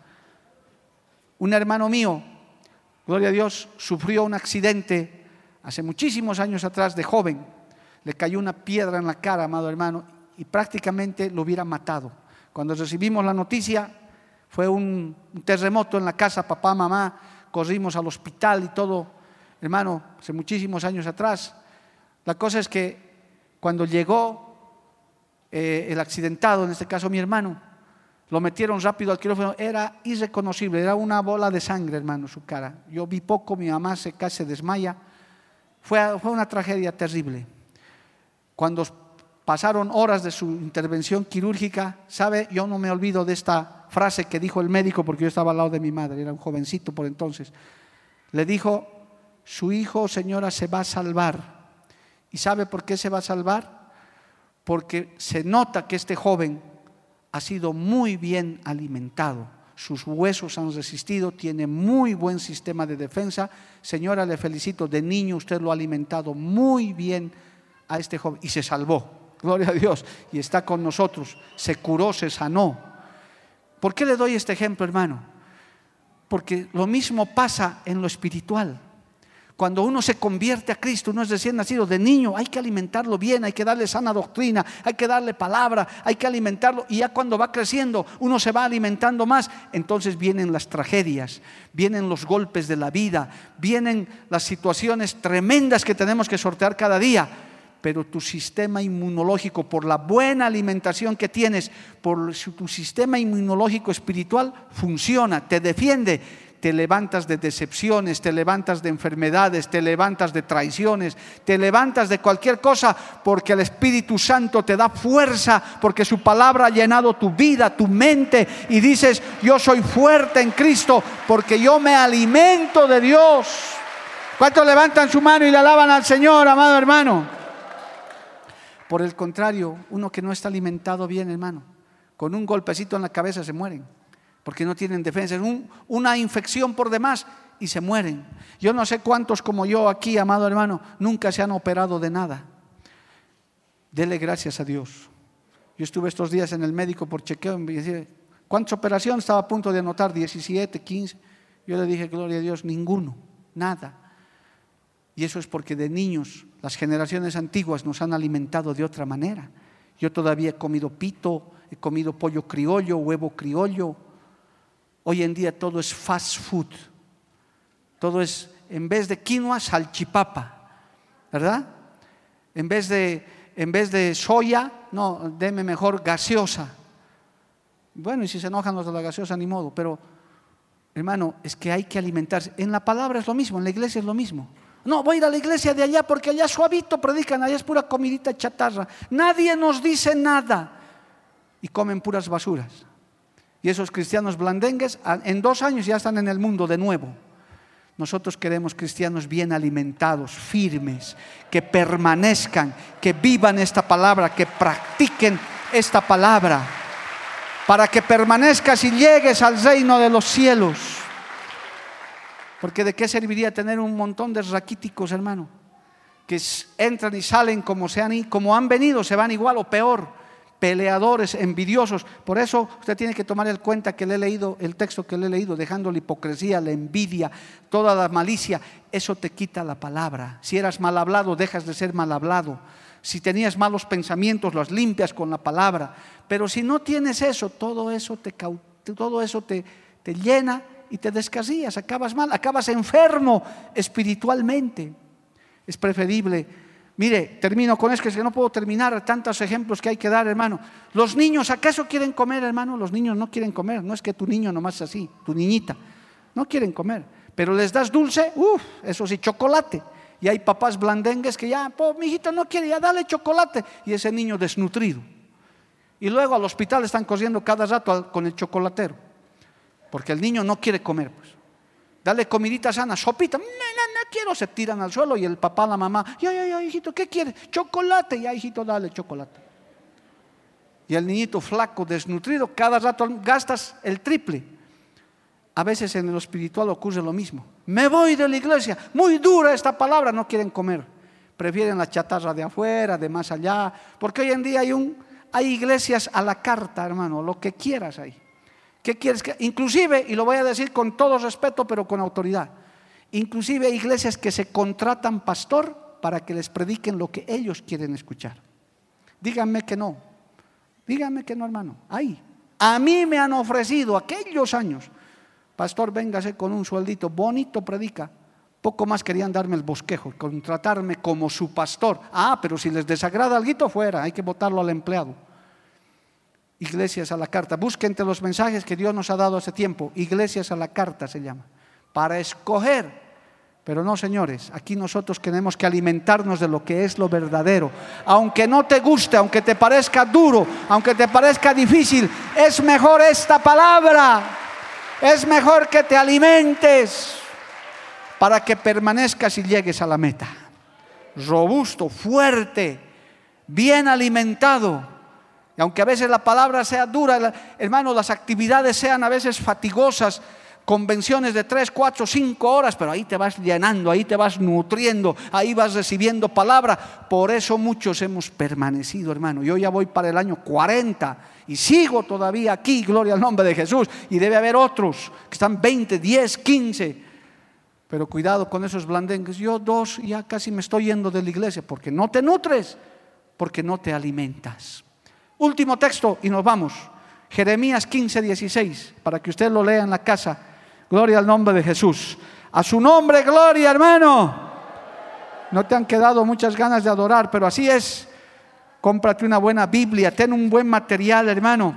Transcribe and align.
Un 1.37 1.53
hermano 1.53 1.87
mío, 1.87 2.23
gloria 3.05 3.29
a 3.29 3.31
Dios, 3.31 3.69
sufrió 3.77 4.23
un 4.23 4.33
accidente 4.33 5.23
hace 5.61 5.83
muchísimos 5.83 6.39
años 6.39 6.63
atrás 6.63 6.95
de 6.95 7.03
joven. 7.03 7.45
Le 8.03 8.15
cayó 8.15 8.39
una 8.39 8.53
piedra 8.53 8.97
en 8.97 9.05
la 9.05 9.21
cara, 9.21 9.43
amado 9.43 9.69
hermano, 9.69 10.03
y 10.35 10.45
prácticamente 10.45 11.29
lo 11.29 11.43
hubiera 11.43 11.63
matado. 11.63 12.11
Cuando 12.51 12.73
recibimos 12.73 13.23
la 13.23 13.35
noticia, 13.35 13.87
fue 14.49 14.67
un 14.67 15.15
terremoto 15.45 15.99
en 15.99 16.05
la 16.05 16.13
casa, 16.13 16.41
papá, 16.41 16.73
mamá, 16.73 17.40
corrimos 17.51 17.95
al 17.95 18.07
hospital 18.07 18.63
y 18.63 18.67
todo, 18.69 19.07
hermano, 19.61 20.01
hace 20.19 20.33
muchísimos 20.33 20.83
años 20.83 21.05
atrás. 21.05 21.53
La 22.25 22.35
cosa 22.35 22.59
es 22.59 22.67
que 22.67 23.11
cuando 23.59 23.85
llegó 23.85 24.51
eh, 25.51 25.87
el 25.89 25.99
accidentado, 25.99 26.63
en 26.63 26.71
este 26.71 26.85
caso 26.85 27.09
mi 27.09 27.19
hermano, 27.19 27.61
lo 28.29 28.39
metieron 28.39 28.79
rápido 28.79 29.11
al 29.11 29.19
quirófano, 29.19 29.55
era 29.57 29.99
irreconocible, 30.05 30.79
era 30.79 30.95
una 30.95 31.21
bola 31.21 31.51
de 31.51 31.59
sangre, 31.59 31.97
hermano, 31.97 32.27
su 32.27 32.45
cara. 32.45 32.85
Yo 32.89 33.05
vi 33.05 33.19
poco, 33.19 33.57
mi 33.57 33.69
mamá 33.69 33.97
se 33.97 34.13
casi 34.13 34.45
desmaya. 34.45 34.95
Fue, 35.81 36.17
fue 36.19 36.31
una 36.31 36.47
tragedia 36.47 36.95
terrible. 36.95 37.45
Cuando 38.55 38.85
pasaron 39.43 39.89
horas 39.91 40.23
de 40.23 40.31
su 40.31 40.45
intervención 40.45 41.25
quirúrgica, 41.25 41.97
¿sabe? 42.07 42.47
Yo 42.51 42.65
no 42.67 42.79
me 42.79 42.89
olvido 42.89 43.25
de 43.25 43.33
esta 43.33 43.80
frase 43.91 44.23
que 44.23 44.39
dijo 44.39 44.61
el 44.61 44.69
médico, 44.69 45.03
porque 45.03 45.23
yo 45.23 45.27
estaba 45.27 45.51
al 45.51 45.57
lado 45.57 45.69
de 45.69 45.79
mi 45.81 45.91
madre, 45.91 46.21
era 46.21 46.31
un 46.31 46.39
jovencito 46.39 46.93
por 46.93 47.05
entonces. 47.05 47.51
Le 48.31 48.45
dijo, 48.45 48.87
su 49.43 49.73
hijo, 49.73 50.07
señora, 50.07 50.49
se 50.49 50.67
va 50.67 50.79
a 50.79 50.83
salvar. 50.85 51.67
¿Y 52.31 52.37
sabe 52.37 52.65
por 52.65 52.85
qué 52.85 52.95
se 52.95 53.09
va 53.09 53.17
a 53.17 53.21
salvar? 53.21 53.91
Porque 54.63 55.13
se 55.17 55.43
nota 55.43 55.87
que 55.87 55.97
este 55.97 56.15
joven 56.15 56.61
ha 57.33 57.41
sido 57.41 57.73
muy 57.73 58.15
bien 58.15 58.61
alimentado. 58.63 59.47
Sus 59.75 60.07
huesos 60.07 60.57
han 60.57 60.73
resistido, 60.73 61.33
tiene 61.33 61.67
muy 61.67 62.13
buen 62.13 62.39
sistema 62.39 62.85
de 62.85 62.95
defensa. 62.95 63.49
Señora, 63.81 64.25
le 64.25 64.37
felicito, 64.37 64.87
de 64.87 65.01
niño 65.01 65.35
usted 65.35 65.59
lo 65.59 65.69
ha 65.69 65.73
alimentado 65.73 66.33
muy 66.33 66.93
bien 66.93 67.29
a 67.89 67.99
este 67.99 68.17
joven 68.17 68.39
y 68.41 68.47
se 68.47 68.63
salvó. 68.63 69.35
gloria 69.41 69.69
a 69.69 69.73
Dios, 69.73 70.05
y 70.31 70.39
está 70.39 70.63
con 70.63 70.81
nosotros, 70.81 71.37
se 71.57 71.75
curó, 71.75 72.13
se 72.13 72.29
sanó. 72.29 72.90
¿Por 73.81 73.95
qué 73.95 74.05
le 74.05 74.15
doy 74.15 74.35
este 74.35 74.53
ejemplo, 74.53 74.85
hermano? 74.85 75.19
Porque 76.29 76.67
lo 76.71 76.87
mismo 76.87 77.25
pasa 77.25 77.81
en 77.83 77.99
lo 77.99 78.07
espiritual. 78.07 78.79
Cuando 79.57 79.83
uno 79.83 80.01
se 80.01 80.15
convierte 80.15 80.71
a 80.71 80.75
Cristo, 80.75 81.11
uno 81.11 81.23
es 81.23 81.29
recién 81.29 81.55
nacido 81.55 81.85
de 81.85 81.99
niño, 81.99 82.37
hay 82.37 82.45
que 82.45 82.59
alimentarlo 82.59 83.17
bien, 83.17 83.43
hay 83.43 83.53
que 83.53 83.65
darle 83.65 83.87
sana 83.87 84.13
doctrina, 84.13 84.65
hay 84.83 84.93
que 84.93 85.07
darle 85.07 85.33
palabra, 85.33 85.87
hay 86.03 86.15
que 86.15 86.27
alimentarlo. 86.27 86.85
Y 86.89 86.97
ya 86.97 87.09
cuando 87.09 87.37
va 87.37 87.51
creciendo, 87.51 88.05
uno 88.19 88.39
se 88.39 88.51
va 88.51 88.65
alimentando 88.65 89.25
más. 89.25 89.49
Entonces 89.73 90.17
vienen 90.17 90.51
las 90.51 90.67
tragedias, 90.67 91.41
vienen 91.73 92.07
los 92.07 92.25
golpes 92.25 92.67
de 92.67 92.75
la 92.75 92.91
vida, 92.91 93.29
vienen 93.57 94.07
las 94.29 94.43
situaciones 94.43 95.15
tremendas 95.21 95.83
que 95.83 95.95
tenemos 95.95 96.29
que 96.29 96.37
sortear 96.37 96.77
cada 96.77 96.99
día. 96.99 97.29
Pero 97.81 98.05
tu 98.05 98.21
sistema 98.21 98.81
inmunológico, 98.81 99.67
por 99.67 99.85
la 99.85 99.97
buena 99.97 100.45
alimentación 100.45 101.15
que 101.15 101.29
tienes, 101.29 101.71
por 102.01 102.33
tu 102.55 102.67
sistema 102.67 103.17
inmunológico 103.17 103.91
espiritual, 103.91 104.53
funciona, 104.71 105.47
te 105.47 105.59
defiende 105.59 106.21
te 106.61 106.71
levantas 106.71 107.27
de 107.27 107.37
decepciones, 107.37 108.21
te 108.21 108.31
levantas 108.31 108.83
de 108.83 108.89
enfermedades, 108.89 109.67
te 109.67 109.81
levantas 109.81 110.31
de 110.31 110.43
traiciones, 110.43 111.17
te 111.43 111.57
levantas 111.57 112.07
de 112.07 112.19
cualquier 112.19 112.61
cosa 112.61 112.95
porque 112.95 113.53
el 113.53 113.61
Espíritu 113.61 114.19
Santo 114.19 114.63
te 114.63 114.77
da 114.77 114.87
fuerza, 114.87 115.61
porque 115.81 116.05
su 116.05 116.19
palabra 116.19 116.67
ha 116.67 116.69
llenado 116.69 117.15
tu 117.15 117.31
vida, 117.31 117.75
tu 117.75 117.87
mente 117.87 118.47
y 118.69 118.79
dices, 118.79 119.21
yo 119.41 119.57
soy 119.57 119.81
fuerte 119.81 120.39
en 120.39 120.51
Cristo 120.51 121.03
porque 121.27 121.59
yo 121.59 121.79
me 121.79 121.95
alimento 121.95 122.87
de 122.87 123.01
Dios. 123.01 123.47
¿Cuántos 124.37 124.65
levantan 124.65 125.09
su 125.09 125.19
mano 125.19 125.45
y 125.45 125.51
le 125.51 125.57
alaban 125.57 125.89
al 125.89 126.05
Señor, 126.05 126.47
amado 126.47 126.77
hermano? 126.77 127.40
Por 128.91 129.01
el 129.01 129.15
contrario, 129.15 129.77
uno 129.89 130.11
que 130.11 130.21
no 130.21 130.33
está 130.33 130.49
alimentado 130.49 131.07
bien, 131.07 131.31
hermano, 131.31 131.63
con 132.17 132.35
un 132.35 132.45
golpecito 132.45 132.97
en 132.97 133.01
la 133.03 133.07
cabeza 133.07 133.41
se 133.41 133.53
mueren 133.53 133.85
porque 134.43 134.65
no 134.65 134.75
tienen 134.75 135.01
defensa. 135.01 135.39
Una 135.87 136.17
infección 136.17 136.73
por 136.73 136.89
demás 136.89 137.25
y 137.57 137.67
se 137.67 137.79
mueren. 137.79 138.25
Yo 138.59 138.73
no 138.73 138.85
sé 138.85 138.99
cuántos 138.99 139.41
como 139.41 139.65
yo 139.65 139.87
aquí, 139.87 140.17
amado 140.17 140.45
hermano, 140.45 140.81
nunca 140.99 141.31
se 141.31 141.41
han 141.41 141.51
operado 141.51 142.01
de 142.01 142.09
nada. 142.09 142.43
Dele 143.93 144.17
gracias 144.17 144.59
a 144.59 144.65
Dios. 144.65 145.09
Yo 145.77 145.85
estuve 145.85 146.09
estos 146.09 146.29
días 146.29 146.51
en 146.51 146.61
el 146.61 146.73
médico 146.73 147.05
por 147.05 147.23
chequeo 147.23 147.57
y 147.59 147.75
decía, 147.75 148.05
¿cuántas 148.49 148.73
operaciones? 148.73 149.23
Estaba 149.23 149.39
a 149.39 149.47
punto 149.47 149.71
de 149.71 149.79
anotar, 149.79 150.11
17, 150.11 150.81
15. 150.81 151.17
Yo 151.65 151.77
le 151.77 151.85
dije, 151.85 152.09
gloria 152.09 152.39
a 152.39 152.41
Dios, 152.41 152.65
ninguno, 152.65 153.15
nada. 153.55 153.97
Y 155.15 155.23
eso 155.23 155.39
es 155.39 155.47
porque 155.47 155.77
de 155.77 155.87
niños 155.87 156.45
las 156.61 156.75
generaciones 156.75 157.35
antiguas 157.35 157.85
nos 157.85 158.01
han 158.01 158.13
alimentado 158.13 158.73
de 158.73 158.83
otra 158.83 159.05
manera. 159.05 159.49
Yo 159.99 160.11
todavía 160.11 160.51
he 160.51 160.55
comido 160.55 160.89
pito, 160.89 161.51
he 161.69 161.75
comido 161.75 162.13
pollo 162.13 162.47
criollo, 162.47 162.97
huevo 162.97 163.31
criollo, 163.31 163.95
Hoy 165.03 165.23
en 165.23 165.33
día 165.33 165.57
todo 165.57 165.79
es 165.79 165.93
fast 165.93 166.37
food. 166.37 166.67
Todo 167.99 168.21
es, 168.21 168.49
en 168.69 168.87
vez 168.87 169.07
de 169.07 169.19
quinoa, 169.19 169.59
salchipapa. 169.59 170.57
¿Verdad? 171.31 171.65
En 172.53 172.67
vez 172.67 172.87
de, 172.87 173.25
en 173.55 173.71
vez 173.71 173.91
de 173.91 174.13
soya, 174.13 174.71
no, 174.91 175.33
deme 175.37 175.63
mejor 175.63 176.03
gaseosa. 176.03 176.73
Bueno, 177.93 178.23
y 178.23 178.27
si 178.27 178.39
se 178.39 178.47
enojan 178.47 178.75
los 178.75 178.85
de 178.85 178.91
la 178.91 179.01
gaseosa, 179.01 179.35
ni 179.37 179.47
modo. 179.47 179.73
Pero, 179.73 179.97
hermano, 180.93 181.35
es 181.43 181.55
que 181.55 181.71
hay 181.71 181.85
que 181.85 181.97
alimentarse. 181.97 182.53
En 182.57 182.71
la 182.71 182.83
palabra 182.85 183.19
es 183.19 183.27
lo 183.27 183.33
mismo, 183.33 183.57
en 183.57 183.63
la 183.63 183.69
iglesia 183.69 183.99
es 183.99 184.05
lo 184.05 184.13
mismo. 184.13 184.49
No, 184.83 185.03
voy 185.03 185.15
a 185.15 185.17
ir 185.19 185.25
a 185.25 185.29
la 185.29 185.37
iglesia 185.37 185.73
de 185.73 185.83
allá 185.83 186.03
porque 186.03 186.31
allá 186.31 186.47
suavito 186.47 186.99
predican, 186.99 187.43
allá 187.43 187.55
es 187.55 187.63
pura 187.63 187.83
comidita 187.83 188.35
chatarra. 188.35 188.87
Nadie 189.09 189.55
nos 189.55 189.81
dice 189.81 190.15
nada. 190.15 190.71
Y 191.61 191.67
comen 191.67 192.01
puras 192.01 192.27
basuras. 192.27 192.85
Y 193.61 193.69
esos 193.69 193.91
cristianos 193.91 194.37
blandengues 194.37 194.97
en 195.23 195.41
dos 195.41 195.61
años 195.61 195.85
ya 195.85 195.97
están 195.97 196.17
en 196.17 196.27
el 196.27 196.39
mundo 196.39 196.65
de 196.65 196.77
nuevo. 196.77 197.07
Nosotros 197.97 198.35
queremos 198.35 198.73
cristianos 198.73 199.27
bien 199.27 199.53
alimentados, 199.53 200.31
firmes, 200.31 201.15
que 201.51 201.61
permanezcan, 201.61 202.73
que 202.99 203.13
vivan 203.13 203.59
esta 203.59 203.87
palabra, 203.87 204.33
que 204.33 204.47
practiquen 204.47 205.39
esta 205.71 206.01
palabra, 206.01 206.65
para 207.67 207.87
que 207.87 208.01
permanezcas 208.01 208.83
y 208.85 208.91
llegues 208.91 209.43
al 209.43 209.61
reino 209.61 209.99
de 209.99 210.09
los 210.09 210.25
cielos. 210.25 211.00
Porque 212.61 212.83
de 212.83 212.93
qué 212.93 213.07
serviría 213.07 213.51
tener 213.53 213.79
un 213.79 213.97
montón 213.97 214.31
de 214.31 214.43
raquíticos, 214.43 215.11
hermano, 215.11 215.49
que 216.27 216.39
entran 216.77 217.15
y 217.15 217.21
salen 217.21 217.61
como, 217.61 217.89
sean, 217.89 218.23
como 218.23 218.55
han 218.55 218.69
venido, 218.69 219.03
se 219.03 219.15
van 219.17 219.31
igual 219.31 219.57
o 219.57 219.65
peor 219.65 220.21
peleadores, 220.61 221.33
envidiosos. 221.33 222.05
Por 222.23 222.37
eso 222.37 222.69
usted 222.79 222.95
tiene 222.95 223.15
que 223.15 223.23
tomar 223.23 223.47
en 223.47 223.57
cuenta 223.57 223.95
que 223.95 224.05
le 224.05 224.13
he 224.13 224.17
leído 224.19 224.57
el 224.59 224.75
texto 224.75 225.07
que 225.07 225.17
le 225.17 225.25
he 225.25 225.29
leído, 225.29 225.55
dejando 225.55 225.91
la 225.91 225.97
hipocresía, 225.97 226.61
la 226.61 226.69
envidia, 226.69 227.31
toda 227.67 227.95
la 227.95 228.07
malicia. 228.09 228.61
Eso 228.91 229.15
te 229.15 229.31
quita 229.31 229.63
la 229.63 229.73
palabra. 229.73 230.37
Si 230.41 230.59
eras 230.59 230.79
mal 230.79 230.99
hablado, 230.99 231.35
dejas 231.35 231.65
de 231.65 231.73
ser 231.73 231.95
mal 231.95 232.11
hablado. 232.11 232.59
Si 233.01 233.21
tenías 233.21 233.57
malos 233.57 233.87
pensamientos, 233.87 234.53
los 234.53 234.69
limpias 234.69 235.15
con 235.15 235.31
la 235.31 235.39
palabra. 235.39 235.95
Pero 236.27 236.47
si 236.47 236.61
no 236.61 236.77
tienes 236.77 237.23
eso, 237.23 237.49
todo 237.49 237.89
eso 237.89 238.17
te, 238.17 238.31
todo 238.31 239.23
eso 239.23 239.41
te, 239.41 239.65
te 240.03 240.13
llena 240.13 240.61
y 240.91 240.97
te 240.97 241.11
descasillas, 241.11 241.77
acabas 241.77 242.13
mal, 242.13 242.31
acabas 242.31 242.67
enfermo 242.69 243.43
espiritualmente. 243.73 244.93
Es 245.65 245.77
preferible 245.77 246.45
Mire, 247.01 247.39
termino 247.41 247.77
con 247.77 247.91
esto, 247.91 248.09
es 248.09 248.15
que 248.15 248.23
no 248.23 248.29
puedo 248.29 248.51
terminar 248.51 249.03
tantos 249.03 249.41
ejemplos 249.41 249.81
que 249.81 249.89
hay 249.89 249.97
que 249.97 250.07
dar, 250.07 250.27
hermano. 250.27 250.59
Los 250.93 251.15
niños, 251.15 251.49
¿acaso 251.49 251.87
quieren 251.87 252.11
comer, 252.11 252.43
hermano? 252.43 252.77
Los 252.77 252.91
niños 252.91 253.17
no 253.17 253.31
quieren 253.31 253.51
comer. 253.51 253.83
No 253.83 253.95
es 253.95 254.03
que 254.03 254.13
tu 254.13 254.27
niño 254.27 254.51
nomás 254.51 254.75
es 254.75 254.83
así, 254.83 255.09
tu 255.25 255.33
niñita. 255.33 255.75
No 256.35 256.45
quieren 256.45 256.71
comer. 256.71 257.03
Pero 257.33 257.55
les 257.55 257.73
das 257.73 257.91
dulce, 257.91 258.33
uff, 258.35 258.61
eso 258.83 259.07
sí, 259.07 259.17
chocolate. 259.17 259.81
Y 260.19 260.27
hay 260.27 260.37
papás 260.39 260.77
blandengues 260.77 261.37
que 261.37 261.49
ya, 261.49 261.71
pues 261.75 261.97
mi 261.97 262.05
hijita 262.05 262.31
no 262.31 262.45
quiere, 262.45 262.67
ya 262.67 262.79
dale 262.79 263.05
chocolate. 263.05 263.65
Y 263.85 263.93
ese 263.93 264.11
niño 264.11 264.37
desnutrido. 264.37 265.01
Y 265.99 266.07
luego 266.07 266.35
al 266.35 266.45
hospital 266.45 266.83
están 266.83 267.05
corriendo 267.05 267.43
cada 267.43 267.65
rato 267.65 268.11
con 268.11 268.27
el 268.27 268.35
chocolatero. 268.35 269.10
Porque 269.91 270.13
el 270.13 270.21
niño 270.21 270.43
no 270.43 270.59
quiere 270.59 270.81
comer, 270.81 271.11
pues. 271.11 271.41
Dale 272.03 272.27
comidita 272.27 272.73
sana, 272.73 272.95
sopita. 272.95 273.37
No, 273.37 273.43
no, 273.43 274.09
quiero. 274.09 274.33
Se 274.33 274.47
tiran 274.47 274.81
al 274.81 274.91
suelo 274.91 275.15
y 275.15 275.25
el 275.25 275.37
papá, 275.37 275.67
la 275.67 275.77
mamá, 275.77 276.17
ya, 276.19 276.33
ya, 276.33 276.47
ya, 276.47 276.63
hijito, 276.63 276.93
¿qué 276.93 277.07
quieres? 277.07 277.35
Chocolate. 277.51 278.19
Ya, 278.19 278.33
hijito, 278.33 278.65
dale 278.65 278.89
chocolate. 278.89 279.39
Y 280.87 280.95
el 280.95 281.05
niñito 281.05 281.39
flaco, 281.39 281.85
desnutrido, 281.85 282.53
cada 282.53 282.79
rato 282.79 283.07
gastas 283.23 283.75
el 283.83 284.01
triple. 284.01 284.43
A 285.55 285.63
veces 285.63 285.95
en 285.95 286.11
lo 286.11 286.17
espiritual 286.17 286.69
ocurre 286.69 287.01
lo 287.01 287.13
mismo. 287.13 287.45
Me 287.67 287.87
voy 287.87 288.15
de 288.15 288.27
la 288.27 288.37
iglesia, 288.37 288.77
muy 288.93 289.17
dura 289.17 289.53
esta 289.53 289.77
palabra, 289.77 290.11
no 290.11 290.27
quieren 290.27 290.49
comer. 290.49 290.83
Prefieren 291.37 291.77
la 291.77 291.89
chatarra 291.89 292.33
de 292.33 292.43
afuera, 292.43 292.97
de 292.97 293.09
más 293.09 293.31
allá. 293.31 293.71
Porque 293.99 294.21
hoy 294.21 294.31
en 294.31 294.43
día 294.43 294.61
hay, 294.61 294.73
un, 294.73 294.97
hay 295.31 295.53
iglesias 295.53 296.09
a 296.11 296.21
la 296.21 296.41
carta, 296.41 296.85
hermano, 296.85 297.21
lo 297.21 297.39
que 297.39 297.53
quieras 297.53 297.99
ahí. 297.99 298.15
¿Qué 298.81 298.97
quieres 298.97 299.21
que.? 299.21 299.35
Inclusive, 299.39 300.05
y 300.07 300.15
lo 300.15 300.25
voy 300.25 300.37
a 300.37 300.43
decir 300.43 300.71
con 300.71 300.97
todo 300.97 301.17
respeto, 301.17 301.65
pero 301.65 301.87
con 301.87 301.99
autoridad. 301.99 302.49
Inclusive 303.11 303.67
hay 303.67 303.75
iglesias 303.75 304.17
que 304.17 304.31
se 304.31 304.51
contratan 304.51 305.19
pastor 305.21 305.99
para 306.01 306.21
que 306.21 306.33
les 306.33 306.49
prediquen 306.49 306.97
lo 306.97 307.11
que 307.11 307.25
ellos 307.27 307.61
quieren 307.61 307.93
escuchar. 307.93 308.41
Díganme 309.19 309.61
que 309.63 309.77
no. 309.77 309.97
Díganme 310.87 311.23
que 311.23 311.35
no, 311.35 311.45
hermano. 311.45 311.75
Ahí. 311.89 312.19
A 312.57 312.79
mí 312.79 313.05
me 313.05 313.17
han 313.19 313.33
ofrecido 313.33 313.97
aquellos 313.97 314.53
años. 314.53 314.89
Pastor, 315.55 315.91
véngase 315.91 316.35
con 316.35 316.51
un 316.51 316.65
sueldito 316.65 317.09
bonito, 317.09 317.63
predica. 317.63 318.09
Poco 318.61 318.85
más 318.85 319.03
querían 319.03 319.31
darme 319.31 319.55
el 319.55 319.63
bosquejo, 319.63 320.13
contratarme 320.17 320.97
como 320.97 321.29
su 321.29 321.53
pastor. 321.53 321.99
Ah, 322.11 322.39
pero 322.41 322.57
si 322.57 322.69
les 322.69 322.85
desagrada 322.85 323.35
algo 323.37 323.69
fuera, 323.69 324.03
hay 324.03 324.11
que 324.11 324.21
votarlo 324.21 324.61
al 324.61 324.69
empleado. 324.69 325.15
Iglesias 326.61 327.11
a 327.11 327.17
la 327.17 327.25
carta. 327.25 327.55
Busque 327.55 327.87
entre 327.87 328.05
los 328.05 328.21
mensajes 328.21 328.63
que 328.63 328.75
Dios 328.75 328.93
nos 328.93 329.09
ha 329.09 329.17
dado 329.17 329.37
hace 329.37 329.51
tiempo. 329.51 329.91
Iglesias 329.95 330.51
a 330.51 330.55
la 330.55 330.67
carta 330.67 331.07
se 331.07 331.19
llama. 331.19 331.43
Para 331.91 332.19
escoger. 332.19 333.01
Pero 333.63 333.83
no, 333.83 333.97
señores, 333.97 334.51
aquí 334.53 334.75
nosotros 334.75 335.19
tenemos 335.19 335.57
que 335.57 335.65
alimentarnos 335.65 336.39
de 336.39 336.47
lo 336.47 336.63
que 336.63 336.85
es 336.85 336.99
lo 336.99 337.09
verdadero. 337.09 337.71
Aunque 338.05 338.47
no 338.47 338.63
te 338.67 338.79
guste, 338.79 339.17
aunque 339.17 339.41
te 339.41 339.55
parezca 339.55 340.05
duro, 340.05 340.45
aunque 340.69 340.93
te 340.93 341.07
parezca 341.07 341.51
difícil, 341.51 342.07
es 342.35 342.61
mejor 342.61 343.01
esta 343.01 343.39
palabra. 343.39 344.21
Es 345.01 345.25
mejor 345.25 345.67
que 345.67 345.81
te 345.81 345.97
alimentes 345.97 347.15
para 348.19 348.39
que 348.45 348.55
permanezcas 348.55 349.35
y 349.39 349.43
llegues 349.43 349.81
a 349.81 349.87
la 349.87 349.97
meta. 349.97 350.27
Robusto, 351.15 351.89
fuerte, 351.89 352.79
bien 353.47 353.87
alimentado 353.87 355.00
aunque 355.57 355.81
a 355.81 355.85
veces 355.85 356.09
la 356.09 356.23
palabra 356.23 356.63
sea 356.63 356.85
dura, 356.85 357.33
hermano, 357.57 357.93
las 357.93 358.09
actividades 358.09 358.77
sean 358.77 359.03
a 359.03 359.09
veces 359.09 359.39
fatigosas, 359.39 360.21
convenciones 360.65 361.33
de 361.33 361.43
tres, 361.43 361.71
cuatro, 361.71 362.05
cinco 362.07 362.49
horas, 362.49 362.75
pero 362.75 362.91
ahí 362.91 363.03
te 363.03 363.17
vas 363.17 363.37
llenando, 363.37 363.91
ahí 363.91 364.05
te 364.05 364.15
vas 364.15 364.39
nutriendo, 364.39 365.15
ahí 365.31 365.53
vas 365.53 365.73
recibiendo 365.73 366.29
palabra. 366.29 366.77
Por 367.09 367.31
eso 367.31 367.57
muchos 367.57 368.01
hemos 368.01 368.29
permanecido, 368.29 369.11
hermano. 369.11 369.43
Yo 369.43 369.57
ya 369.57 369.69
voy 369.69 369.85
para 369.85 370.09
el 370.09 370.17
año 370.17 370.37
40 370.37 371.17
y 371.47 371.55
sigo 371.55 372.03
todavía 372.03 372.53
aquí, 372.53 372.83
gloria 372.83 373.13
al 373.13 373.19
nombre 373.19 373.45
de 373.45 373.55
Jesús. 373.55 373.89
Y 374.09 374.19
debe 374.19 374.37
haber 374.37 374.55
otros 374.55 375.11
que 375.29 375.33
están 375.33 375.59
20, 375.61 375.99
10, 375.99 376.37
15. 376.37 377.03
Pero 377.87 378.07
cuidado 378.07 378.49
con 378.49 378.63
esos 378.63 378.85
blandengues. 378.85 379.37
Yo 379.37 379.59
dos 379.59 379.97
ya 379.97 380.23
casi 380.23 380.49
me 380.51 380.61
estoy 380.61 380.85
yendo 380.85 381.11
de 381.11 381.21
la 381.21 381.29
iglesia 381.29 381.61
porque 381.61 381.91
no 381.91 382.09
te 382.09 382.21
nutres, 382.21 382.77
porque 383.35 383.61
no 383.61 383.77
te 383.79 383.91
alimentas. 383.91 384.85
Último 385.41 385.75
texto 385.75 386.19
y 386.21 386.29
nos 386.29 386.43
vamos. 386.43 386.71
Jeremías 387.27 387.87
15, 387.87 388.21
16, 388.21 388.93
para 389.01 389.19
que 389.19 389.31
usted 389.31 389.51
lo 389.51 389.63
lea 389.63 389.81
en 389.81 389.89
la 389.89 389.97
casa. 389.97 390.37
Gloria 390.87 391.17
al 391.17 391.25
nombre 391.25 391.51
de 391.55 391.63
Jesús. 391.63 392.15
A 392.51 392.61
su 392.61 392.79
nombre, 392.79 393.23
gloria, 393.23 393.71
hermano. 393.71 394.51
No 395.49 395.65
te 395.65 395.73
han 395.73 395.87
quedado 395.87 396.23
muchas 396.25 396.55
ganas 396.55 396.83
de 396.83 396.91
adorar, 396.91 397.31
pero 397.31 397.47
así 397.47 397.67
es. 397.67 398.07
Cómprate 398.81 399.25
una 399.25 399.39
buena 399.39 399.65
Biblia, 399.65 400.15
ten 400.15 400.31
un 400.31 400.47
buen 400.47 400.67
material, 400.67 401.27
hermano. 401.27 401.75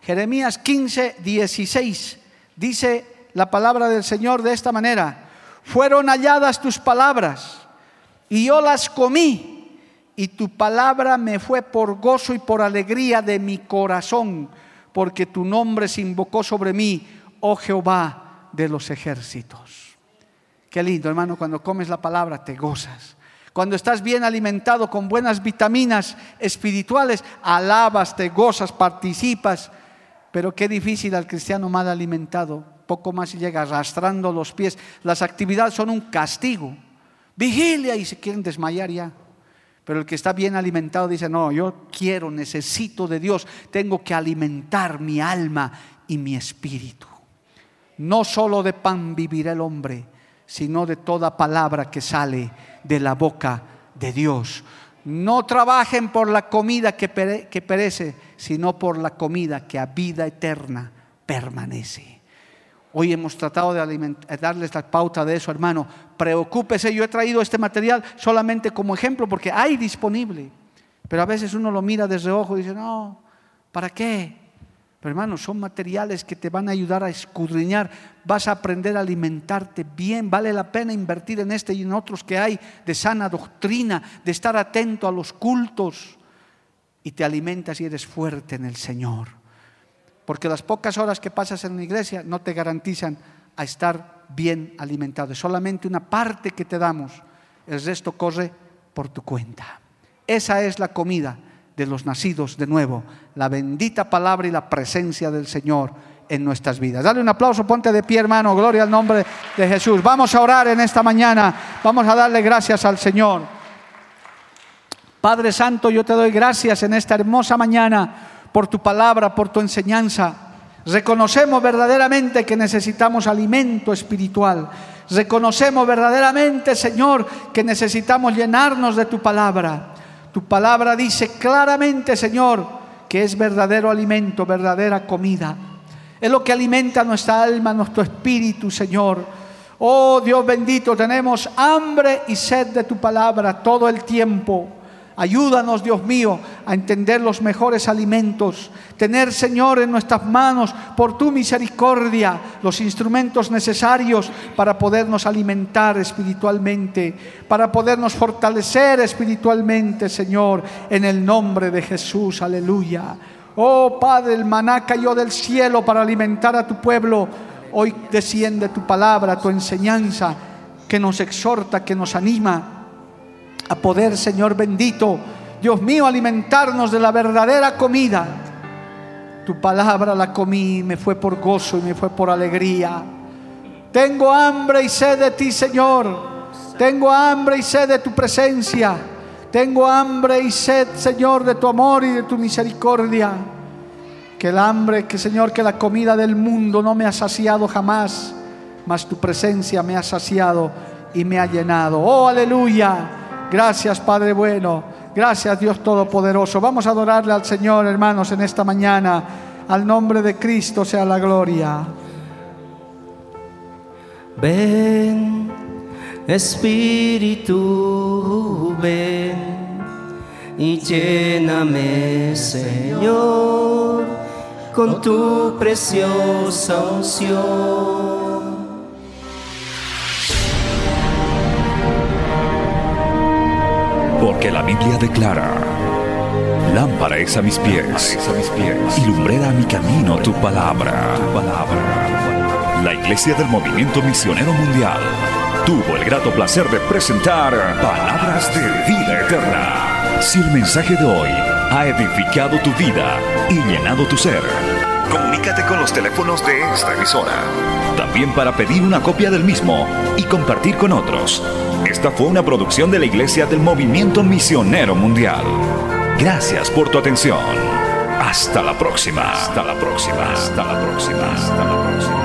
Jeremías 0.00 0.56
15, 0.58 1.16
16. 1.18 2.18
Dice 2.54 3.28
la 3.32 3.50
palabra 3.50 3.88
del 3.88 4.04
Señor 4.04 4.40
de 4.40 4.52
esta 4.52 4.70
manera. 4.70 5.30
Fueron 5.64 6.06
halladas 6.06 6.60
tus 6.60 6.78
palabras 6.78 7.58
y 8.28 8.46
yo 8.46 8.60
las 8.60 8.88
comí 8.88 9.51
y 10.16 10.28
tu 10.28 10.48
palabra 10.50 11.16
me 11.16 11.38
fue 11.38 11.62
por 11.62 12.00
gozo 12.00 12.34
y 12.34 12.38
por 12.38 12.60
alegría 12.60 13.22
de 13.22 13.38
mi 13.38 13.58
corazón, 13.58 14.48
porque 14.92 15.26
tu 15.26 15.44
nombre 15.44 15.88
se 15.88 16.02
invocó 16.02 16.42
sobre 16.42 16.72
mí, 16.72 17.06
oh 17.40 17.56
Jehová 17.56 18.48
de 18.52 18.68
los 18.68 18.90
ejércitos. 18.90 19.96
Qué 20.68 20.82
lindo, 20.82 21.08
hermano, 21.08 21.36
cuando 21.36 21.62
comes 21.62 21.88
la 21.88 22.00
palabra 22.00 22.44
te 22.44 22.54
gozas. 22.54 23.16
Cuando 23.52 23.76
estás 23.76 24.02
bien 24.02 24.24
alimentado 24.24 24.88
con 24.88 25.08
buenas 25.08 25.42
vitaminas 25.42 26.16
espirituales, 26.38 27.22
alabas, 27.42 28.16
te 28.16 28.30
gozas, 28.30 28.72
participas. 28.72 29.70
Pero 30.30 30.54
qué 30.54 30.68
difícil 30.68 31.14
al 31.14 31.26
cristiano 31.26 31.68
mal 31.68 31.88
alimentado. 31.88 32.64
Poco 32.86 33.12
más 33.12 33.34
y 33.34 33.38
llega 33.38 33.62
arrastrando 33.62 34.32
los 34.32 34.52
pies. 34.52 34.78
Las 35.02 35.20
actividades 35.20 35.74
son 35.74 35.90
un 35.90 36.00
castigo. 36.00 36.74
Vigilia 37.36 37.94
y 37.94 38.06
se 38.06 38.18
quieren 38.18 38.42
desmayar 38.42 38.90
ya. 38.90 39.12
Pero 39.84 40.00
el 40.00 40.06
que 40.06 40.14
está 40.14 40.32
bien 40.32 40.54
alimentado 40.54 41.08
dice, 41.08 41.28
no, 41.28 41.50
yo 41.50 41.86
quiero, 41.90 42.30
necesito 42.30 43.08
de 43.08 43.18
Dios, 43.18 43.46
tengo 43.70 44.02
que 44.04 44.14
alimentar 44.14 45.00
mi 45.00 45.20
alma 45.20 45.72
y 46.06 46.18
mi 46.18 46.36
espíritu. 46.36 47.06
No 47.98 48.24
solo 48.24 48.62
de 48.62 48.72
pan 48.72 49.14
vivirá 49.14 49.52
el 49.52 49.60
hombre, 49.60 50.06
sino 50.46 50.86
de 50.86 50.96
toda 50.96 51.36
palabra 51.36 51.90
que 51.90 52.00
sale 52.00 52.50
de 52.84 53.00
la 53.00 53.14
boca 53.14 53.62
de 53.94 54.12
Dios. 54.12 54.62
No 55.04 55.44
trabajen 55.46 56.10
por 56.10 56.28
la 56.28 56.48
comida 56.48 56.92
que, 56.92 57.08
perece, 57.08 58.14
sino 58.36 58.78
por 58.78 58.98
la 58.98 59.10
comida 59.16 59.66
que 59.66 59.78
a 59.78 59.86
vida 59.86 60.26
eterna 60.26 60.92
permanece. 61.26 62.21
Hoy 62.94 63.12
hemos 63.12 63.36
tratado 63.36 63.72
de 63.72 64.16
darles 64.40 64.74
la 64.74 64.90
pauta 64.90 65.24
de 65.24 65.36
eso, 65.36 65.50
hermano. 65.50 65.86
Preocúpese, 66.16 66.92
yo 66.92 67.02
he 67.04 67.08
traído 67.08 67.40
este 67.40 67.56
material 67.56 68.02
solamente 68.16 68.70
como 68.70 68.94
ejemplo 68.94 69.26
porque 69.26 69.50
hay 69.50 69.76
disponible. 69.76 70.50
Pero 71.08 71.22
a 71.22 71.26
veces 71.26 71.54
uno 71.54 71.70
lo 71.70 71.80
mira 71.82 72.06
desde 72.06 72.30
ojo 72.30 72.56
y 72.56 72.62
dice, 72.62 72.74
no, 72.74 73.22
¿para 73.70 73.88
qué? 73.90 74.36
Pero 75.00 75.10
hermano, 75.10 75.36
son 75.36 75.58
materiales 75.58 76.22
que 76.22 76.36
te 76.36 76.48
van 76.48 76.68
a 76.68 76.72
ayudar 76.72 77.02
a 77.02 77.08
escudriñar. 77.08 77.90
Vas 78.24 78.46
a 78.46 78.52
aprender 78.52 78.96
a 78.96 79.00
alimentarte 79.00 79.84
bien. 79.84 80.30
Vale 80.30 80.52
la 80.52 80.70
pena 80.70 80.92
invertir 80.92 81.40
en 81.40 81.50
este 81.50 81.74
y 81.74 81.82
en 81.82 81.92
otros 81.92 82.22
que 82.22 82.38
hay 82.38 82.58
de 82.86 82.94
sana 82.94 83.28
doctrina, 83.28 84.02
de 84.24 84.30
estar 84.30 84.56
atento 84.56 85.08
a 85.08 85.12
los 85.12 85.32
cultos. 85.32 86.18
Y 87.02 87.10
te 87.12 87.24
alimentas 87.24 87.80
y 87.80 87.86
eres 87.86 88.06
fuerte 88.06 88.54
en 88.54 88.64
el 88.64 88.76
Señor. 88.76 89.41
Porque 90.24 90.48
las 90.48 90.62
pocas 90.62 90.98
horas 90.98 91.20
que 91.20 91.30
pasas 91.30 91.64
en 91.64 91.76
la 91.76 91.82
iglesia 91.82 92.22
no 92.24 92.40
te 92.40 92.52
garantizan 92.52 93.18
a 93.56 93.64
estar 93.64 94.22
bien 94.28 94.74
alimentado. 94.78 95.32
Es 95.32 95.38
solamente 95.38 95.88
una 95.88 96.00
parte 96.00 96.52
que 96.52 96.64
te 96.64 96.78
damos. 96.78 97.12
El 97.66 97.82
resto 97.82 98.12
corre 98.12 98.52
por 98.94 99.08
tu 99.08 99.22
cuenta. 99.22 99.80
Esa 100.26 100.62
es 100.62 100.78
la 100.78 100.88
comida 100.88 101.38
de 101.76 101.86
los 101.86 102.06
nacidos 102.06 102.56
de 102.56 102.66
nuevo. 102.66 103.02
La 103.34 103.48
bendita 103.48 104.08
palabra 104.08 104.48
y 104.48 104.50
la 104.50 104.68
presencia 104.68 105.30
del 105.30 105.46
Señor 105.46 105.92
en 106.28 106.44
nuestras 106.44 106.78
vidas. 106.78 107.04
Dale 107.04 107.20
un 107.20 107.28
aplauso, 107.28 107.66
ponte 107.66 107.92
de 107.92 108.02
pie, 108.02 108.20
hermano. 108.20 108.54
Gloria 108.54 108.84
al 108.84 108.90
nombre 108.90 109.24
de 109.56 109.68
Jesús. 109.68 110.02
Vamos 110.02 110.34
a 110.34 110.40
orar 110.40 110.68
en 110.68 110.80
esta 110.80 111.02
mañana. 111.02 111.54
Vamos 111.82 112.06
a 112.06 112.14
darle 112.14 112.40
gracias 112.42 112.84
al 112.84 112.96
Señor. 112.96 113.42
Padre 115.20 115.52
Santo, 115.52 115.90
yo 115.90 116.04
te 116.04 116.14
doy 116.14 116.30
gracias 116.30 116.82
en 116.82 116.94
esta 116.94 117.14
hermosa 117.14 117.56
mañana 117.56 118.31
por 118.52 118.66
tu 118.66 118.78
palabra, 118.78 119.34
por 119.34 119.48
tu 119.48 119.60
enseñanza. 119.60 120.34
Reconocemos 120.84 121.62
verdaderamente 121.62 122.44
que 122.44 122.56
necesitamos 122.56 123.26
alimento 123.26 123.92
espiritual. 123.92 124.68
Reconocemos 125.10 125.86
verdaderamente, 125.86 126.74
Señor, 126.74 127.26
que 127.52 127.64
necesitamos 127.64 128.34
llenarnos 128.36 128.96
de 128.96 129.06
tu 129.06 129.20
palabra. 129.20 129.94
Tu 130.32 130.44
palabra 130.44 130.96
dice 130.96 131.28
claramente, 131.38 132.16
Señor, 132.16 132.66
que 133.08 133.22
es 133.22 133.36
verdadero 133.36 133.90
alimento, 133.90 134.46
verdadera 134.46 135.06
comida. 135.06 135.56
Es 136.20 136.30
lo 136.30 136.42
que 136.42 136.52
alimenta 136.52 137.04
nuestra 137.04 137.42
alma, 137.42 137.74
nuestro 137.74 138.02
espíritu, 138.02 138.70
Señor. 138.70 139.24
Oh 139.78 140.20
Dios 140.20 140.46
bendito, 140.46 140.96
tenemos 140.96 141.48
hambre 141.56 142.22
y 142.28 142.36
sed 142.36 142.68
de 142.68 142.84
tu 142.84 142.96
palabra 142.96 143.62
todo 143.62 143.88
el 143.88 144.04
tiempo. 144.04 144.68
Ayúdanos, 145.22 145.84
Dios 145.84 146.02
mío, 146.02 146.36
a 146.66 146.74
entender 146.74 147.20
los 147.20 147.42
mejores 147.42 147.86
alimentos, 147.86 148.72
tener, 148.96 149.32
Señor, 149.32 149.78
en 149.78 149.92
nuestras 149.92 150.26
manos, 150.26 150.74
por 150.96 151.16
tu 151.16 151.30
misericordia, 151.30 152.40
los 152.60 152.80
instrumentos 152.80 153.48
necesarios 153.48 154.28
para 154.56 154.76
podernos 154.76 155.24
alimentar 155.24 155.96
espiritualmente, 155.98 157.14
para 157.46 157.70
podernos 157.70 158.14
fortalecer 158.14 158.98
espiritualmente, 158.98 160.08
Señor, 160.08 160.64
en 160.90 161.04
el 161.04 161.24
nombre 161.24 161.70
de 161.70 161.82
Jesús. 161.82 162.42
Aleluya. 162.42 163.14
Oh 163.54 164.00
Padre, 164.00 164.34
el 164.34 164.44
maná 164.44 164.84
cayó 164.84 165.14
del 165.14 165.30
cielo 165.30 165.84
para 165.84 166.02
alimentar 166.02 166.56
a 166.56 166.66
tu 166.66 166.80
pueblo. 166.80 167.28
Hoy 167.70 167.94
desciende 168.10 168.70
tu 168.70 168.84
palabra, 168.84 169.38
tu 169.38 169.50
enseñanza, 169.50 170.34
que 170.88 170.98
nos 170.98 171.20
exhorta, 171.20 171.84
que 171.84 171.94
nos 171.94 172.16
anima 172.16 172.81
a 173.72 173.76
poder, 173.76 174.16
Señor 174.16 174.54
bendito, 174.54 175.18
Dios 175.60 175.80
mío, 175.80 176.06
alimentarnos 176.06 176.90
de 176.90 177.00
la 177.00 177.10
verdadera 177.10 177.76
comida. 177.76 178.26
Tu 179.46 179.60
palabra 179.60 180.14
la 180.14 180.32
comí 180.32 180.82
me 180.82 180.96
fue 180.96 181.16
por 181.16 181.40
gozo 181.40 181.78
y 181.78 181.82
me 181.82 181.94
fue 181.94 182.10
por 182.10 182.30
alegría. 182.30 183.02
Tengo 183.90 184.30
hambre 184.32 184.82
y 184.82 184.88
sed 184.88 185.18
de 185.18 185.30
ti, 185.32 185.50
Señor. 185.50 186.32
Tengo 186.76 187.10
hambre 187.10 187.58
y 187.58 187.62
sed 187.62 187.88
de 187.88 187.98
tu 187.98 188.12
presencia. 188.12 188.96
Tengo 189.50 189.86
hambre 189.86 190.40
y 190.40 190.50
sed, 190.50 190.88
Señor, 190.96 191.44
de 191.44 191.54
tu 191.54 191.66
amor 191.66 192.04
y 192.04 192.10
de 192.10 192.22
tu 192.24 192.38
misericordia. 192.38 193.32
Que 194.38 194.48
el 194.48 194.58
hambre, 194.58 195.06
que 195.06 195.18
Señor, 195.18 195.52
que 195.52 195.62
la 195.62 195.78
comida 195.78 196.16
del 196.16 196.36
mundo 196.36 196.82
no 196.82 196.94
me 196.94 197.04
ha 197.04 197.12
saciado 197.12 197.68
jamás, 197.68 198.34
mas 198.86 199.06
tu 199.06 199.16
presencia 199.16 199.82
me 199.82 199.96
ha 199.96 200.02
saciado 200.02 200.70
y 201.14 201.24
me 201.24 201.38
ha 201.38 201.46
llenado. 201.46 202.00
Oh, 202.00 202.28
aleluya. 202.28 203.21
Gracias, 203.52 204.00
Padre 204.00 204.32
bueno. 204.32 204.82
Gracias, 205.14 205.60
Dios 205.60 205.80
Todopoderoso. 205.80 206.58
Vamos 206.58 206.86
a 206.86 206.90
adorarle 206.90 207.34
al 207.34 207.44
Señor, 207.44 207.86
hermanos, 207.86 208.32
en 208.32 208.40
esta 208.40 208.64
mañana. 208.64 209.22
Al 209.68 209.86
nombre 209.86 210.22
de 210.22 210.36
Cristo 210.36 210.86
sea 210.86 211.04
la 211.04 211.18
gloria. 211.18 211.86
Ven, 214.40 215.52
Espíritu, 216.26 217.54
ven 218.80 219.52
y 220.56 220.78
lléname, 220.78 222.34
Señor, 222.34 224.06
con 224.74 225.02
tu 225.02 225.56
preciosa 225.58 226.84
unción 226.90 228.31
Porque 234.42 234.58
la 234.58 234.62
Biblia 234.62 234.98
declara, 234.98 235.54
lámpara 236.74 237.16
es 237.18 237.36
a 237.36 237.42
mis 237.42 237.60
pies, 237.60 238.18
a 238.28 239.00
y 239.00 239.06
lumbrera 239.06 239.50
a 239.50 239.52
mi 239.52 239.64
camino 239.66 240.16
tu 240.16 240.32
palabra. 240.32 241.14
La 242.82 242.92
Iglesia 242.92 243.34
del 243.34 243.46
Movimiento 243.46 244.02
Misionero 244.02 244.52
Mundial 244.52 244.98
tuvo 245.64 245.96
el 245.96 246.04
grato 246.04 246.32
placer 246.32 246.68
de 246.70 246.80
presentar 246.80 247.52
Palabras 247.80 248.52
de 248.52 248.62
Vida 248.92 249.20
Eterna. 249.20 250.20
Si 250.20 250.40
el 250.40 250.50
mensaje 250.50 250.96
de 250.96 251.04
hoy 251.04 251.30
ha 251.70 251.86
edificado 251.86 252.58
tu 252.62 252.72
vida 252.72 253.20
y 253.48 253.54
llenado 253.70 254.08
tu 254.08 254.16
ser, 254.16 254.42
Comunícate 255.42 255.68
con 255.68 255.80
los 255.80 255.92
teléfonos 255.92 256.46
de 256.46 256.62
esta 256.72 256.94
emisora. 256.94 257.32
También 257.96 258.32
para 258.32 258.56
pedir 258.56 258.80
una 258.80 259.02
copia 259.02 259.28
del 259.28 259.42
mismo 259.42 259.88
y 260.16 260.22
compartir 260.22 260.76
con 260.76 260.92
otros. 260.92 261.42
Esta 261.84 262.12
fue 262.12 262.28
una 262.28 262.44
producción 262.44 262.92
de 262.92 263.00
la 263.00 263.06
Iglesia 263.06 263.44
del 263.46 263.58
Movimiento 263.58 264.22
Misionero 264.22 264.94
Mundial. 264.94 265.42
Gracias 266.16 266.70
por 266.70 266.90
tu 266.90 266.98
atención. 266.98 267.40
Hasta 268.20 268.62
la 268.62 268.78
próxima. 268.78 269.32
Hasta 269.32 269.64
la 269.64 269.74
próxima. 269.74 270.32
Hasta 270.32 270.62
la 270.62 270.80
próxima. 270.80 271.32
Hasta 271.32 271.64
la 271.64 271.82
próxima. 271.90 272.21